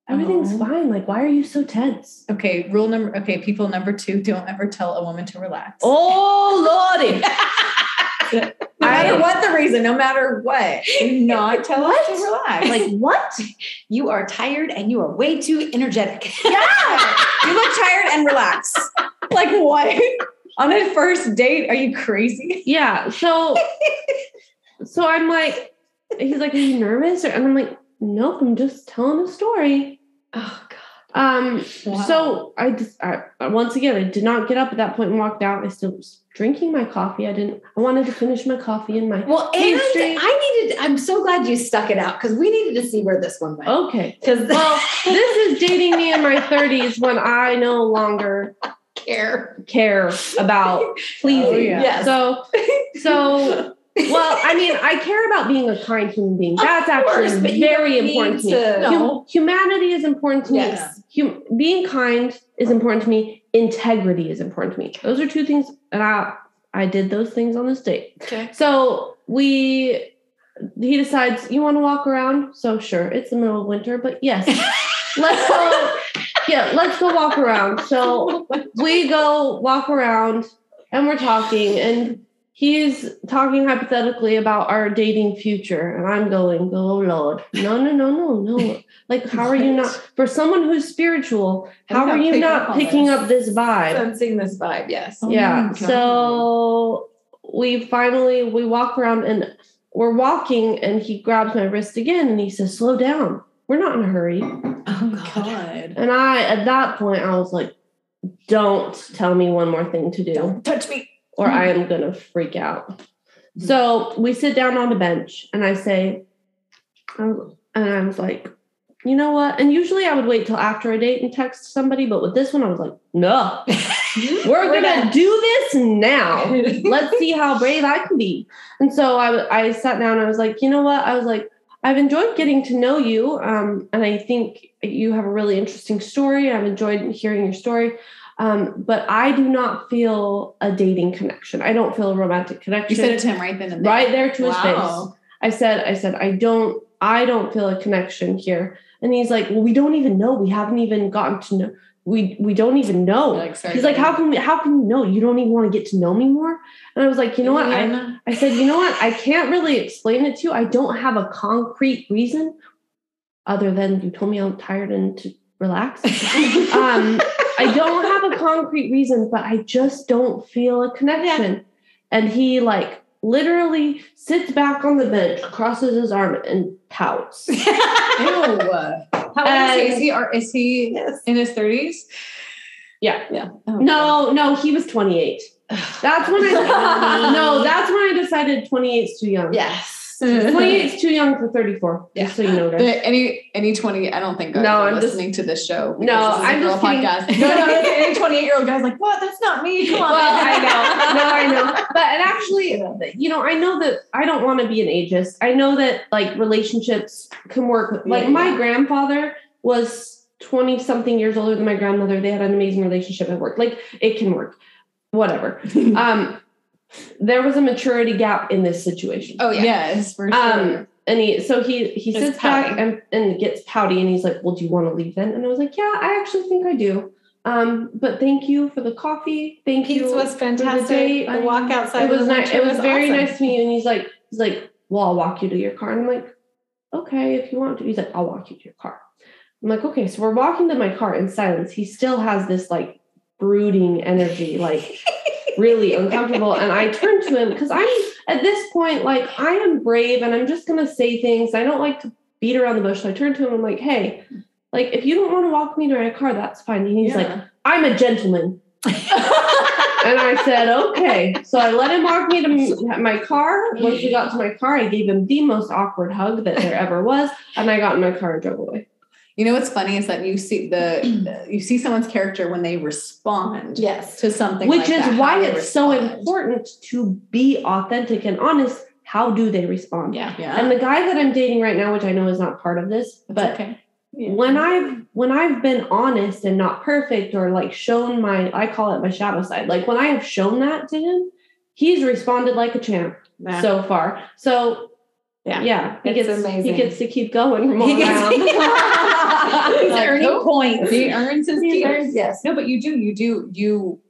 [0.08, 0.58] Everything's Oh.
[0.58, 0.90] fine.
[0.90, 2.24] Like, why are you so tense?
[2.30, 5.78] Okay, rule number okay, people number two, don't ever tell a woman to relax.
[5.82, 7.20] Oh lordy.
[8.32, 12.68] no matter I- what the reason, no matter what, not tell us to relax.
[12.68, 13.40] Like what?
[13.88, 16.24] You are tired and you are way too energetic.
[16.44, 16.50] yeah,
[17.46, 18.74] you look tired and relax.
[19.30, 20.02] Like what?
[20.58, 21.68] On a first date?
[21.70, 22.62] Are you crazy?
[22.66, 23.08] Yeah.
[23.10, 23.56] So
[24.84, 25.74] so I'm like,
[26.18, 27.24] he's like, Are you nervous?
[27.24, 30.00] Or, and I'm like, Nope, I'm just telling a story.
[30.34, 30.78] Oh God.
[31.16, 32.02] Um, Wow.
[32.02, 35.10] so I just I, I- once again I did not get up at that point
[35.10, 35.64] and walked out.
[35.64, 37.28] I still was drinking my coffee.
[37.28, 40.16] I didn't I wanted to finish my coffee in my Well, and Pastry.
[40.18, 40.78] I needed.
[40.80, 43.56] I'm so glad you stuck it out because we needed to see where this one
[43.56, 43.70] went.
[43.70, 44.18] Okay.
[44.20, 48.56] Because Well, this is dating me in my 30s when I no longer
[48.96, 49.62] care.
[49.68, 50.10] care
[50.40, 51.44] about pleasing.
[51.54, 51.80] Oh, yeah.
[51.80, 52.04] Yes.
[52.06, 52.42] So
[53.00, 56.56] so well, I mean, I care about being a kind human being.
[56.56, 58.50] That's actually very important to me.
[58.50, 59.24] No.
[59.28, 60.76] humanity is important to me.
[61.16, 63.44] Hum- being kind is important to me.
[63.52, 64.94] Integrity is important to me.
[65.02, 66.34] Those are two things, and I
[66.72, 68.14] I did those things on this date.
[68.22, 68.50] Okay.
[68.52, 70.10] So we
[70.80, 72.54] he decides you want to walk around.
[72.54, 74.46] So sure, it's the middle of winter, but yes,
[75.16, 75.98] let's go.
[76.48, 77.80] Yeah, let's go walk around.
[77.82, 80.46] So we go walk around
[80.92, 82.24] and we're talking and
[82.56, 87.44] he's talking hypothetically about our dating future and i'm going oh lord.
[87.52, 88.80] No no no no no.
[89.08, 92.76] Like how are you not for someone who's spiritual how are you picking not up
[92.76, 93.92] picking up this vibe?
[93.92, 94.88] Sensing this vibe.
[94.88, 95.18] Yes.
[95.20, 97.10] Oh yeah so
[97.52, 99.54] we finally we walk around and
[99.92, 103.42] we're walking and he grabs my wrist again and he says slow down.
[103.66, 104.40] We're not in a hurry.
[104.42, 105.94] Oh God.
[105.96, 107.74] and i at that point i was like
[108.46, 110.34] don't tell me one more thing to do.
[110.34, 111.10] Don't touch me.
[111.36, 113.00] Or I am going to freak out.
[113.58, 116.24] So we sit down on a bench and I say,
[117.18, 118.50] um, and I was like,
[119.04, 119.60] you know what?
[119.60, 122.52] And usually I would wait till after a date and text somebody, but with this
[122.52, 123.62] one, I was like, no,
[124.46, 125.10] we're going to done.
[125.10, 126.46] do this now.
[126.84, 128.46] Let's see how brave I can be.
[128.80, 131.04] And so I, I sat down and I was like, you know what?
[131.04, 131.50] I was like,
[131.82, 133.38] I've enjoyed getting to know you.
[133.40, 136.50] Um, and I think you have a really interesting story.
[136.50, 137.98] I've enjoyed hearing your story.
[138.38, 141.62] Um, but I do not feel a dating connection.
[141.62, 142.96] I don't feel a romantic connection.
[142.96, 143.92] You said it to him right then and there.
[143.92, 145.12] right there to his face.
[145.40, 148.78] I said, I said, I don't, I don't feel a connection here.
[149.02, 150.32] And he's like, well, we don't even know.
[150.34, 151.76] We haven't even gotten to know.
[152.06, 153.30] We we don't even know.
[153.30, 154.36] Like, he's like, how can we?
[154.36, 155.04] How can you know?
[155.04, 156.58] You don't even want to get to know me more.
[156.94, 157.66] And I was like, you know what?
[157.66, 158.94] I I said, you know what?
[159.02, 160.52] I can't really explain it to you.
[160.52, 162.58] I don't have a concrete reason,
[163.46, 166.04] other than you told me I'm tired and to relax.
[166.74, 167.20] um,
[167.58, 171.64] I don't have a concrete reason, but I just don't feel a connection.
[172.10, 177.48] And he like literally sits back on the bench, crosses his arm, and pouts.
[177.48, 177.56] Ew.
[179.36, 179.92] How old is he?
[179.92, 181.22] Is he, or is he Yes.
[181.26, 181.96] in his 30s?
[183.00, 183.24] Yeah.
[183.30, 183.48] Yeah.
[183.66, 185.40] Oh, No, no, he was 28.
[186.02, 189.52] That's when I no, that's when I decided 28 is too young.
[189.54, 189.93] Yes.
[190.18, 192.08] 28 is too young for 34.
[192.14, 192.24] Yeah.
[192.24, 192.78] Just so you know, that.
[192.78, 195.96] The- any any 20 I don't think No, I'm just- listening to this show.
[195.98, 197.00] No, this I'm girl just kidding.
[197.04, 197.40] podcast.
[197.40, 199.20] No, no, any 28 year old guy's like, what?
[199.20, 199.86] That's not me.
[199.88, 200.10] Come on.
[200.12, 201.14] Well, I know.
[201.14, 201.72] No, I know.
[201.92, 202.72] But and actually,
[203.16, 205.36] you know, I know that I don't want to be an ageist.
[205.42, 207.92] I know that like relationships can work.
[207.92, 208.56] With, like Yeah, my yeah.
[208.56, 212.20] grandfather was 20 something years older than my grandmother.
[212.20, 213.58] They had an amazing relationship at work.
[213.58, 214.56] Like it can work.
[215.12, 215.60] Whatever.
[215.96, 216.40] um
[217.20, 219.36] there was a maturity gap in this situation.
[219.40, 220.52] oh, yes, for sure.
[220.52, 224.24] Um, and he so he he It's sits back and, and gets pouty and he's
[224.24, 225.32] like, Well, do you want to leave then?
[225.32, 227.12] And I was like, Yeah, I actually think I do.
[227.44, 229.60] Um, but thank you for the coffee.
[229.66, 230.14] Thank Pizza you.
[230.14, 230.88] was for fantastic.
[230.88, 231.26] date.
[231.26, 232.46] The I- walk outside It was of the nice.
[232.52, 233.16] lunch It was very awesome.
[233.24, 233.62] nice to meet you.
[233.64, 235.92] And he's like, he's like, Well, I'll walk you to your car.
[235.92, 236.34] And I'm like,
[236.94, 237.84] Okay, if you want to.
[237.84, 238.98] He's like, I'll walk you to your car.
[239.62, 241.72] I'm like, okay, so we're walking to my car in silence.
[241.72, 243.00] He still has this like
[243.40, 244.98] brooding energy, like
[245.58, 246.54] really uncomfortable.
[246.54, 247.88] And I turn to him because I'm
[248.28, 251.54] at this point, like, I am brave and I'm just gonna say things.
[251.54, 253.02] I don't like to beat around the bush.
[253.02, 254.24] So I turn to him, I'm like, hey,
[254.72, 256.86] like, if you don't want to walk me to my car, that's fine.
[256.86, 257.30] And he's like,
[257.64, 258.60] I'm a gentleman.
[258.84, 261.34] And I said, okay.
[261.44, 263.72] So I let him walk me to my car.
[263.76, 266.74] Once we got to my car, I gave him the most awkward hug that there
[266.74, 267.30] ever was.
[267.56, 268.88] And I got in my car and drove away.
[269.36, 272.76] You know what's funny is that you see the you see someone's character when they
[272.76, 274.20] respond Yes.
[274.20, 278.84] to something, Which like is that, why it's so important to be authentic and honest.
[279.06, 280.14] How do they respond?
[280.14, 280.34] Yeah.
[280.38, 282.78] Yeah, And the guy that I'm dating right now, which I know is not part
[282.78, 283.78] of this, That's but okay.
[284.12, 288.94] when I've when I've been honest and not perfect or like shown my I call
[288.94, 289.68] it my shadow side.
[289.68, 291.30] Like when I have shown that to him,
[291.74, 293.60] he's responded like a champ Yeah.
[293.60, 294.22] so far.
[294.36, 294.90] So
[295.44, 295.60] Yeah.
[295.62, 296.64] yeah, he It's gets amazing.
[296.74, 298.32] he gets to keep going from He gets- around.
[299.80, 300.44] He's Like, earning nope.
[300.44, 300.90] points.
[300.90, 301.86] he earns his He keep.
[301.86, 302.42] earns- yes.
[302.44, 304.00] No, but you do, you do, you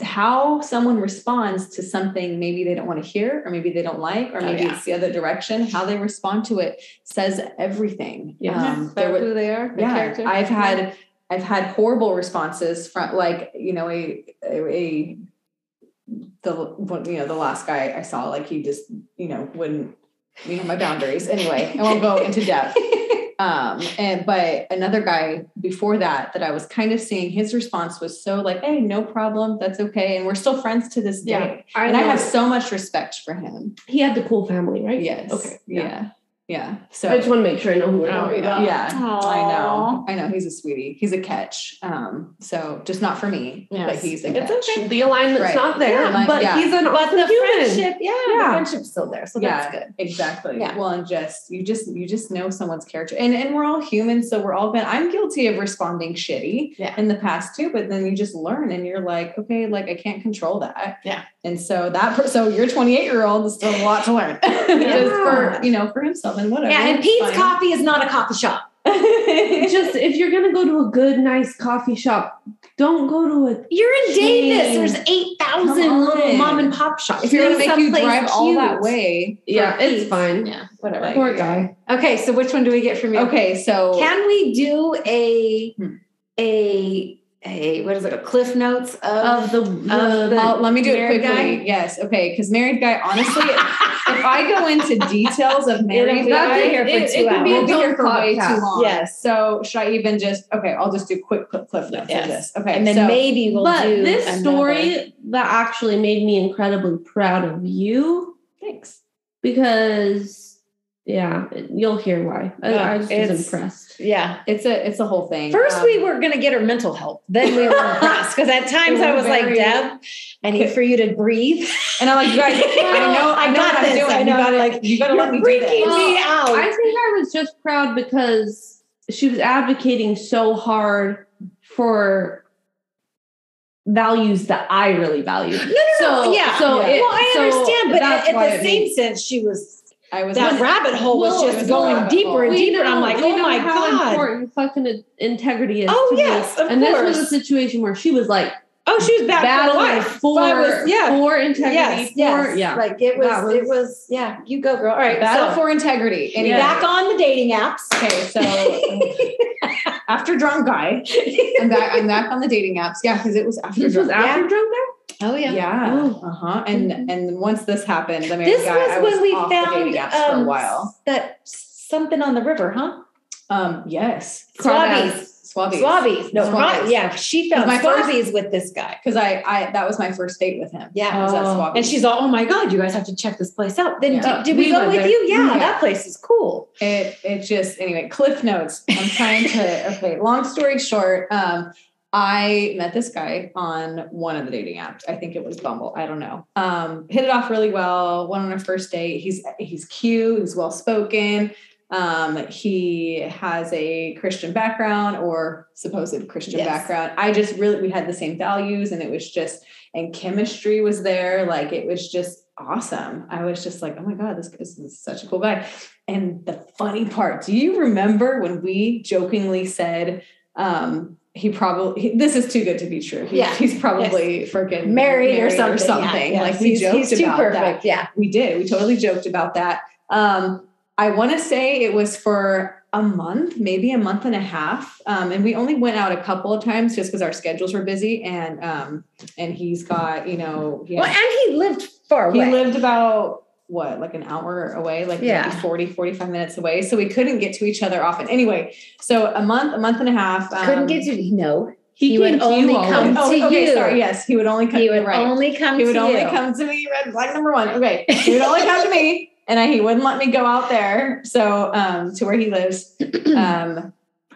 [0.00, 4.00] how someone responds to something maybe they don't want to hear, or maybe they don't
[4.00, 4.74] like, or Oh, maybe yeah.
[4.74, 5.62] it's the other direction.
[5.66, 8.36] How they respond to it says everything.
[8.40, 8.72] Yeah.
[8.72, 9.68] Um, there were- who they are.
[9.74, 10.26] the yeah, character.
[10.26, 10.96] I've had
[11.30, 15.18] I've had horrible responses from like you know a a, a
[16.42, 18.84] the one- you know the last guy I saw like he just
[19.16, 19.96] you know wouldn't
[20.44, 21.74] you know my boundaries anyway.
[21.78, 22.76] I won't go into depth.
[23.40, 27.98] Um, and but another guy before that that I was kind of seeing his response
[27.98, 31.46] was so like, hey, no problem, that's okay, and we're still friends to this Yeah,
[31.46, 31.64] day.
[31.74, 33.76] I and I have so much respect for him.
[33.86, 35.00] he had the cool family, right?
[35.00, 35.32] Yes.
[35.32, 35.56] Okay.
[35.66, 35.82] Yeah.
[35.82, 36.10] Yeah.
[36.90, 38.56] So I just want to make sure I know who we're Oh, talking yeah.
[38.58, 38.64] about.
[38.64, 40.04] yeah, I know.
[40.08, 40.28] I know.
[40.28, 40.96] He's a sweetie.
[40.98, 41.76] He's a catch.
[41.82, 44.76] Um, so just not for me, but he's a It's catch.
[44.78, 44.88] okay.
[44.88, 45.54] The alignment's Right.
[45.54, 46.56] not there, Yeah, but yeah.
[46.58, 47.56] he's an But awesome the human.
[47.64, 48.36] friendship, yeah, Yeah.
[48.36, 49.26] the friendship's still there.
[49.26, 49.94] So yeah, that's good.
[49.98, 50.58] exactly.
[50.58, 50.76] Yeah.
[50.76, 54.22] Well, and just you just you just know someone's character, and and we're all human,
[54.22, 54.84] so we're all been.
[54.86, 56.94] I'm guilty of responding shitty Yeah.
[56.98, 59.94] in the past too, but then you just learn, and you're like, okay, like I
[59.94, 60.98] can't control that.
[61.04, 61.22] Yeah.
[61.44, 65.10] And so that so your 28 year old is still a lot to learn, just
[65.14, 66.70] for you know for himself and whatever.
[66.72, 67.34] Yeah, and Pete's fine.
[67.34, 68.66] Coffee is not a coffee shop.
[68.86, 72.42] Just if you're gonna go to a good, nice coffee shop,
[72.78, 74.74] don't go to a You're in Davis.
[74.94, 77.24] There's eight thousand little mom and pop shops.
[77.24, 79.38] if you're gonna Go make you someplace drive all that way.
[79.46, 80.46] yeah, it's Pete's, fine.
[80.46, 81.04] Yeah, whatever.
[81.04, 81.76] Like- Poor guy.
[81.90, 83.20] Okay, so which one do we get from you?
[83.20, 85.94] Okay, so Can we do a Hmm.
[86.38, 88.12] a a what is it?
[88.12, 91.56] A cliff notes of, Of the, the, the- I'll- let me do it married quickly.
[91.58, 91.62] guy?
[91.64, 96.68] Yes, okay, because married guy, honestly, if I go into details of married guy, be
[96.68, 98.82] here for it- two it could be we'll be here for way too long.
[98.82, 99.22] Yes.
[99.22, 100.74] So should I even just okay?
[100.74, 102.24] I'll just do quick cliff, cliff notes Yes.
[102.24, 102.52] of this.
[102.58, 106.36] Okay, and then so, maybe we'll but do this another- story that actually made me
[106.38, 109.00] incredibly proud of you thanks.
[109.42, 110.49] because
[111.14, 112.52] yeah, you'll hear why.
[112.62, 114.00] I, Yeah, I just was impressed.
[114.00, 114.40] Yeah.
[114.46, 115.50] It's a it's a whole thing.
[115.52, 117.22] First, Um, we were going to get her mental health.
[117.28, 120.00] Then we were impressed because at times I were was like, Deb,
[120.44, 121.68] I need for you to breathe.
[122.00, 123.98] and I'm like, you guys, I know, I, I know got what I'm this.
[124.00, 124.10] doing.
[124.12, 124.36] I You know.
[124.36, 125.96] gotta, Like, you gotta let You're do freaking this.
[125.96, 126.50] me out.
[126.50, 131.26] I think I was just proud because she was advocating so hard
[131.60, 132.44] for
[133.86, 135.56] values that I really value.
[135.56, 135.64] no,
[136.00, 136.32] no, no.
[136.32, 136.58] Yeah.
[136.58, 136.86] so yeah.
[136.88, 139.79] it- well, I so understand, but that's at, at the same sense, she was
[140.12, 142.80] I was that rabbit hole was just was going deeper and deeper.
[142.80, 144.12] And I'm know- like, oh know my how God.
[144.12, 145.90] important fucking integrity is.
[145.92, 146.22] Oh, to me.
[146.22, 148.52] yes, and this was a situation where she was like
[148.86, 150.06] Oh, she was back for life.
[150.20, 151.10] for, was- yeah.
[151.10, 151.74] for integrity.
[151.76, 152.58] Yes, for, yes.
[152.58, 152.74] yeah.
[152.74, 154.92] Like it was, That it was- was, yeah, you go, girl.
[154.92, 155.20] All right.
[155.20, 156.34] battle so, for integrity.
[156.34, 157.82] Anyway, back on the dating apps.
[157.94, 158.40] Okay, so
[160.08, 161.04] after drunk guy,
[161.60, 161.92] I'm back.
[161.92, 162.96] I'm back on the dating apps.
[163.04, 164.12] Yeah, because it was after This was drunk.
[164.26, 164.48] after Yeah.
[164.48, 164.74] drunk
[165.22, 165.52] Oh, Yeah.
[165.52, 166.64] yeah, Uh huh.
[166.66, 169.52] And and once this happened, the married This guy, I was when we found
[169.94, 170.96] apps for a um, while.
[171.06, 173.02] that something on the river, huh?
[173.50, 173.82] Um.
[173.86, 174.46] Yes.
[174.60, 175.28] Swabbies.
[175.52, 175.80] Swabbies.
[175.82, 176.32] Swabbies.
[176.32, 176.52] No, Swabbies.
[176.84, 176.90] Swabbies.
[176.92, 177.14] yeah.
[177.16, 178.98] She found My my first- with this guy.
[179.02, 180.88] Because I I that was my first date with him.
[180.94, 181.24] Yeah.
[181.24, 181.72] Was Oh.
[181.74, 184.00] And she's all, oh my God, you guys have to check this place out.
[184.00, 184.36] Then Yeah.
[184.36, 185.08] did, did we, We go with there.
[185.08, 185.26] you?
[185.26, 185.58] Yeah, Yeah.
[185.58, 186.68] that place is cool.
[186.80, 191.72] it it just anyway cliff notes i'm trying to okay long story short um
[192.12, 195.02] i met this guy on one of the dating apps.
[195.08, 195.94] I think it was bumble.
[195.96, 196.46] I don't know.
[196.56, 198.28] Um hit it off really well.
[198.28, 199.18] Went on our first date.
[199.20, 200.40] He's he's cute.
[200.40, 201.52] He's well spoken.
[201.90, 206.66] Um he has a christian background or supposed christian Yes.
[206.66, 207.12] background.
[207.16, 209.64] I just really we had the same values and it was just
[209.94, 211.46] and chemistry was there.
[211.46, 213.26] Like it was just awesome.
[213.30, 215.68] I was just like oh my god this, this is such a cool guy.
[216.08, 220.24] And the funny part, do you remember when we jokingly said,
[220.56, 223.24] um, he probably this is too good to be true.
[223.26, 223.54] He- Yeah.
[223.54, 225.86] he's probably freaking Married, or something.
[226.32, 226.60] yeah, Like yes.
[226.60, 227.82] we he's, joked he's too about perfect.
[227.82, 227.84] that.
[227.84, 228.06] Yeah.
[228.16, 228.58] We did.
[228.58, 229.82] We totally joked about that.
[230.10, 230.66] Um,
[230.98, 235.00] I want to say it was for a month, maybe a month and a half,
[235.06, 237.82] um, and we only went out a couple of times just because our schedules were
[237.84, 238.24] busy.
[238.24, 239.04] And um,
[239.38, 241.16] and he's got you know Well, and
[241.46, 242.46] he lived far away.
[242.46, 245.46] he lived about what like an hour away like Yeah.
[245.48, 249.32] maybe 40 45 minutes away so we couldn't get to each other often anyway so
[249.34, 251.72] a month a month and a half um, Couldn't get to no.
[251.94, 253.74] He, He would only come oh, to okay you.
[253.74, 255.18] sorry yes he would only come He would right.
[255.20, 256.28] only come he would to only you.
[256.28, 259.58] come to me red flag number one okay he would only come to me and
[259.60, 262.96] I, he wouldn't let me go out there so um to where he lives
[263.36, 263.92] um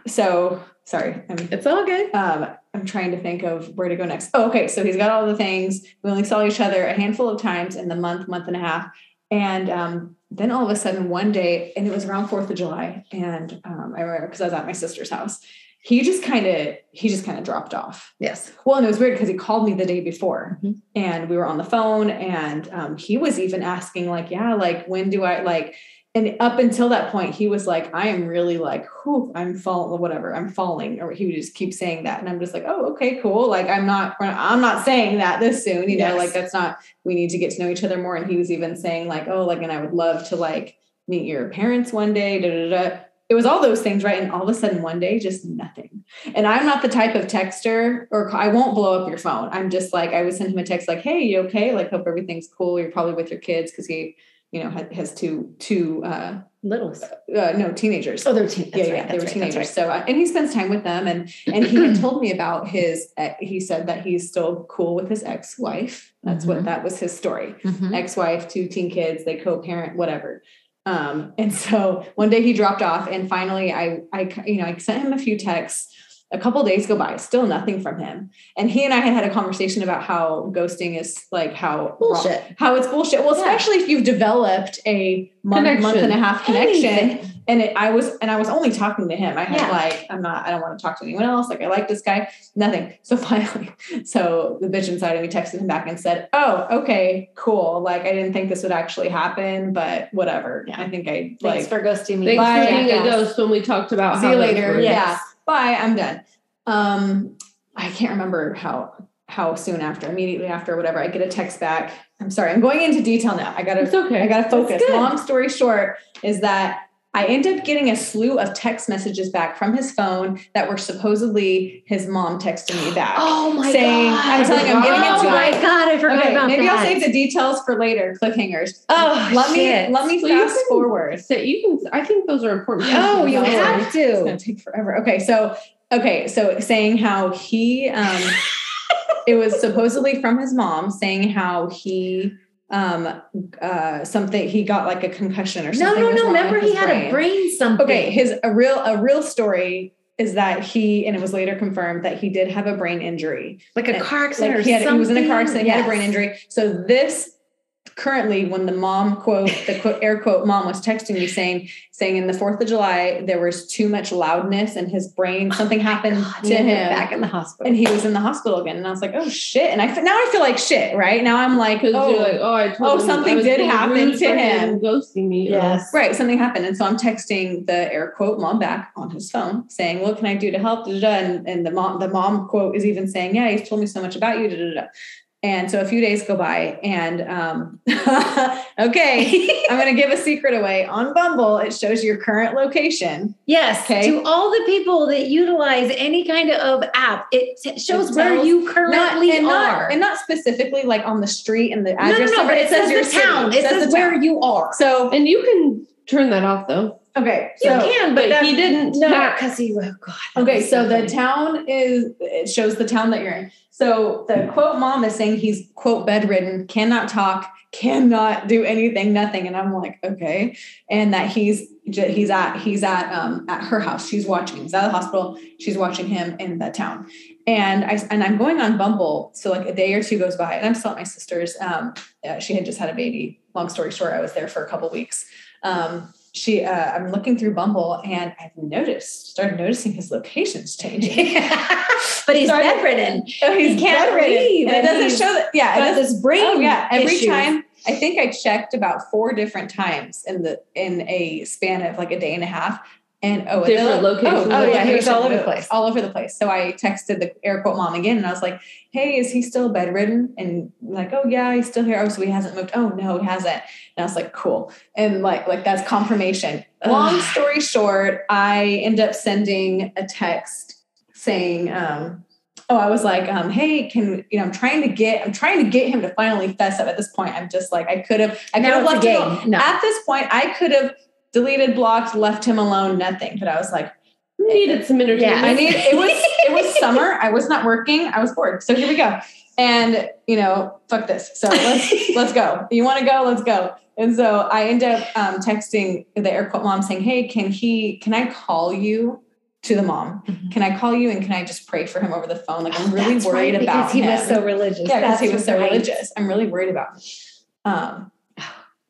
[0.07, 2.15] so sorry i'm It's all good.
[2.15, 4.31] um, I'm trying to think of where to go next.
[4.35, 4.67] Oh, okay.
[4.67, 5.85] So he's got all the things.
[6.03, 8.59] We only saw each other a handful of times in the month, month and a
[8.59, 8.91] half.
[9.31, 12.57] And um, then all of a sudden, one day, and it was around Fourth of
[12.57, 15.41] July, and um, I remember because I was at my sister's house.
[15.81, 18.15] He just kind of he just kind of dropped off.
[18.19, 18.51] Yes.
[18.65, 20.81] Well, and it was weird because he called me the day before, Mhm.
[20.95, 24.87] and we were on the phone, and um, he was even asking like, yeah, like
[24.87, 25.75] when do I like?
[26.17, 30.01] And up until that point, he was like, I am really like, whew, I'm falling,
[30.01, 32.93] whatever, I'm falling, or he would just keep saying that, and I'm just like, oh,
[32.93, 33.49] okay, cool.
[33.51, 36.79] Like I'm not, I'm not saying that this soon, you know, like that's not.
[37.03, 38.15] We need to get to know each other more.
[38.15, 40.77] And he was even saying like, oh, like, and I would love to like
[41.09, 42.41] meet your parents one day.
[42.41, 43.01] Da da da.
[43.29, 44.23] It was all those things, right?
[44.23, 46.05] And all of a sudden, one day, just nothing.
[46.35, 49.49] And I'm not the type of texter, or I won't blow up your phone.
[49.51, 51.75] I'm just like, I would send him a text like, "Hey, you okay?
[51.75, 52.79] Like, hope everything's cool.
[52.79, 54.17] You're probably with your kids because he,
[54.55, 57.03] you know, ha- has two two uh, Littles.
[57.03, 58.25] uh no teenagers.
[58.27, 58.71] Oh, they're teen.
[58.71, 59.05] That's yeah, right.
[59.05, 59.69] yeah, they were right, teenagers.
[59.69, 61.21] So, uh, and he spends time with them, and
[61.53, 63.13] and he had told me about his.
[63.19, 66.15] Uh, he said that he's still cool with his ex-wife.
[66.23, 66.65] That's what Mhm.
[66.67, 67.61] that was his story right.
[67.65, 67.95] Mhm.
[67.95, 70.43] ex-wife, two teen kids, they co-parent, whatever.
[70.87, 74.77] Um, and so one day he dropped off, and finally, I, I, you know, I
[74.77, 75.93] sent him a few texts.
[76.35, 78.31] A couple days go by, still nothing from him.
[78.57, 82.43] And he and I had had a conversation about how ghosting is like how Bullshit.
[82.59, 83.21] how it's bullshit.
[83.25, 83.41] Well, Yeah.
[83.43, 86.85] especially if you've developed a month, month and a half connection.
[86.85, 87.31] Anything.
[87.47, 89.37] And it, I was, and I was only talking to him.
[89.37, 89.71] I had Yeah.
[89.71, 91.51] like, I'm not, I don't want to talk to anyone else.
[91.51, 92.31] Like, I like this guy.
[92.57, 92.95] Nothing.
[93.03, 93.71] So finally,
[94.05, 97.83] so the bitch inside of me texted him back and said, "Oh, okay, cool.
[97.83, 100.65] Like, I didn't think this would actually happen, but whatever.
[100.67, 100.81] Yeah.
[100.81, 102.27] I think I Thanks like for ghosting me.
[102.27, 104.73] Thanks Bye, for being a ghost when we talked about See how you later.
[104.73, 104.85] works.
[104.85, 105.19] Yeah.
[105.47, 105.75] Bye.
[105.75, 106.23] I'm done."
[106.67, 107.37] Um,
[107.77, 108.95] I can't remember how
[109.27, 110.99] how soon after, immediately after, whatever.
[110.99, 111.93] I get a text back.
[112.21, 112.53] I'm sorry.
[112.53, 113.55] I'm going into detail now.
[113.57, 114.23] I gotta It's okay.
[114.23, 114.83] I gotta focus.
[114.91, 119.57] Long story short is that I end up getting a slew of text messages back
[119.57, 123.15] from his phone that were supposedly his mom texting me back.
[123.21, 124.25] Oh my Saying- god!
[124.25, 125.63] I'm telling you, I'm getting oh into my it.
[125.63, 125.89] god!
[125.89, 126.79] I forgot okay, about maybe that.
[126.79, 128.17] I'll save the details for later.
[128.21, 128.85] Cliffhangers.
[128.89, 131.21] Oh, let me let me Well, fast can- forward.
[131.21, 131.91] So you can.
[131.93, 132.91] I think those are important.
[132.95, 134.45] Oh, you pieces of have It's gonna to.
[134.45, 134.99] take forever.
[135.03, 135.57] Okay, so
[135.93, 138.23] okay, so saying how he um
[139.27, 142.33] it was supposedly from his mom saying how he
[142.75, 143.23] um
[143.63, 146.03] uh something he got like a concussion or something.
[146.03, 146.27] no, no, no.
[146.27, 147.07] Remember, he had brain.
[147.07, 147.85] a brain something.
[147.85, 152.05] Okay, his a real a real story is that he and it was later confirmed
[152.05, 153.61] that he did have a brain injury.
[153.77, 155.71] like a car accident Like or he had he was in a car accident, he
[155.71, 156.39] had a brain injury.
[156.49, 157.34] So this
[157.97, 162.17] currently when the mom quote the quote, air quote mom was texting me saying saying
[162.17, 165.81] in the fourth of july there was too much loudness and his brain oh something
[165.81, 167.67] happened God, to him back in the hospital.
[167.69, 169.87] and he was in the hospital again and i was like oh shit and I
[169.87, 173.07] now i feel like shit right now i'm like oh like, oh, I told oh,
[173.07, 174.81] something did happen to him.
[174.81, 175.49] ghosting me.
[175.49, 175.93] Yes.
[175.93, 176.67] Right, something happened.
[176.67, 180.27] And so I'm texting the air quote mom back on his phone saying, What can
[180.27, 180.87] I do to help?
[180.87, 184.01] And, and the mom, the mom quote is even saying, Yeah, he's told me so
[184.01, 184.49] much about you.
[184.49, 184.87] Da, da, da.
[185.45, 187.79] And so a few days go by, and um,
[188.79, 190.87] okay, I'm going to give a secret away.
[190.87, 193.35] On Bumble, it shows your current location.
[193.45, 194.09] Yes, Okay.
[194.09, 198.47] to all the people that utilize any kind of app, it shows It where tells-
[198.47, 199.51] you Not, currently and, are.
[199.83, 202.57] not, and not specifically like on the street and the no, no, address, no, but
[202.57, 203.53] it says, your the town.
[203.53, 203.65] city.
[203.67, 204.23] It says, the where town.
[204.23, 204.71] you are.
[204.73, 207.01] So, And you can turn that off though.
[207.17, 207.53] Okay.
[207.63, 209.75] you So, can, but, but he didn't No, have- because he.
[209.77, 210.15] Oh God.
[210.37, 213.51] Okay, was so the town is it shows the town that you're in.
[213.71, 219.49] So the quote mom is saying he's quote bedridden, cannot talk, cannot do anything, nothing.
[219.49, 220.57] And I'm like, okay.
[220.89, 224.09] And that he's he's at he's at um at her house.
[224.09, 224.59] She's watching.
[224.63, 225.39] He's at the hospital.
[225.59, 227.09] She's watching him in the town.
[227.49, 229.33] And I and I'm going on Bumble.
[229.35, 231.57] So like a day or two goes by, and I'm still at my sister's.
[231.61, 231.95] Um,
[232.41, 233.41] she had just had a baby.
[233.55, 235.27] Long story short, I was there for a couple weeks.
[235.63, 241.35] Um, she uh, I'm looking through Bumble and I've noticed started noticing his location's changing.
[242.27, 243.23] but he's Started- bedridden.
[243.43, 244.37] Oh, He can't bedridden.
[244.37, 245.51] breathe, And it doesn't show that.
[245.55, 246.03] Yeah, it Got doesn't.
[246.15, 246.43] this brain.
[246.45, 247.29] Oh yeah, every issues.
[247.29, 247.65] time.
[247.87, 252.11] I think I checked about four different times in the in a span of like
[252.11, 252.81] a day and a half.
[253.25, 254.53] And oh, Different the- locations.
[254.53, 255.67] Oh, Oh, yeah, he was all over the place.
[255.71, 256.37] all over the place.
[256.37, 258.61] So I texted the air quote mom again, and I was like,
[258.91, 261.99] "Hey, is he still bedridden?" And like, "Oh yeah, he's still here.
[262.05, 262.73] Oh, so he hasn't moved.
[262.75, 263.63] Oh no, he hasn't."
[263.97, 266.65] And I was like, "Cool." And like, like that's confirmation.
[266.87, 270.83] Long story short, I end up sending a text
[271.15, 272.25] saying, um,
[272.69, 274.45] "Oh, I was like, um, hey, can you know?
[274.45, 276.89] I'm trying to get, I'm trying to get him to finally fess up.
[276.89, 279.47] At this point, I'm just like, I could have, I could have left.
[279.47, 279.57] No.
[279.59, 280.93] At this point, I could have
[281.35, 283.37] deleted, blocked, left him alone, nothing.
[283.39, 283.93] But I was like,
[284.39, 285.43] needed some entertainment.
[285.43, 285.47] Yeah.
[285.51, 285.75] I need.
[285.75, 287.19] It was, it was summer.
[287.21, 288.07] I was not working.
[288.07, 288.63] I was bored.
[288.63, 289.19] So here we go.
[289.59, 291.31] And you know, fuck this.
[291.35, 292.67] So let's let's go.
[292.71, 293.23] You want to go?
[293.27, 293.75] Let's go.
[293.97, 297.99] And so I end up um, texting the air quote mom saying, "Hey, can he?
[297.99, 299.21] Can I call you?"
[299.69, 300.53] To the mom, Mhm.
[300.53, 302.65] can I call you and can I just pray for him over the phone?
[302.65, 304.11] Like I'm really That's worried right, about because he him.
[304.13, 304.87] was so religious.
[304.87, 305.71] Yeah, because he was so right.
[305.73, 306.13] religious.
[306.19, 307.01] I'm really worried about him.
[307.65, 308.13] Um,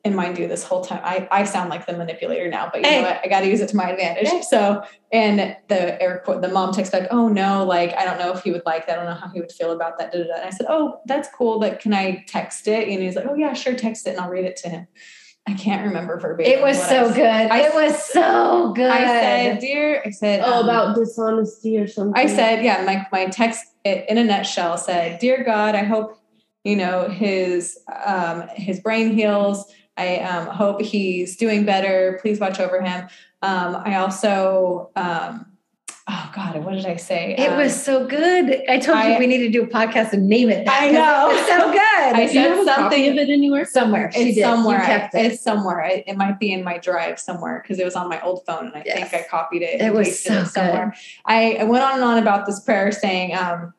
[0.05, 2.87] and mind you, this whole time I, I sound like the manipulator now, but you
[2.87, 3.01] Hey.
[3.01, 3.21] know what?
[3.23, 4.29] I got to use it to my advantage.
[4.45, 8.31] So, and the air quote, the mom texts back, "Oh no, like I don't know
[8.31, 8.99] if he would like that.
[8.99, 10.35] I don't know how he would feel about that." Da, da, da.
[10.35, 13.33] And I said, "Oh, that's cool, but can I text it?" And he's like, "Oh
[13.35, 14.87] yeah, sure, text it, and I'll read it to him."
[15.47, 16.51] I can't remember verbatim.
[16.53, 17.25] It was so I good.
[17.51, 18.89] I- it was so good.
[18.91, 22.13] I said, "Dear," I said, oh, um, about dishonesty or something.
[22.15, 26.17] I said, yeah, my, my text in a nutshell said, Dear God, I hope,
[26.63, 29.71] you know, his, um, his brain heals.
[29.97, 32.19] I um, hope he's doing better.
[32.21, 33.07] Please watch over him.
[33.41, 35.45] Um, I also, um,
[36.09, 37.35] oh God, what did I say?
[37.37, 38.61] it Um, was so good.
[38.69, 40.65] I told you we need to do a podcast and name it.
[40.65, 41.29] that, I 'cause know.
[41.29, 41.81] It was so good.
[41.81, 43.65] I Do you said have something- of it anywhere?
[43.65, 44.11] somewhere.
[44.13, 44.43] She it's did.
[44.43, 44.79] somewhere.
[44.79, 45.25] You kept it.
[45.31, 45.81] It's somewhere.
[45.83, 48.67] I, it might be in my drive somewhere because it was on my old phone,
[48.67, 49.09] and I Yes.
[49.09, 49.79] think I copied it.
[49.81, 50.93] It was so it somewhere.
[51.25, 53.73] I, I went on and on about this prayer, saying, um,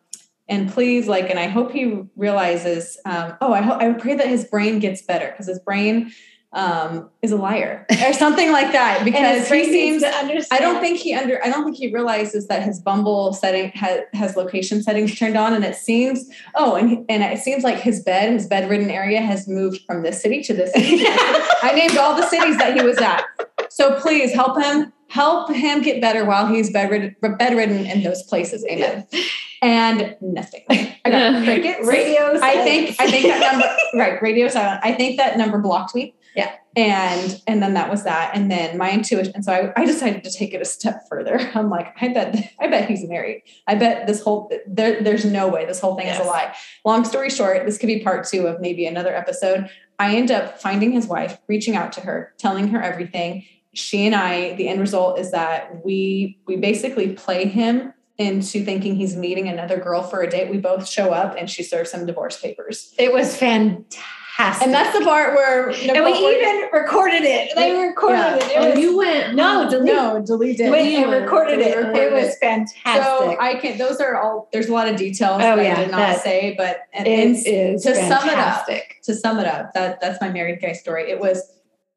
[0.48, 2.98] "And please, like, and I hope he realizes.
[3.05, 6.12] Um, oh, I hope I pray that his brain gets better because his brain
[6.52, 9.05] um, is a liar or something like that.
[9.05, 10.60] Because he seems." to understand.
[10.60, 11.43] I don't think he under.
[11.44, 15.52] I don't think he realizes that his Bumble setting has, has location settings turned on,
[15.52, 16.28] and it seems.
[16.55, 20.20] Oh, and and it seems like his bed, his bedridden area, has moved from this
[20.20, 21.05] city to this city.
[21.06, 23.24] I named all the cities that he was at.
[23.70, 24.93] So please help him.
[25.09, 28.64] Help him get better while he's bedridden, bedridden in those places.
[28.68, 29.06] Amen.
[29.62, 30.64] And nothing.
[30.68, 31.89] I got crickets.
[31.89, 32.39] radio.
[32.43, 34.81] I think I think that number right radio silent.
[34.85, 36.14] I think that number blocked me.
[36.37, 36.53] Yeah.
[36.77, 38.33] And and then that was that.
[38.35, 39.33] And then my intuition.
[39.35, 41.39] And so I, I decided to take it a step further.
[41.55, 43.43] I'm like, I bet I bet he's married.
[43.67, 46.55] I bet this whole there, there's no way this whole thing is a lie.
[46.85, 49.71] Long story short, this could be part two of maybe another episode.
[49.99, 53.47] I end up finding his wife, reaching out to her, telling her everything.
[53.73, 58.97] She and I, the end result is that we we basically play him into thinking
[58.97, 60.51] he's meeting another girl for a date.
[60.51, 62.95] We both show up and she serves some divorce papers.
[62.99, 64.03] it was fantastic.
[64.39, 67.53] And that's the part where and we even recorded it.
[67.57, 68.37] They recorded Yeah.
[68.37, 68.43] it.
[68.43, 69.35] It Oh, was, you went.
[69.35, 69.95] no, delete.
[69.95, 70.71] no delete it.
[70.71, 71.77] Wait, and recorded We it.
[71.77, 73.03] recorded It was fantastic.
[73.03, 73.79] So I can.
[73.79, 74.49] Those are all.
[74.53, 77.07] There's a lot of details Oh, that yeah, I did not that- say, but and,
[77.07, 77.37] it and
[77.77, 78.67] is to sum it up,
[79.05, 81.11] to sum it up, that that's my married guy story.
[81.11, 81.43] It was,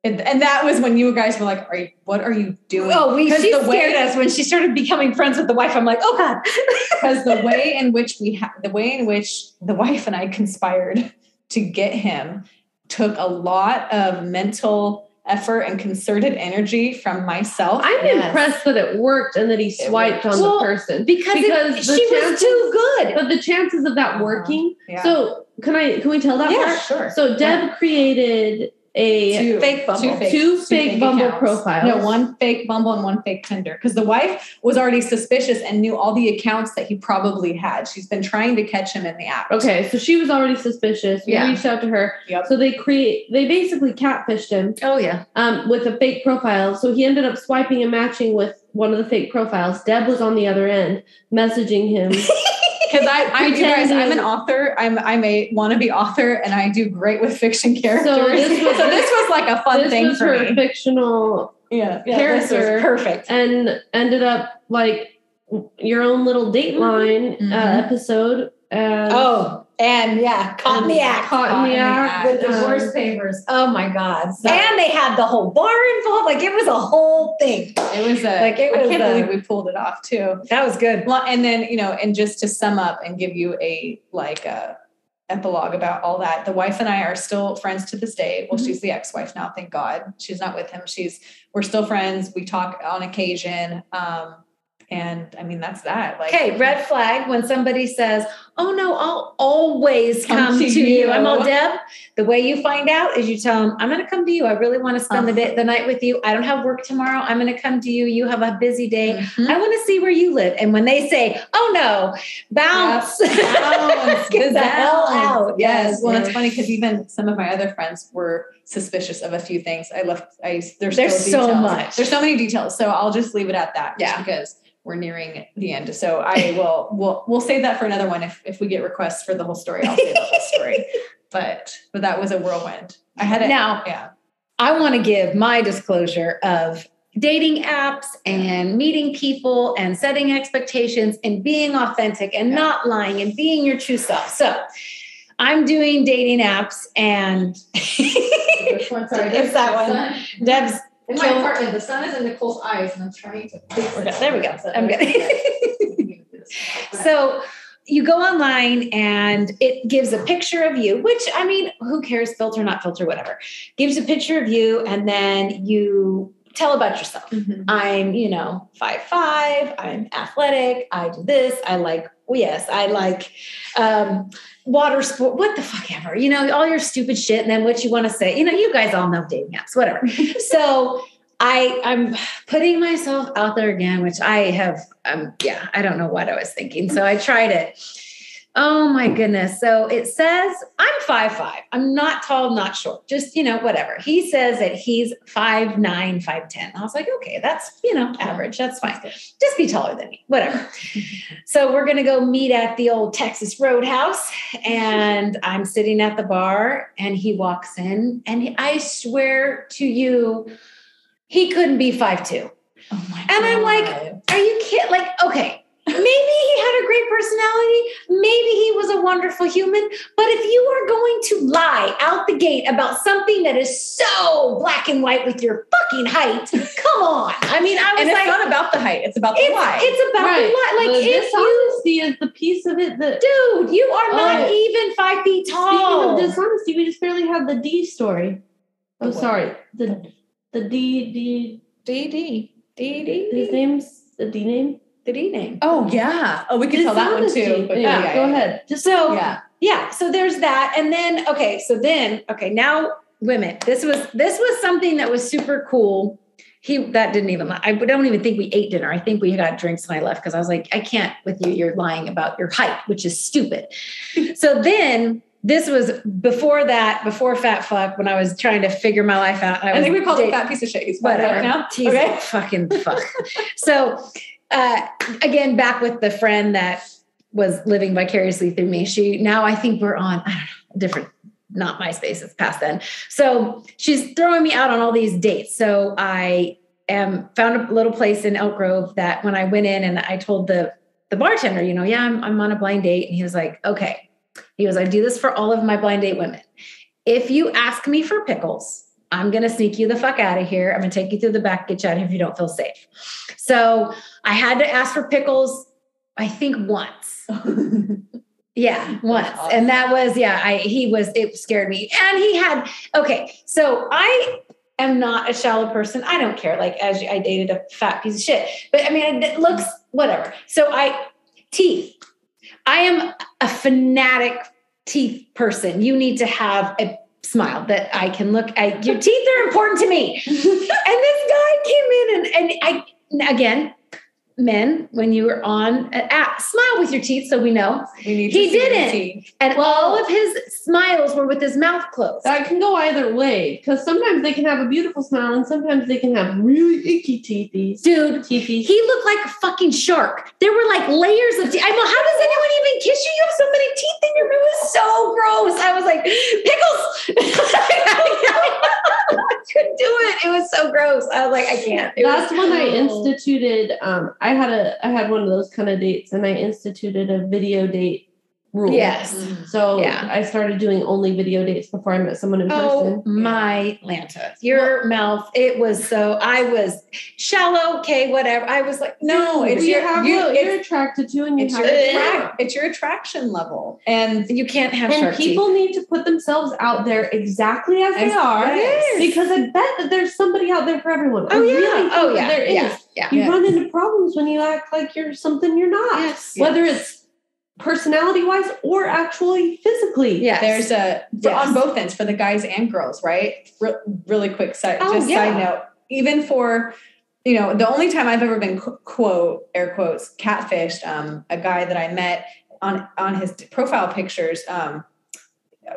[0.05, 1.89] and, and that was when you guys were like, "Are you?
[2.05, 4.73] What are you doing?" Oh, we 'Cause she the way- scared us when she started
[4.73, 5.75] becoming friends with the wife.
[5.75, 6.37] I'm like, oh god.
[6.91, 9.29] because the way in which we ha- the way in which
[9.61, 11.13] the wife and I conspired
[11.49, 12.43] to get him
[12.87, 17.81] took a lot of mental effort and concerted energy from myself.
[17.83, 18.25] I'm Yes.
[18.27, 21.05] impressed that it worked and that he swiped on Well, the person.
[21.05, 23.13] because, it- Because the she was too good.
[23.15, 24.23] But the chances of that Uh-huh.
[24.23, 24.75] working.
[24.87, 25.03] Yeah.
[25.03, 26.79] So can I can we tell that Yeah, part?
[26.81, 27.11] sure.
[27.13, 29.59] So Deb created a Two.
[29.59, 30.01] fake Bumble.
[30.01, 31.39] Two fake, Two fake Bumble accounts.
[31.39, 31.87] profiles.
[31.87, 33.73] No, one fake Bumble and one fake Tinder.
[33.75, 37.87] Because the wife was already suspicious and knew all the accounts that he probably had.
[37.87, 39.51] She's been trying to catch him in the app.
[39.51, 41.21] Okay, so she was already suspicious.
[41.25, 41.49] We Yeah.
[41.49, 42.13] reached out to her.
[42.27, 42.45] Yep.
[42.47, 45.25] So they create they basically catfished him Oh yeah.
[45.35, 46.75] um, with a fake profile.
[46.75, 49.83] So he ended up swiping and matching with one of the fake profiles.
[49.83, 51.03] Deb was on the other end
[51.33, 52.11] messaging him.
[52.91, 54.75] Because I, I you guys, I'm an author.
[54.77, 58.05] I'm I'm a wannabe author, and I do great with fiction characters.
[58.15, 60.55] So this was- so this was like a fun thing for her me.
[60.55, 62.81] fictional Yeah, this was character.
[62.81, 63.29] perfect.
[63.29, 65.19] and ended up like
[65.79, 67.51] your own little Dateline Mhm.
[67.51, 68.51] uh, episode.
[68.71, 71.27] And Oh, and yeah, caught in the act.
[71.27, 73.43] Caught in the with um, divorce papers.
[73.47, 74.31] Oh my God.
[74.33, 76.25] So- and they had the whole bar involved.
[76.25, 77.73] Like it was a whole thing.
[77.77, 78.41] It was a.
[78.41, 80.41] Like, it I was can't a- believe we pulled it off too.
[80.49, 81.05] That was good.
[81.07, 84.45] Well, and then you know, and just to sum up and give you a like
[84.45, 84.77] a
[85.29, 88.47] epilogue about all that, the wife and I are still friends to this day.
[88.51, 88.65] Well, Mhm.
[88.65, 90.13] she's the ex-wife now, thank God.
[90.17, 90.81] She's not with him.
[90.85, 91.19] She's
[91.53, 92.31] we're still friends.
[92.35, 93.83] We talk on occasion.
[93.93, 94.35] Um,
[94.91, 96.19] and I mean that's that.
[96.19, 98.25] Like Okay, red flag when somebody says,
[98.59, 100.85] "Oh no, I'll always come, Come to, to you.
[100.85, 101.11] you.
[101.11, 101.79] I'm all Deb.
[102.17, 104.45] The way you find out is you tell them, "I'm going to come to you.
[104.45, 106.19] I really want to spend the day, the night with you.
[106.23, 107.19] I don't have work tomorrow.
[107.21, 108.05] I'm going to come to you.
[108.05, 109.13] You have a busy day.
[109.19, 109.47] Mhm.
[109.49, 112.13] I want to see where you live." And when they say, "Oh no,
[112.51, 116.01] bounce, Bounce, get the hell out." Yes.
[116.03, 116.25] Well, yes.
[116.27, 119.87] it's funny because even some of my other friends were suspicious of a few things.
[119.95, 120.35] I left.
[120.43, 121.61] I there's, There's so details.
[121.61, 121.95] much.
[121.95, 122.77] There's so many details.
[122.77, 123.95] So I'll just leave it at that.
[123.99, 124.17] Yeah.
[124.19, 125.93] because we're nearing the end.
[125.95, 126.89] So I will.
[126.91, 128.23] We'll we'll save that for another one.
[128.23, 130.85] If if we get requests for the whole story, I'll save the whole story.
[131.31, 132.97] But but that was a whirlwind.
[133.19, 133.49] I had it.
[133.49, 134.09] Now, Yeah.
[134.57, 136.87] I want to give my disclosure of
[137.19, 142.55] dating apps and meeting people and setting expectations and being authentic and Yeah.
[142.55, 144.27] not lying and being your true self.
[144.29, 144.59] So
[145.37, 149.07] I'm doing dating apps and Which one?
[149.07, 150.15] Sorry, It's that one.
[150.43, 150.79] Deb's
[151.09, 153.61] In my apartment, the sun is in Nicole's eyes, and I'm trying to.
[154.19, 154.55] There we go.
[154.75, 156.25] I'm good.
[157.03, 157.41] so
[157.87, 162.35] you go online and it gives a picture of you, which I mean, who cares,
[162.35, 163.39] filter, not filter, whatever.
[163.75, 167.33] Gives a picture of you, and then you tell about yourself.
[167.67, 169.73] I'm, you know, five five.
[169.79, 170.87] I'm athletic.
[170.91, 171.59] I do this.
[171.65, 172.07] I like.
[172.27, 173.31] Well, yes, I like
[173.75, 174.29] um,
[174.69, 175.35] water sport.
[175.35, 176.15] What the fuck ever.
[176.15, 178.37] You know, all your stupid shit, and then what you want to say.
[178.37, 180.07] You know, you guys all know dating apps, whatever.
[180.49, 181.03] so
[181.39, 182.15] I, I'm
[182.47, 184.79] putting myself out there again, which I have.
[185.05, 186.89] Um, yeah, I don't know what I was thinking.
[186.91, 187.79] So I tried it.
[188.55, 189.59] Oh my goodness.
[189.59, 191.61] So it says I'm five five.
[191.71, 193.07] I'm not tall, not short.
[193.07, 193.97] Just, you know, whatever.
[193.99, 196.71] He says that he's five nine, five ten.
[196.75, 198.57] I was like, okay, that's, you know, average.
[198.57, 198.99] That's fine.
[199.03, 200.23] Just be taller than me.
[200.27, 200.67] Whatever.
[201.45, 204.31] so we're gonna go meet at the old Texas Roadhouse.
[204.65, 210.51] And I'm sitting at the bar and he walks in and I swear to you,
[211.27, 212.49] he couldn't be five two.
[212.91, 214.89] Oh my And I'm like, Are you kidding?
[214.89, 215.63] Like, okay,
[216.03, 217.81] maybe he had a great personality.
[218.09, 219.89] Maybe he was a wonderful human.
[220.15, 224.57] But if you are going to lie out the gate about something that is so
[224.59, 226.49] black and white with your fucking height,
[226.83, 227.33] come on.
[227.41, 229.01] I mean, I was and it's like, not about the height.
[229.03, 229.79] It's about the it's, why.
[229.81, 230.73] it's about the lie.
[230.77, 233.21] Like, the if you, dishonesty is the piece of it that.
[233.21, 234.53] dude, you are not Oh.
[234.53, 236.17] even five feet Speaking tall.
[236.17, 238.41] of dishonesty, we just barely had the D story.
[239.01, 239.15] Oh, what?
[239.15, 239.55] sorry.
[239.73, 240.11] The
[240.51, 241.61] the D D.
[241.85, 243.29] D D D D.
[243.39, 244.79] His name's the D name.
[245.09, 245.57] The D name.
[245.63, 246.45] oh yeah.
[246.51, 247.65] Oh, we can tell that one too.
[247.67, 248.63] But yeah, yeah, go yeah, ahead.
[248.69, 249.39] Just So, Yeah.
[249.59, 252.91] yeah so there's that and then okay so then okay now
[253.21, 256.19] women this was this was something that was super cool
[256.61, 259.57] he that didn't even i don't even think we ate dinner i think we got
[259.57, 262.37] drinks and i left because i was like i can't with you you're lying about
[262.39, 263.65] your height which is stupid
[264.35, 265.91] so then this was
[266.21, 269.81] before that before fat fuck when i was trying to figure my life out I
[269.81, 270.83] think we called it fat piece of shit.
[270.83, 271.67] He's whatever now.
[271.73, 272.17] He's Okay.
[272.21, 273.01] fucking fuck
[273.57, 273.97] so
[274.51, 274.87] uh
[275.21, 276.83] again back with the friend that
[277.31, 281.07] was living vicariously through me she now i think we're on know different
[281.51, 282.81] not myspace it's past then.
[283.09, 285.55] So she's throwing me out on all these dates.
[285.55, 286.57] So i
[286.87, 290.17] am found a little place in elk grove that when i went in and i
[290.17, 290.73] told the
[291.09, 293.07] the bartender you know yeah i'm, I'm on a blind date.
[293.07, 294.09] And he was like okay.
[294.57, 296.41] He goes i do this for all of my blind date women.
[297.05, 300.47] If you ask me for pickles I'm going to sneak you the fuck out of
[300.47, 300.71] here.
[300.71, 302.19] I'm going to take you through the back, get you out of here if you
[302.19, 302.87] don't feel safe.
[303.37, 305.65] So I had to ask for pickles,
[306.17, 307.27] I think once.
[308.59, 309.29] Yeah, once.
[309.37, 309.57] awesome.
[309.57, 311.89] And that was, yeah, I he was, it scared me.
[312.01, 314.41] And he had, okay, so I
[314.79, 316.03] am not a shallow person.
[316.03, 316.57] I don't care.
[316.57, 318.49] Like as I dated a fat piece of shit.
[318.73, 320.33] But I mean it looks whatever.
[320.47, 321.07] So I
[321.51, 321.95] teeth.
[322.65, 324.37] I am a fanatic
[324.85, 325.81] teeth person.
[325.81, 328.85] You need to have a smile that I can look at.
[328.85, 330.21] Your teeth are important to me.
[330.25, 333.73] and this guy came in and, and I again
[334.39, 337.85] men when you were on uh, uh, smile with your teeth so we know.
[338.05, 339.25] We need He to see the didn't.
[339.41, 342.23] and all of his smiles were with his mouth closed.
[342.23, 345.87] That can go either way because sometimes they can have a beautiful smile and sometimes
[345.87, 347.81] they can have really icky teethies.
[347.81, 348.65] dude Teethies.
[348.65, 350.31] he looked like a fucking shark.
[350.39, 353.11] There were like layers of teeth i know how does anyone even kiss you?
[353.11, 354.85] You have so many teeth in your mouth it was so
[355.15, 355.59] gross.
[355.59, 356.81] I was like pickles!
[359.11, 360.25] I couldn't do it.
[360.25, 361.07] It was so gross.
[361.11, 361.93] I was like i can't.
[361.97, 363.77] It That's was- when I instituted.
[363.81, 367.09] Um, I had a I had one of those kind of dates, and I instituted
[367.09, 368.08] a video date
[368.53, 368.71] rule.
[368.71, 369.43] yes mm-hmm.
[369.45, 370.07] So Yeah.
[370.11, 373.21] I started doing only video dates before I met someone in Oh person.
[373.21, 374.33] my Lanta.
[374.41, 378.45] Your mouth, it was so I was shallow, okay, whatever.
[378.47, 381.39] I was like, No, it's you your- have you- what it's- you're attracted to, and
[381.39, 383.79] you It's have your, attract, it's your attraction level.
[383.87, 385.55] And you can't have And sharp people teeth.
[385.55, 388.99] need to put themselves out there exactly as they are, yes.
[388.99, 391.27] because I bet that there's somebody out there for everyone.
[391.31, 391.53] Oh, I Oh yeah.
[391.55, 392.27] really oh yeah.
[392.27, 392.53] there is.
[392.55, 392.77] yeah.
[392.95, 393.07] Yeah.
[393.11, 393.29] You Yeah.
[393.29, 395.99] run into problems when you act like you're something you're not.
[395.99, 396.33] Yes.
[396.37, 396.98] Whether it's
[397.59, 400.23] personality wise or actually physically.
[400.23, 401.47] Yeah, there's a for, Yes.
[401.47, 403.51] on both ends for the guys and girls, right?
[403.59, 403.75] Re-
[404.07, 405.17] really quick side, Oh, just yeah.
[405.25, 405.63] side note.
[405.89, 406.73] Even for
[407.25, 411.65] you know, the only time I've ever been quote air quotes catfished, um, a guy
[411.65, 412.25] that I met
[412.61, 414.41] on on his profile pictures.
[414.47, 414.83] Um,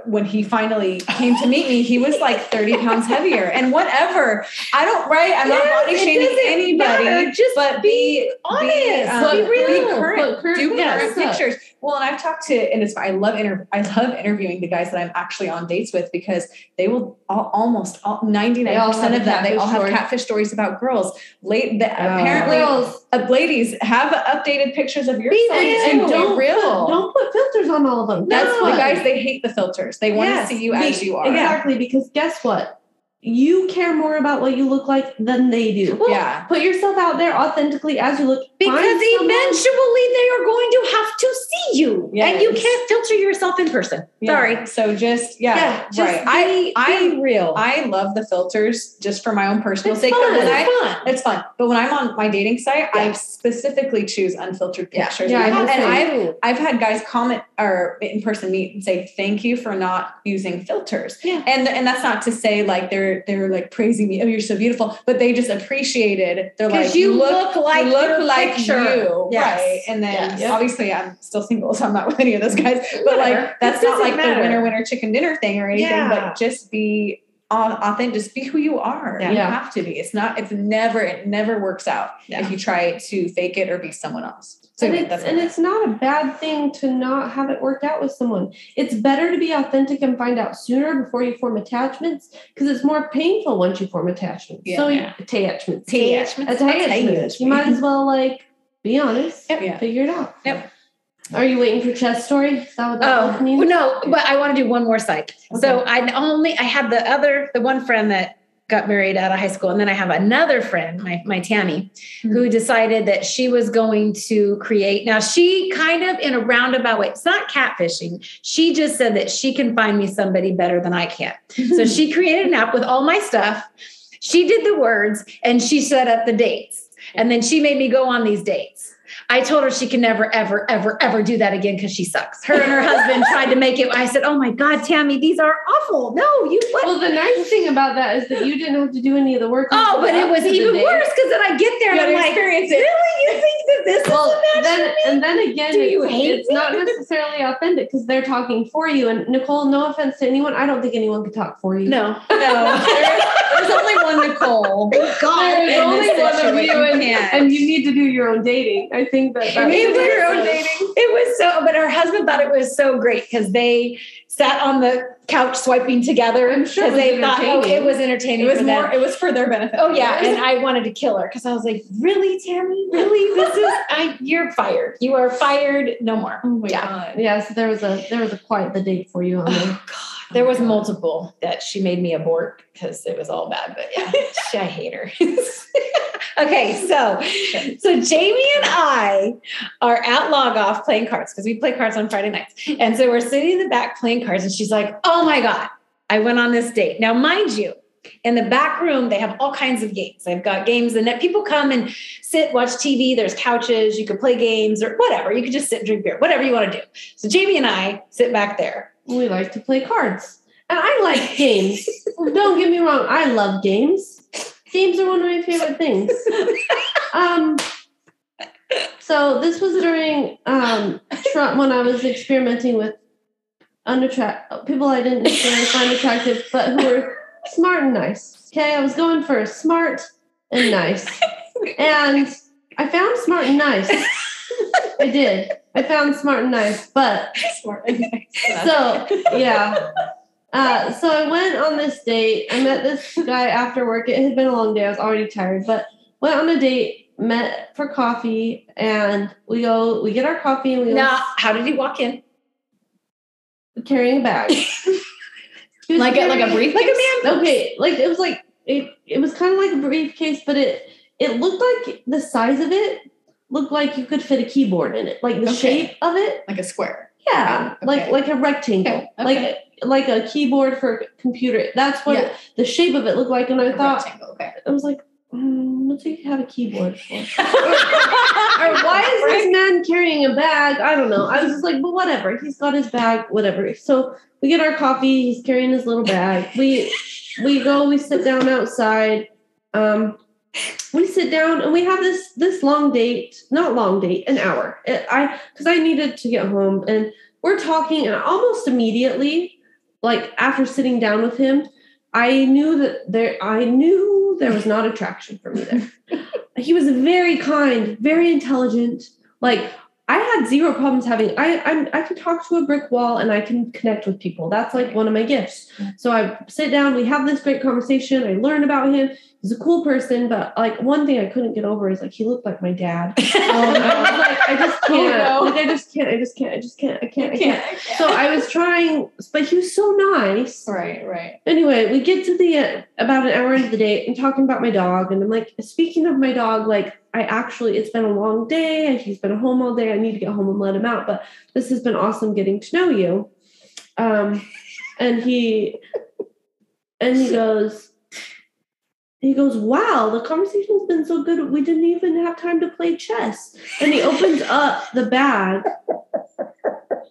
[0.04, 3.44] when he finally came to meet me, he was like 30 pounds heavier.
[3.44, 5.32] And whatever, I don't, right?
[5.36, 7.04] I'm not Yes, body shaming anybody.
[7.04, 7.30] matter.
[7.30, 9.12] Just but be be honest.
[9.12, 9.88] um, Be real.
[9.98, 10.38] current.
[10.42, 11.56] Current do current pictures.
[11.80, 14.92] Well, and I've talked to, and it's I love inter- I love interviewing the guys
[14.92, 16.46] that I'm actually on dates with because
[16.78, 20.78] they will all, almost all, 99% all of them they all have catfish stories about
[20.78, 21.18] girls.
[21.42, 21.94] Late, the, Oh.
[21.94, 25.32] apparently, Girls, uh, ladies have updated pictures of yourself.
[25.50, 25.52] real.
[25.90, 26.10] and don't Be real.
[26.10, 26.41] Put, don't put filters
[27.86, 28.28] on all of them.
[28.28, 29.02] That's Guess the guys.
[29.04, 29.98] They hate the filters.
[29.98, 30.48] They want Yes.
[30.48, 31.26] to see you as you are.
[31.26, 32.80] Exactly, because guess what?
[33.24, 35.94] You care more about what you look like than they do.
[35.94, 36.44] Well, Yeah.
[36.46, 38.44] Put yourself out there authentically as you look.
[38.58, 42.10] Because eventually they are going to have to see you.
[42.16, 44.06] And you can't filter yourself in person.
[44.20, 44.32] Yeah.
[44.32, 44.66] Sorry.
[44.66, 46.24] So just yeah, just right.
[46.26, 47.54] I be, I be real.
[47.56, 50.12] I love the filters just for my own personal it's sake.
[50.12, 50.32] fun.
[50.32, 51.02] But when I It's fun.
[51.06, 51.44] It's fun.
[51.58, 55.30] But when I'm on my dating site, I specifically choose unfiltered pictures.
[55.30, 56.28] Yeah, I and do.
[56.42, 60.16] I've I've had guys comment or in person meet and say, thank you for not
[60.24, 61.18] using filters.
[61.22, 61.42] Yeah.
[61.46, 64.56] And and that's not to say like they're they're like praising me, oh, you're so
[64.56, 66.52] beautiful, but they just appreciated.
[66.58, 68.82] They're like, you look like you look like picture.
[68.82, 69.28] you.
[69.32, 69.58] Yes.
[69.60, 69.80] Right.
[69.88, 70.50] And then Yes.
[70.50, 72.84] obviously I'm still single, so I'm not with any of those guys.
[73.04, 73.42] But Whatever.
[73.42, 76.08] like that's It not like doesn't the winner winner chicken dinner thing or anything, Yeah.
[76.08, 79.18] but just be authentic, just be who you are.
[79.20, 79.30] Yeah.
[79.30, 79.50] You Yeah.
[79.62, 79.98] have to be.
[79.98, 82.40] It's not, it's never, it never works out Yeah.
[82.40, 84.61] if you try to fake it or be someone else.
[84.76, 88.00] So and it's, and it's not a bad thing to not have it worked out
[88.02, 88.52] with someone.
[88.76, 92.82] It's better to be authentic and find out sooner before you form attachments because it's
[92.84, 94.64] more painful once you form attachments.
[94.74, 95.12] so Yeah.
[95.18, 95.92] attachments.
[95.92, 96.52] Attachments.
[96.60, 97.38] Attachments.
[97.40, 98.46] You might as well like
[98.82, 99.46] be honest.
[99.50, 99.78] Yeah.
[99.78, 100.36] Figure it out.
[100.44, 100.70] Yep.
[101.34, 102.58] Are you waiting for chest story?
[102.58, 103.68] Is that what that Oh book means?
[103.68, 105.34] no, but I want to do one more site.
[105.60, 108.38] So I only I had the other the one friend that
[108.72, 111.92] got married out of high school, and then I have another friend, my my Tammy,
[112.22, 112.48] who hmm.
[112.50, 115.04] decided that she was going to create.
[115.06, 117.08] Now she kind of in a roundabout way.
[117.08, 118.26] It's not catfishing.
[118.42, 121.34] She just said that she can find me somebody better than I can.
[121.76, 123.62] So she created an app with all my stuff.
[124.20, 126.88] She did the words and she set up the dates.
[127.14, 128.91] And then she made me go on these dates.
[129.32, 132.44] I told her she can never, ever, ever, ever do that again because she sucks.
[132.44, 133.88] Her and her husband tried to make it.
[133.90, 136.12] I said, Oh my God, Tammy, these are awful.
[136.14, 136.84] No, you what?
[136.84, 139.40] Well, the nice thing about that is that you didn't have to do any of
[139.40, 139.68] the work.
[139.72, 142.36] oh, but it was even worse because then I get there you and I'm like,
[142.36, 142.76] it.
[142.76, 143.12] Really?
[143.24, 146.06] You think this Well, then, and then again, it's,
[146.40, 149.08] it's not necessarily authentic because they're talking for you.
[149.08, 151.88] And Nicole, no offense to anyone, I don't think anyone could talk for you.
[151.88, 152.20] No.
[152.30, 153.18] No, there-
[153.54, 154.90] there's only one Nicole.
[154.90, 155.40] Thank God.
[155.40, 158.90] There's only one of you, and, and you need to do your own dating.
[158.92, 160.92] I think that It that's You do your own dating.
[160.96, 163.98] It was so, but her husband thought it was so great because they
[164.32, 166.50] sat on the couch swiping together.
[166.50, 168.46] I'm sure it because was they thought, oh, it was entertaining.
[168.46, 168.82] It was for them.
[168.82, 169.78] more, it was for their benefit.
[169.78, 172.88] Oh yeah, and I wanted to kill her because I was like, "Really, Tammy?
[172.90, 173.34] Really?
[173.34, 174.16] This is I?
[174.20, 174.96] You're fired.
[175.00, 175.96] You are fired.
[176.00, 176.86] No more." Oh my Yeah.
[176.88, 177.14] God.
[177.18, 177.40] yeah.
[177.40, 179.62] So there was a there was a quite the date for you on there.
[179.64, 180.11] Oh God.
[180.32, 183.76] Oh there was multiple that she made me abort because it was all bad.
[183.76, 184.10] But yeah,
[184.50, 185.12] she, I hate her.
[186.38, 187.20] okay, so
[187.78, 189.34] so Jamie and I
[189.80, 193.10] are at log off playing cards because we play cards on Friday nights, and so
[193.10, 195.68] we're sitting in the back playing cards, and she's like, "Oh my god,
[196.08, 197.74] I went on this date." Now, mind you.
[198.24, 200.24] In the back room, they have all kinds of games.
[200.24, 203.14] They've got games, and that people come and sit, watch TV.
[203.14, 203.96] There's couches.
[203.96, 205.32] You could play games or whatever.
[205.32, 206.84] You could just sit and drink beer, whatever you want to do.
[207.14, 210.40] So Jamie and I sit back there, We like to play cards.
[210.70, 211.86] And I like games.
[212.16, 214.20] Don't get me wrong, I love games.
[214.72, 216.10] Games are one of my favorite things.
[217.14, 217.58] Um,
[218.98, 220.98] so this was during um,
[221.32, 222.94] Trump when I was experimenting with
[223.86, 227.16] unattract people I didn't necessarily find attractive, but who were
[227.46, 228.48] smart and nice.
[228.50, 230.02] Okay, I was going for smart
[230.50, 231.06] and nice,
[231.78, 232.28] and
[232.78, 233.90] I found smart and nice.
[235.00, 235.50] I did.
[235.74, 238.64] I found smart and nice, but Smart and nice.
[238.64, 239.90] so yeah.
[240.52, 242.46] Uh, so I went on this date.
[242.50, 244.08] I met this guy after work.
[244.08, 244.84] It had been a long day.
[244.84, 245.86] I was already tired, but
[246.20, 250.02] went on a date, met for coffee, and we go.
[250.02, 252.22] We get our coffee and we go Now, how did he walk in?
[253.86, 254.52] carrying a bag.
[255.88, 256.74] Like a like a carrying- briefcase?
[256.74, 257.38] Like a man.
[257.40, 258.94] Okay, like it was like it.
[259.06, 260.88] It was kind of like a briefcase, but it
[261.18, 263.00] it looked like the size of it
[263.52, 265.22] looked like you could fit a keyboard in it.
[265.22, 265.54] Like the Okay.
[265.86, 267.10] shape of it, Like a square.
[267.30, 267.86] yeah, Okay.
[267.86, 271.66] like like a rectangle, Okay, like like a keyboard for a computer.
[271.74, 272.28] That's what Yeah.
[272.56, 274.06] the shape of it looked like, and I A thought.
[274.66, 275.00] I was like,
[275.34, 277.14] mm, what do you have a keyboard for?
[277.16, 280.80] or why is this man carrying a bag?
[280.80, 281.26] I don't know.
[281.26, 282.38] I was just like, but whatever.
[282.38, 283.74] He's got his bag, whatever.
[283.74, 285.32] So we get our coffee.
[285.32, 286.48] He's carrying his little bag.
[286.56, 286.92] We
[287.44, 287.88] we go.
[287.88, 289.28] We sit down outside.
[289.74, 290.16] Um,
[290.92, 293.42] we sit down and we have this this long date.
[293.50, 294.80] Not long date, an hour.
[294.86, 297.12] I because I needed to get home and
[297.42, 299.58] we're talking and almost immediately,
[300.02, 301.66] like after sitting down with him,
[302.12, 303.42] I knew that there.
[303.42, 305.92] I knew there was not attraction for me there.
[306.56, 309.04] he was very kind, very intelligent.
[309.40, 309.72] Like
[310.08, 311.30] I had zero problems having.
[311.38, 314.50] I I'm, I can talk to a brick wall and I can connect with people.
[314.50, 315.72] That's like one of my gifts.
[315.78, 315.90] Mm-hmm.
[315.96, 316.94] So I sit down.
[316.94, 318.24] We have this great conversation.
[318.24, 319.10] I learn about him.
[319.42, 322.24] He's a cool person, but like one thing I couldn't get over is like he
[322.24, 323.14] looked like my dad.
[323.18, 325.18] And I was like, I just Oh, can't.
[325.18, 325.40] no.
[325.50, 326.08] Like I just can't.
[326.08, 326.52] I just can't.
[326.54, 327.02] I just can't.
[327.02, 327.32] I can't.
[327.32, 327.64] I can't.
[327.64, 327.80] can't.
[327.98, 330.64] So I was trying, but he was so nice.
[330.68, 331.04] Right.
[331.04, 331.40] Right.
[331.44, 334.62] Anyway, we get to the uh, about an hour into the date and talking about
[334.62, 338.12] my dog, and I'm like, speaking of my dog, like I actually, it's been a
[338.12, 338.86] long day.
[338.86, 339.92] and He's been home all day.
[339.92, 341.06] I need to get home and let him out.
[341.08, 343.28] But this has been awesome getting to know you.
[343.98, 344.46] Um,
[345.00, 345.78] and he,
[347.00, 347.91] and he goes,
[349.22, 351.50] he goes, wow, the conversation's been so good.
[351.50, 353.56] We didn't even have time to play chess.
[353.80, 355.62] And he opens up the bag,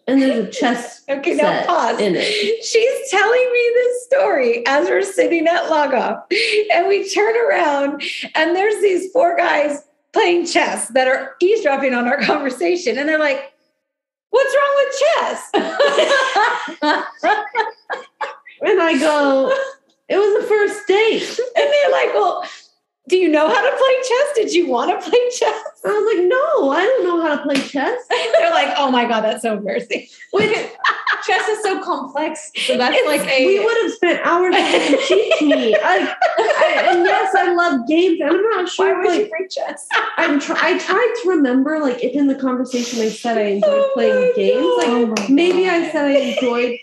[0.07, 1.99] and there's a chess Okay, now set pause.
[2.01, 2.63] in it.
[2.65, 6.25] She's telling me this story as we're sitting at log off,
[6.73, 8.03] and we turn around,
[8.35, 13.19] and there's these four guys playing chess that are eavesdropping on our conversation, and they're
[13.19, 13.53] like,
[14.31, 15.49] "What's wrong with chess?"
[18.63, 19.51] And I go,
[20.11, 21.39] it was the first date.
[21.55, 22.43] and they're like, "Well,
[23.09, 24.27] do you know how to play chess?
[24.35, 27.41] Did you want to play chess?" I was like, no, I don't know how to
[27.41, 27.99] play chess.
[28.09, 30.51] They're like, "Oh my god, that's so embarrassing." Which
[31.27, 32.51] chess is so complex.
[32.65, 34.55] So that's It's- like a We would have spent hours
[35.07, 35.75] teach me.
[35.75, 38.19] I, I, and yes, I love games.
[38.21, 38.93] And I'm not sure.
[38.93, 39.87] Why would you Like, play chess?
[40.17, 43.69] I'm try- I tried to remember, like, if in the conversation I said I enjoyed
[43.69, 44.65] Oh playing games.
[44.77, 46.77] Like, Oh maybe I said I enjoyed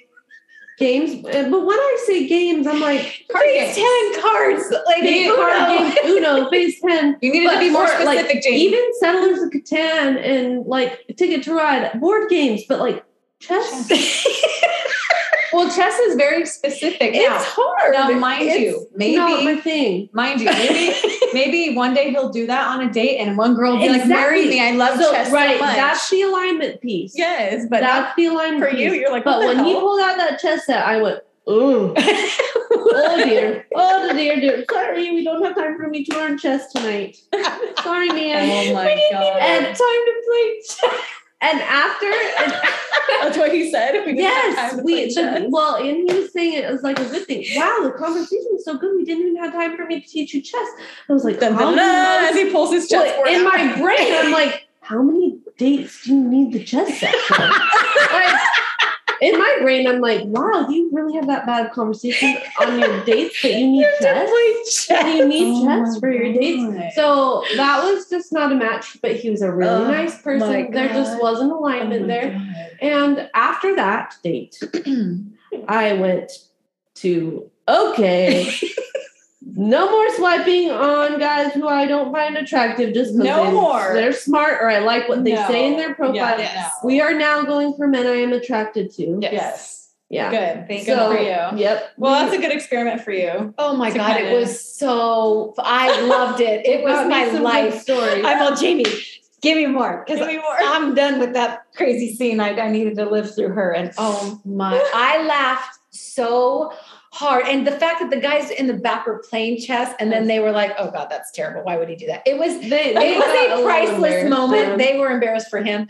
[0.78, 1.24] games.
[1.26, 3.86] uh, But when I say games, I'm like, card Phase games.
[4.12, 5.36] ten cards, like Uno.
[5.36, 7.16] card games, Uno, Phase 10.
[7.22, 8.56] You needed But to be more like, specific, Jamie.
[8.62, 13.04] Even Settlers of Catan and like Ticket to Ride, board games, but like
[13.40, 13.88] chess.
[15.52, 17.12] well, chess is very specific.
[17.14, 17.92] Now, It's hard.
[17.94, 20.08] now mind It's you, maybe not my thing.
[20.12, 20.94] mind you, maybe
[21.32, 24.06] maybe one day he'll do that on a date, and one girl will be like,
[24.06, 27.12] "Marry me, I love So, chess right, so much." that's the alignment piece.
[27.16, 29.00] yes, but not that's the alignment for you, piece.
[29.00, 31.94] you're like, But when he pulled out that chess set, I went, oh,
[32.70, 34.64] oh dear, oh dear, dear.
[34.70, 37.16] Sorry, we don't have time for me to learn chess tonight.
[37.82, 38.50] Sorry, man.
[38.70, 39.26] oh my We didn't god.
[39.28, 41.00] even have time to play chess.
[41.40, 42.52] And after, and
[43.22, 43.92] That's what he said.
[44.06, 46.98] We didn't have time yes, we the, well, and he was saying it was like
[46.98, 47.44] a good thing.
[47.56, 48.96] Wow, the conversation was so good.
[48.96, 50.68] We didn't even have time for me to teach you chess.
[51.08, 53.54] I was like, Dun, dun, as he pulls his chess Well, in out.
[53.54, 57.38] my brain, I'm like, how many dates do you need the chess set for?
[57.42, 58.37] like,
[59.20, 63.42] in my brain, I'm like, wow, you really have that bad conversation on your dates
[63.42, 64.30] that you need chess?
[64.86, 65.16] chess.
[65.16, 66.94] you need Oh chess my for your dates?
[66.94, 70.70] So that was just not a match, but he was a really Oh nice person.
[70.70, 72.30] There just wasn't Oh alignment my there.
[72.32, 72.70] God.
[72.80, 74.60] And after that date,
[75.68, 76.32] I went
[76.96, 78.52] to okay.
[79.60, 83.90] No more swiping on guys who I don't find attractive just because No they, more.
[83.92, 85.48] they're smart or I like what they No.
[85.48, 86.14] say in their profile.
[86.14, 86.72] Yeah, Yes.
[86.84, 89.18] We are now going for men I am attracted to.
[89.20, 89.32] Yes.
[89.32, 89.88] Yes.
[90.10, 90.30] Yeah.
[90.30, 90.68] Good.
[90.68, 91.60] Thank good So, for you.
[91.60, 91.90] Yep.
[91.96, 93.52] Well, that's a good experiment for you.
[93.58, 96.64] Oh my god, kinda- it was so I loved it.
[96.64, 97.80] It was my life.
[97.80, 98.24] story.
[98.24, 98.84] I'm all Jamie,
[99.42, 100.04] give me more.
[100.06, 100.56] Because Give me more.
[100.62, 102.38] I'm done with that crazy scene.
[102.38, 103.72] I, I needed to live through her.
[103.72, 106.72] And oh my, I laughed so
[107.18, 107.46] hard.
[107.46, 110.38] And the fact that the guys in the back were playing chess and then they
[110.38, 111.62] were like, oh God, that's terrible.
[111.64, 112.22] Why would he do that?
[112.26, 114.78] It was They, it they got was a priceless moment.
[114.78, 115.88] They were embarrassed for him.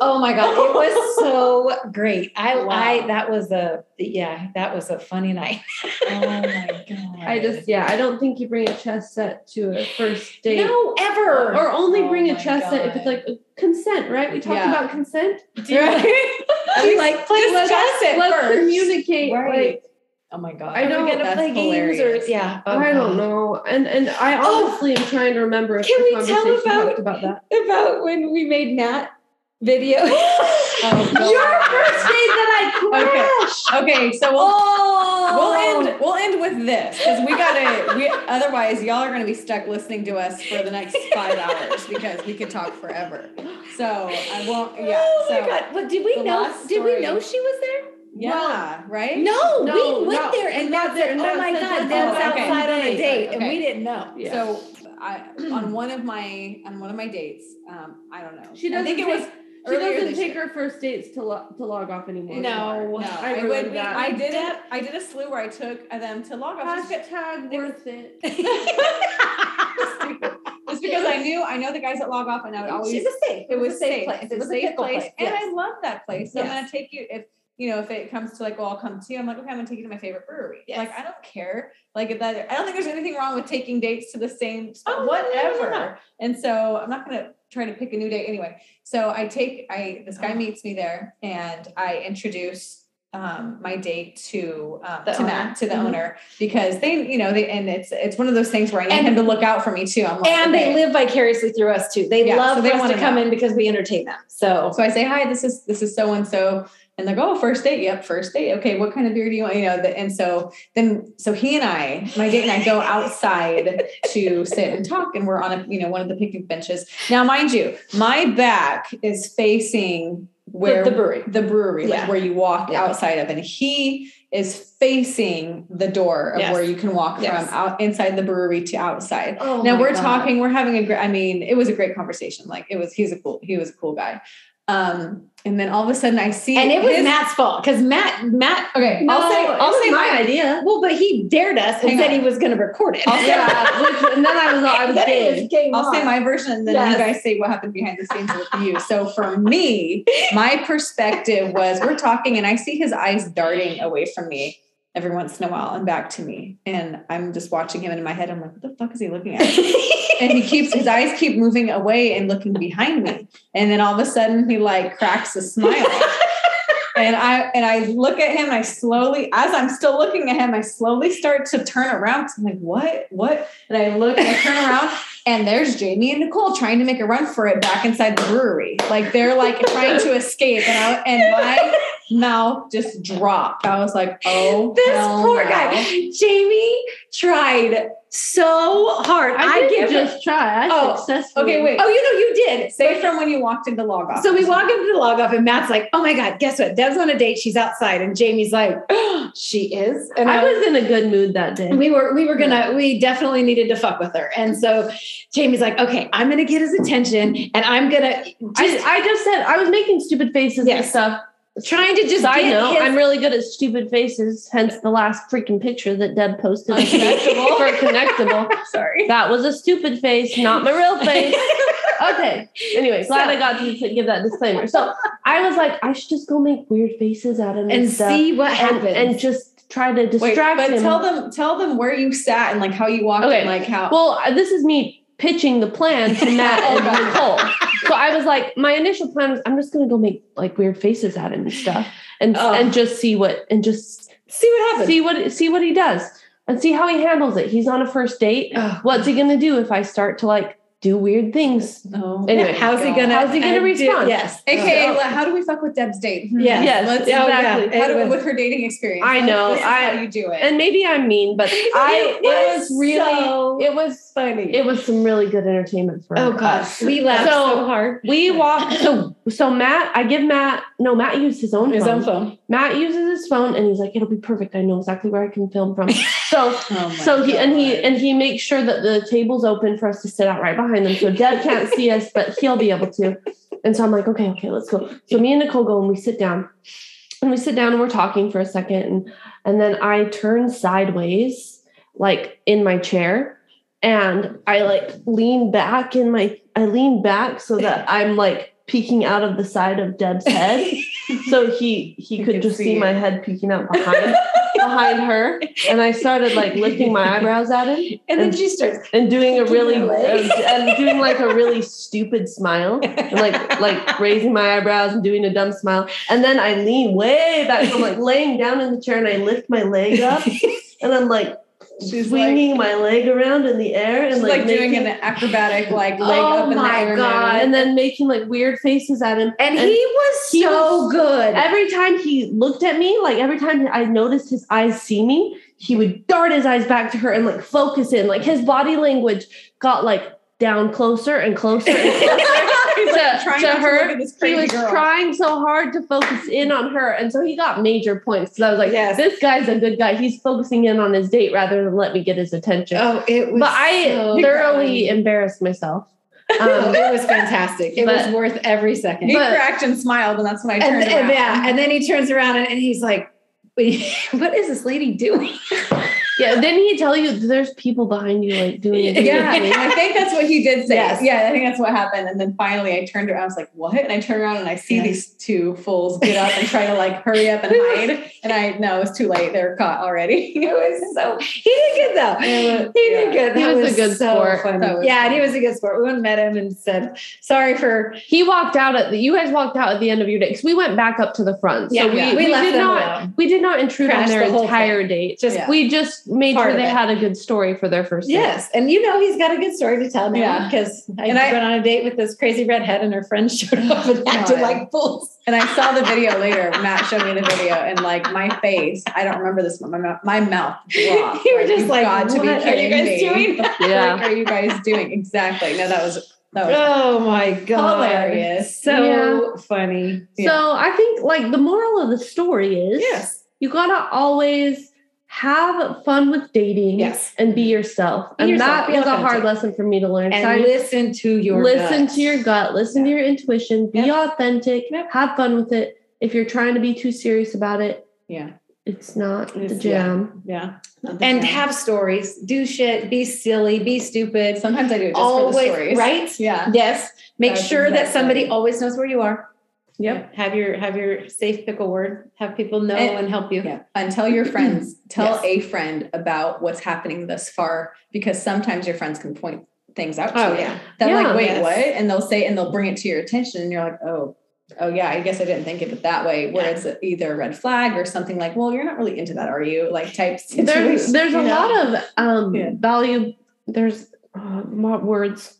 [0.00, 0.50] Oh my God.
[0.52, 2.32] It was so great.
[2.34, 2.70] I Wow.
[2.70, 5.60] I that was a yeah, that was a funny night.
[6.08, 7.18] Oh my god.
[7.24, 10.66] I just yeah, I don't think you bring a chess set to a first date.
[10.66, 11.54] No, ever.
[11.54, 13.24] Or only Oh bring a chess set if it's like
[13.56, 14.32] consent, right?
[14.32, 14.70] We talked Yeah.
[14.70, 15.40] about consent.
[15.56, 16.44] right.
[16.76, 18.02] Are we like play Discuss chess?
[18.02, 18.58] it Let's first.
[18.58, 19.32] communicate.
[19.32, 19.66] Right.
[19.74, 19.84] Like
[20.34, 20.76] Oh my god.
[20.76, 22.24] I don't- gonna that's play games hilarious.
[22.26, 22.60] or yeah?
[22.66, 23.62] Oh, I don't know.
[23.68, 24.66] And and I Oh.
[24.66, 27.44] honestly am trying to remember if Can the we tell about- about that.
[27.64, 29.12] About when we made Matt
[29.62, 29.98] video.
[30.86, 31.30] Oh, God.
[31.30, 33.82] Your first date that I crashed.
[33.82, 38.82] Okay, so we'll oh, we'll end we'll end with this because we gotta we otherwise
[38.82, 42.34] y'all are gonna be stuck listening to us for the next five hours because we
[42.34, 43.30] could talk forever.
[43.78, 44.96] So I won't yeah.
[45.00, 45.64] Oh so my god!
[45.72, 46.52] But did we know?
[46.66, 47.93] Did we know she was there?
[48.16, 49.18] Yeah, right?
[49.18, 52.80] No, No, we went no, there and got there "Oh my god, that's outside on
[52.80, 53.48] a date," and Okay.
[53.48, 54.12] we didn't know.
[54.16, 54.32] Yeah.
[54.32, 54.60] So
[55.00, 55.22] I
[55.52, 58.48] on one of my on one of my dates, um, I don't know.
[58.54, 59.26] She I doesn't think it was
[59.66, 60.46] She doesn't take year.
[60.48, 62.36] her first dates to lo- to log off anymore.
[62.36, 62.98] No.
[62.98, 63.96] No, I I, would, that.
[63.96, 67.50] I did Deb- I did a slew where I took them to log off Hashtag
[67.50, 68.20] worth it.
[70.68, 72.92] just because I knew I know the guys that log off and I would always
[72.92, 73.46] She was safe.
[73.50, 74.04] it was a safe.
[74.04, 74.28] place.
[74.30, 75.12] It was a safe place, place.
[75.18, 75.42] and yes.
[75.44, 76.32] I love that place.
[76.32, 77.24] So I'm gonna take you if
[77.56, 79.18] you know if it comes to like, well, I'll come to you.
[79.18, 80.60] I'm like, okay, I'm gonna take you to my favorite brewery.
[80.66, 80.78] Yes.
[80.78, 81.72] Like, I don't care.
[81.94, 84.74] Like if that, I don't think there's anything wrong with taking dates to the same
[84.74, 85.98] spot, Oh, no, no, no, no, whatever.
[86.20, 88.60] And so I'm not gonna try to pick a new date anyway.
[88.82, 90.36] So I take I this guy Oh.
[90.36, 92.80] meets me there, and I introduce.
[93.16, 95.26] Um, my date to um, to owner.
[95.28, 95.84] Matt to the Mhm.
[95.84, 98.86] owner because they you know they and it's it's one of those things where I
[98.86, 100.04] need And- him to look out for me too.
[100.04, 100.64] I'm like, and okay.
[100.64, 102.08] they live vicariously through us too.
[102.08, 103.22] They Yeah, love so they us wanna to come know.
[103.22, 104.18] in because we entertain them.
[104.26, 106.66] So So I say, hi, this is this is so and so.
[106.96, 107.82] And they go, oh, first date.
[107.82, 108.52] Yep, first date.
[108.58, 109.56] Okay, what kind of beer do you want?
[109.56, 112.80] You know, the, and so then so he and I, my date and I go
[112.80, 116.46] outside to sit and talk, and we're on a you know one of the picnic
[116.46, 116.88] benches.
[117.10, 121.24] Now, mind you, my back is facing where the brewery.
[121.26, 122.84] the brewery, like where you walk Yeah.
[122.84, 126.52] outside of, and he is facing the door of Yes.
[126.52, 127.46] where you can walk Yes.
[127.46, 130.02] from out inside the brewery to outside Oh now we're God.
[130.02, 132.92] talking we're having a great i mean it was a great conversation like it was
[132.92, 134.20] he's a cool he was a cool guy
[134.66, 137.62] um and then all of a sudden i see and it was his- Matt's fault
[137.62, 140.62] because Matt Matt okay No, i'll say i'll say my my idea.
[140.64, 142.18] well, but he dared us and Hang said on.
[142.18, 143.06] he was going to record it.
[143.08, 145.04] I'll say- Yeah, which, and then I was I was
[145.50, 145.74] big.
[145.74, 146.92] I'll say my version and then Yes.
[146.92, 148.78] you guys say what happened behind the scenes with you.
[148.80, 150.04] So for me,
[150.34, 154.58] my perspective was we're talking and I see his eyes darting away from me
[154.94, 156.56] every once in a while and back to me.
[156.64, 159.00] And I'm just watching him and in my head, I'm like, what the fuck is
[159.00, 159.42] he looking at?
[160.20, 163.26] and he keeps his eyes keep moving away and looking behind me.
[163.54, 165.86] And then all of a sudden he like cracks a smile.
[166.96, 170.36] And i and i look at him and i slowly as i'm still looking at
[170.36, 172.28] him i slowly start to turn around.
[172.38, 173.50] I'm like what what?
[173.68, 174.96] And i look and i turn around
[175.26, 178.22] and there's jamie and nicole trying to make a run for it back inside the
[178.26, 178.76] brewery.
[178.90, 180.68] Like they're like trying to escape.
[180.68, 181.78] And i and my
[182.10, 185.50] mouth just dropped i was like oh this poor no.
[185.50, 186.82] guy, Jamie,
[187.12, 189.34] tried so hard.
[189.36, 190.66] I, I, give just try.
[190.66, 191.56] I Oh, successfully.
[191.56, 192.72] okay wait Oh, you know, you did.
[192.72, 195.32] say from when you walked into log off So we walk into the log off,
[195.32, 196.76] and Matt's like, "Oh my god, guess what?
[196.76, 197.38] Deb's on a date.
[197.38, 201.34] She's outside." And Jamie's like, oh, "She is." And I was in a good mood
[201.34, 201.70] that day.
[201.72, 204.88] we were we were gonna we definitely needed to fuck with her and so
[205.32, 208.22] jamie's like okay i'm gonna get his attention and i'm gonna
[208.56, 211.20] I, just I just said I was making stupid faces and stuff.
[211.64, 214.90] Trying to just Side get note, his- I'm really good at stupid faces, hence the
[214.90, 217.56] last freaking picture that Deb posted Unconnectable.
[217.56, 218.50] for connectable.
[218.72, 221.34] sorry That was a stupid face, not my real face.
[222.12, 222.50] Okay.
[222.74, 224.66] Anyway, glad So- I got to give that disclaimer.
[224.66, 224.92] So
[225.24, 228.50] I was like, I should just go make weird faces at him and, see what
[228.50, 230.82] and, happens and just try to Wait, distract but him.
[230.82, 233.40] tell them tell them where you sat and like how you walked Okay.
[233.40, 236.84] and like how Well, this is me pitching the plan to Matt and.
[236.84, 237.38] Nicole.
[237.88, 240.78] So I was like, my initial plan was I'm just gonna go make like weird
[240.78, 241.86] faces at him and stuff,
[242.20, 242.52] and Oh.
[242.54, 246.02] and just see what and just see what happens see what see what he does
[246.48, 247.48] and see how he handles it.
[247.48, 248.52] He's on a first date.
[248.56, 251.82] Oh, What's he gonna do if I start to like do weird things.
[251.86, 252.26] No.
[252.28, 253.14] Anyway, how's he gonna?
[253.14, 254.08] How's he gonna and do- respond?
[254.08, 254.42] yes.
[254.46, 256.28] AKA, So- how do we fuck with Deb's date?
[256.28, 256.40] Hmm.
[256.40, 256.62] Yes.
[256.64, 257.74] Yes, Let's, Yeah, exactly.
[257.78, 257.80] yeah.
[257.82, 259.04] how do, was- with her dating experience.
[259.08, 260.40] I know, This is I- how you do it.
[260.42, 264.54] And maybe I'm mean, but I it was really so it was funny.
[264.54, 266.34] it was some really good entertainment for oh us.
[266.34, 268.00] Oh gosh, we laughed so, So, hard.
[268.06, 271.94] We walked so so Matt, I give Matt no, Matt used his own His phone.
[271.94, 272.38] own phone.
[272.48, 274.54] Matt uses his phone and he's like, it'll be perfect.
[274.54, 275.88] I know exactly where I can film from.
[276.34, 279.88] So oh so he and he and he makes sure that the table's open for
[279.88, 280.96] us to sit out right behind them.
[280.96, 283.16] So Deb can't see us, but he'll be able to.
[283.62, 284.92] And so I'm like, okay, okay, let's go.
[285.06, 286.48] So me and Nicole go and we sit down.
[287.22, 288.82] And we sit down and we're talking for a second.
[288.82, 289.12] And
[289.44, 291.62] and then I turn sideways,
[291.94, 293.38] like in my chair,
[293.80, 299.04] and I like lean back in my I lean back so that I'm like peeking
[299.04, 300.66] out of the side of Deb's head.
[301.28, 304.16] so he he You could just see see my head peeking out behind
[304.54, 305.40] behind her.
[305.68, 308.88] And I started like lifting my eyebrows at him And then she starts.
[308.92, 314.00] and doing a really your and doing like a really stupid smile and like like
[314.00, 317.80] raising my eyebrows and doing a dumb smile and then i lean way back i'm
[317.80, 320.24] like laying down in the chair and i lift my leg up
[320.82, 321.38] and i'm like
[321.80, 325.70] She's swinging my leg around in the air and She's like, like, doing an acrobatic
[325.70, 326.96] like oh leg Oh up in the air.
[326.96, 327.42] God.
[327.42, 331.34] and then making like weird faces at him And he was he so was- good.
[331.34, 335.36] every time he looked at me like every time i noticed his eyes see me
[335.56, 338.76] he would dart his eyes back to her and like focus in like his body
[338.76, 339.26] language
[339.58, 342.20] got like down closer and closer and closer
[342.76, 343.96] He's like to, to to her.
[343.96, 344.68] this he was girl.
[344.68, 348.36] trying so hard to focus in on her, and so he got major points.
[348.36, 348.96] So I was like, Yes.
[348.96, 349.94] "This guy's a good guy.
[349.94, 353.32] He's focusing in on his date rather than let me get his attention." oh, it
[353.32, 353.40] was.
[353.40, 355.88] but I so thoroughly embarrassed myself.
[356.40, 357.76] Um, it was fantastic.
[357.76, 359.08] It was worth every second.
[359.10, 361.10] He But- cracked and smiled, and that's when I turned and around.
[361.10, 363.12] yeah, and then he turns around and, and he's like,
[363.54, 365.32] "What is this lady doing?"
[366.18, 368.84] Yeah, didn't he tell you there's people behind you like doing?
[368.94, 369.54] weird yeah, things?
[369.56, 370.74] I think that's what he did say.
[370.76, 371.02] Yes.
[371.02, 372.08] Yeah, I think that's what happened.
[372.08, 373.74] And then finally I turned around, I was like, what?
[373.78, 374.84] And I turned around and I see Yes.
[374.86, 378.10] these two fools get up and try to like hurry up and hide.
[378.22, 379.32] And I no, it was too late.
[379.32, 380.32] They were caught already.
[380.44, 381.18] It was so.
[381.44, 382.18] He did good though.
[382.20, 382.58] Yeah.
[382.74, 383.36] He did good.
[383.36, 384.42] He That was a good so sport.
[384.42, 384.58] funny.
[384.74, 385.76] Was yeah, and he was a good sport.
[385.78, 388.98] We went and met him and said, "Sorry for He walked out at the.
[388.98, 391.14] You guys walked out at the end of your date because we went back up
[391.14, 391.72] to the front.
[391.72, 392.98] yeah." so we, we, we left did them not.
[392.98, 393.14] alone.
[393.16, 395.18] We did not intrude on their the entire date.
[395.18, 395.48] Just Yeah.
[395.48, 396.68] We just made sure they it.
[396.68, 398.14] had a good story for their first date.
[398.14, 400.44] Yes, and you know he's got a good story to tell now Yeah.
[400.48, 403.38] because I And I- went on a date with this crazy redhead and her friends
[403.38, 404.42] showed up and acted God.
[404.42, 405.16] like fools.
[405.26, 406.50] And I saw the video later.
[406.62, 409.60] Matt showed me the video, and like my face, I don't remember this.
[409.60, 411.24] My mouth, my mouth dropped.
[411.24, 413.36] You were just "You've like, got to be "What are you guys me." doing?
[413.60, 413.94] Yeah.
[413.94, 415.56] Like, are you guys doing exactly?
[415.56, 418.60] No, that was that was Oh my god, Hilarious.
[418.62, 420.06] So funny.
[420.18, 420.28] Yeah.
[420.30, 424.70] So I think like the moral of the story is Yes, you gotta always
[425.20, 428.16] have fun with dating yes, and be yourself.
[428.16, 430.10] Be and yourself, that be was a hard lesson for me to learn.
[430.10, 431.94] So and I- listen to your listen gut.
[431.94, 433.94] to your gut, listen to your intuition, be Yep.
[434.12, 434.90] authentic, Yep.
[434.92, 435.80] have fun with it.
[436.00, 438.30] If you're trying to be too serious about it, yeah,
[438.66, 439.82] it's not the It's- yeah.
[439.84, 440.22] jam.
[440.26, 440.50] yeah.
[441.00, 442.16] and have stories.
[442.18, 442.90] Do shit.
[442.90, 443.58] Be silly.
[443.58, 444.36] Be stupid.
[444.36, 445.78] sometimes I do it just for the always stories.
[445.78, 446.20] right.
[446.20, 446.50] Yeah.
[446.52, 446.90] Yes.
[447.18, 449.30] Make That's sure that somebody always knows where you are.
[449.78, 450.14] Yep.
[450.14, 452.10] Have your have your safe pickle word.
[452.18, 453.42] Have people know And- and, help you.
[453.44, 453.60] Yeah.
[453.74, 455.24] And tell your friends, tell Yes.
[455.24, 460.14] a friend about what's happening thus far because sometimes your friends can point things out
[460.14, 460.38] to Oh you.
[460.38, 460.58] yeah.
[460.78, 461.00] That Yeah.
[461.02, 461.42] like, wait, Yes.
[461.42, 461.58] what?
[461.58, 464.14] And they'll say, and they'll bring it to your attention, and you're like, oh,
[464.60, 466.30] oh yeah, I guess I didn't think of it that way.
[466.30, 466.50] Where Yeah.
[466.56, 469.42] it's either a red flag or something like, well, you're not really into that, are
[469.42, 469.72] you?
[469.72, 470.46] Like type situation.
[470.46, 471.28] There's there's a know?
[471.28, 472.50] lot of um Yeah.
[472.54, 473.14] value.
[473.48, 475.38] There's uh, what words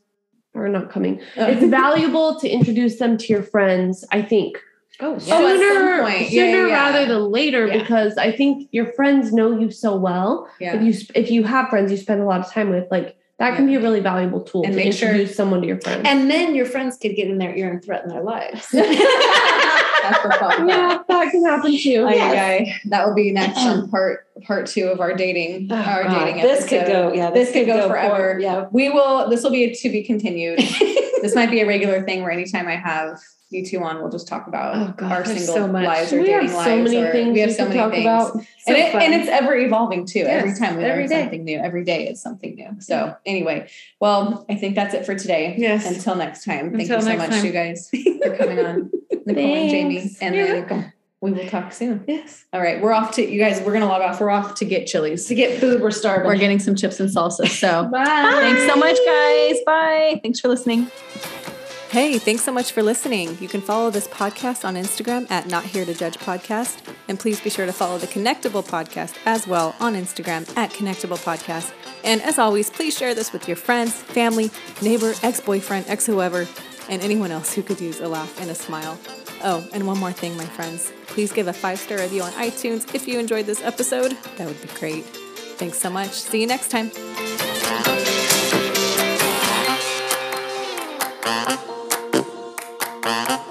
[0.55, 1.20] are not coming.
[1.36, 1.47] Oh.
[1.47, 4.05] It's valuable to introduce them to your friends.
[4.12, 4.59] I think
[5.01, 6.28] Oh Oh, sooner point.
[6.31, 6.72] Sooner yeah, yeah.
[6.72, 7.78] rather than later Yeah.
[7.78, 10.48] because I think your friends know you so well.
[10.60, 10.76] yeah.
[10.76, 13.56] If you if you have friends you spend a lot of time with, like that
[13.56, 16.02] can be a really valuable tool And to make sure- introduce someone to your friends.
[16.06, 18.69] And then your friends could get in their ear and threaten their lives.
[18.73, 20.69] That's the fun.
[20.69, 22.05] yeah, that can happen too.
[22.06, 22.35] Ay, Yes.
[22.35, 22.81] ay, ay.
[22.86, 26.24] That will be next on part part two of our dating Oh, our God.
[26.27, 27.12] dating This could go.
[27.12, 27.31] Yeah.
[27.31, 28.39] This could go for- forever.
[28.40, 28.66] yeah.
[28.70, 29.28] We will.
[29.31, 30.59] This will be a to be continued.
[31.23, 33.19] this might be a regular thing where anytime I have
[33.55, 35.85] you two on, we'll just talk about Oh, God, our single so much.
[35.86, 36.90] lives or we dating have so lives.
[36.93, 38.05] many or, things we have so many talk things.
[38.05, 38.32] about.
[38.32, 40.20] So and, it, and it's ever evolving too.
[40.26, 41.20] Every time we every learn day.
[41.22, 41.59] something new.
[41.59, 42.81] Every day is something new.
[42.81, 43.68] So anyway,
[44.01, 45.55] well, I think that's it for today.
[45.56, 45.86] Yes.
[45.86, 46.70] Until next time.
[46.70, 47.44] Thank Until you so much, time.
[47.44, 48.90] you guys, for coming on.
[49.26, 50.10] Nicole and Jamie.
[50.20, 50.93] And welcome.
[51.22, 52.05] we will talk soon.
[52.06, 52.44] Yes.
[52.52, 53.60] All right, we're off to you guys.
[53.62, 54.20] We're gonna log off.
[54.20, 55.24] We're off to get Chili's.
[55.26, 56.26] To get food, we're starving.
[56.26, 57.48] We're getting some chips and salsa.
[57.48, 58.05] So Bye.
[58.05, 59.56] thanks so much, guys.
[59.64, 60.20] Bye.
[60.22, 60.90] Thanks for listening.
[61.94, 63.38] Hey, thanks so much for listening.
[63.40, 66.80] You can follow this podcast on Instagram at Not Here to Judge Podcast.
[67.06, 71.22] And please be sure to follow the Connectable Podcast as well on Instagram at Connectable
[71.22, 71.72] Podcast.
[72.02, 74.50] And as always, please share this with your friends, family,
[74.82, 76.48] neighbor, ex boyfriend, ex whoever,
[76.88, 78.98] and anyone else who could use a laugh and a smile.
[79.44, 80.92] Oh, and one more thing, my friends.
[81.06, 84.16] Please give a five star review on iTunes if you enjoyed this episode.
[84.36, 85.04] That would be great.
[85.04, 86.10] Thanks so much.
[86.10, 86.90] See you next time.
[93.05, 93.43] Bye.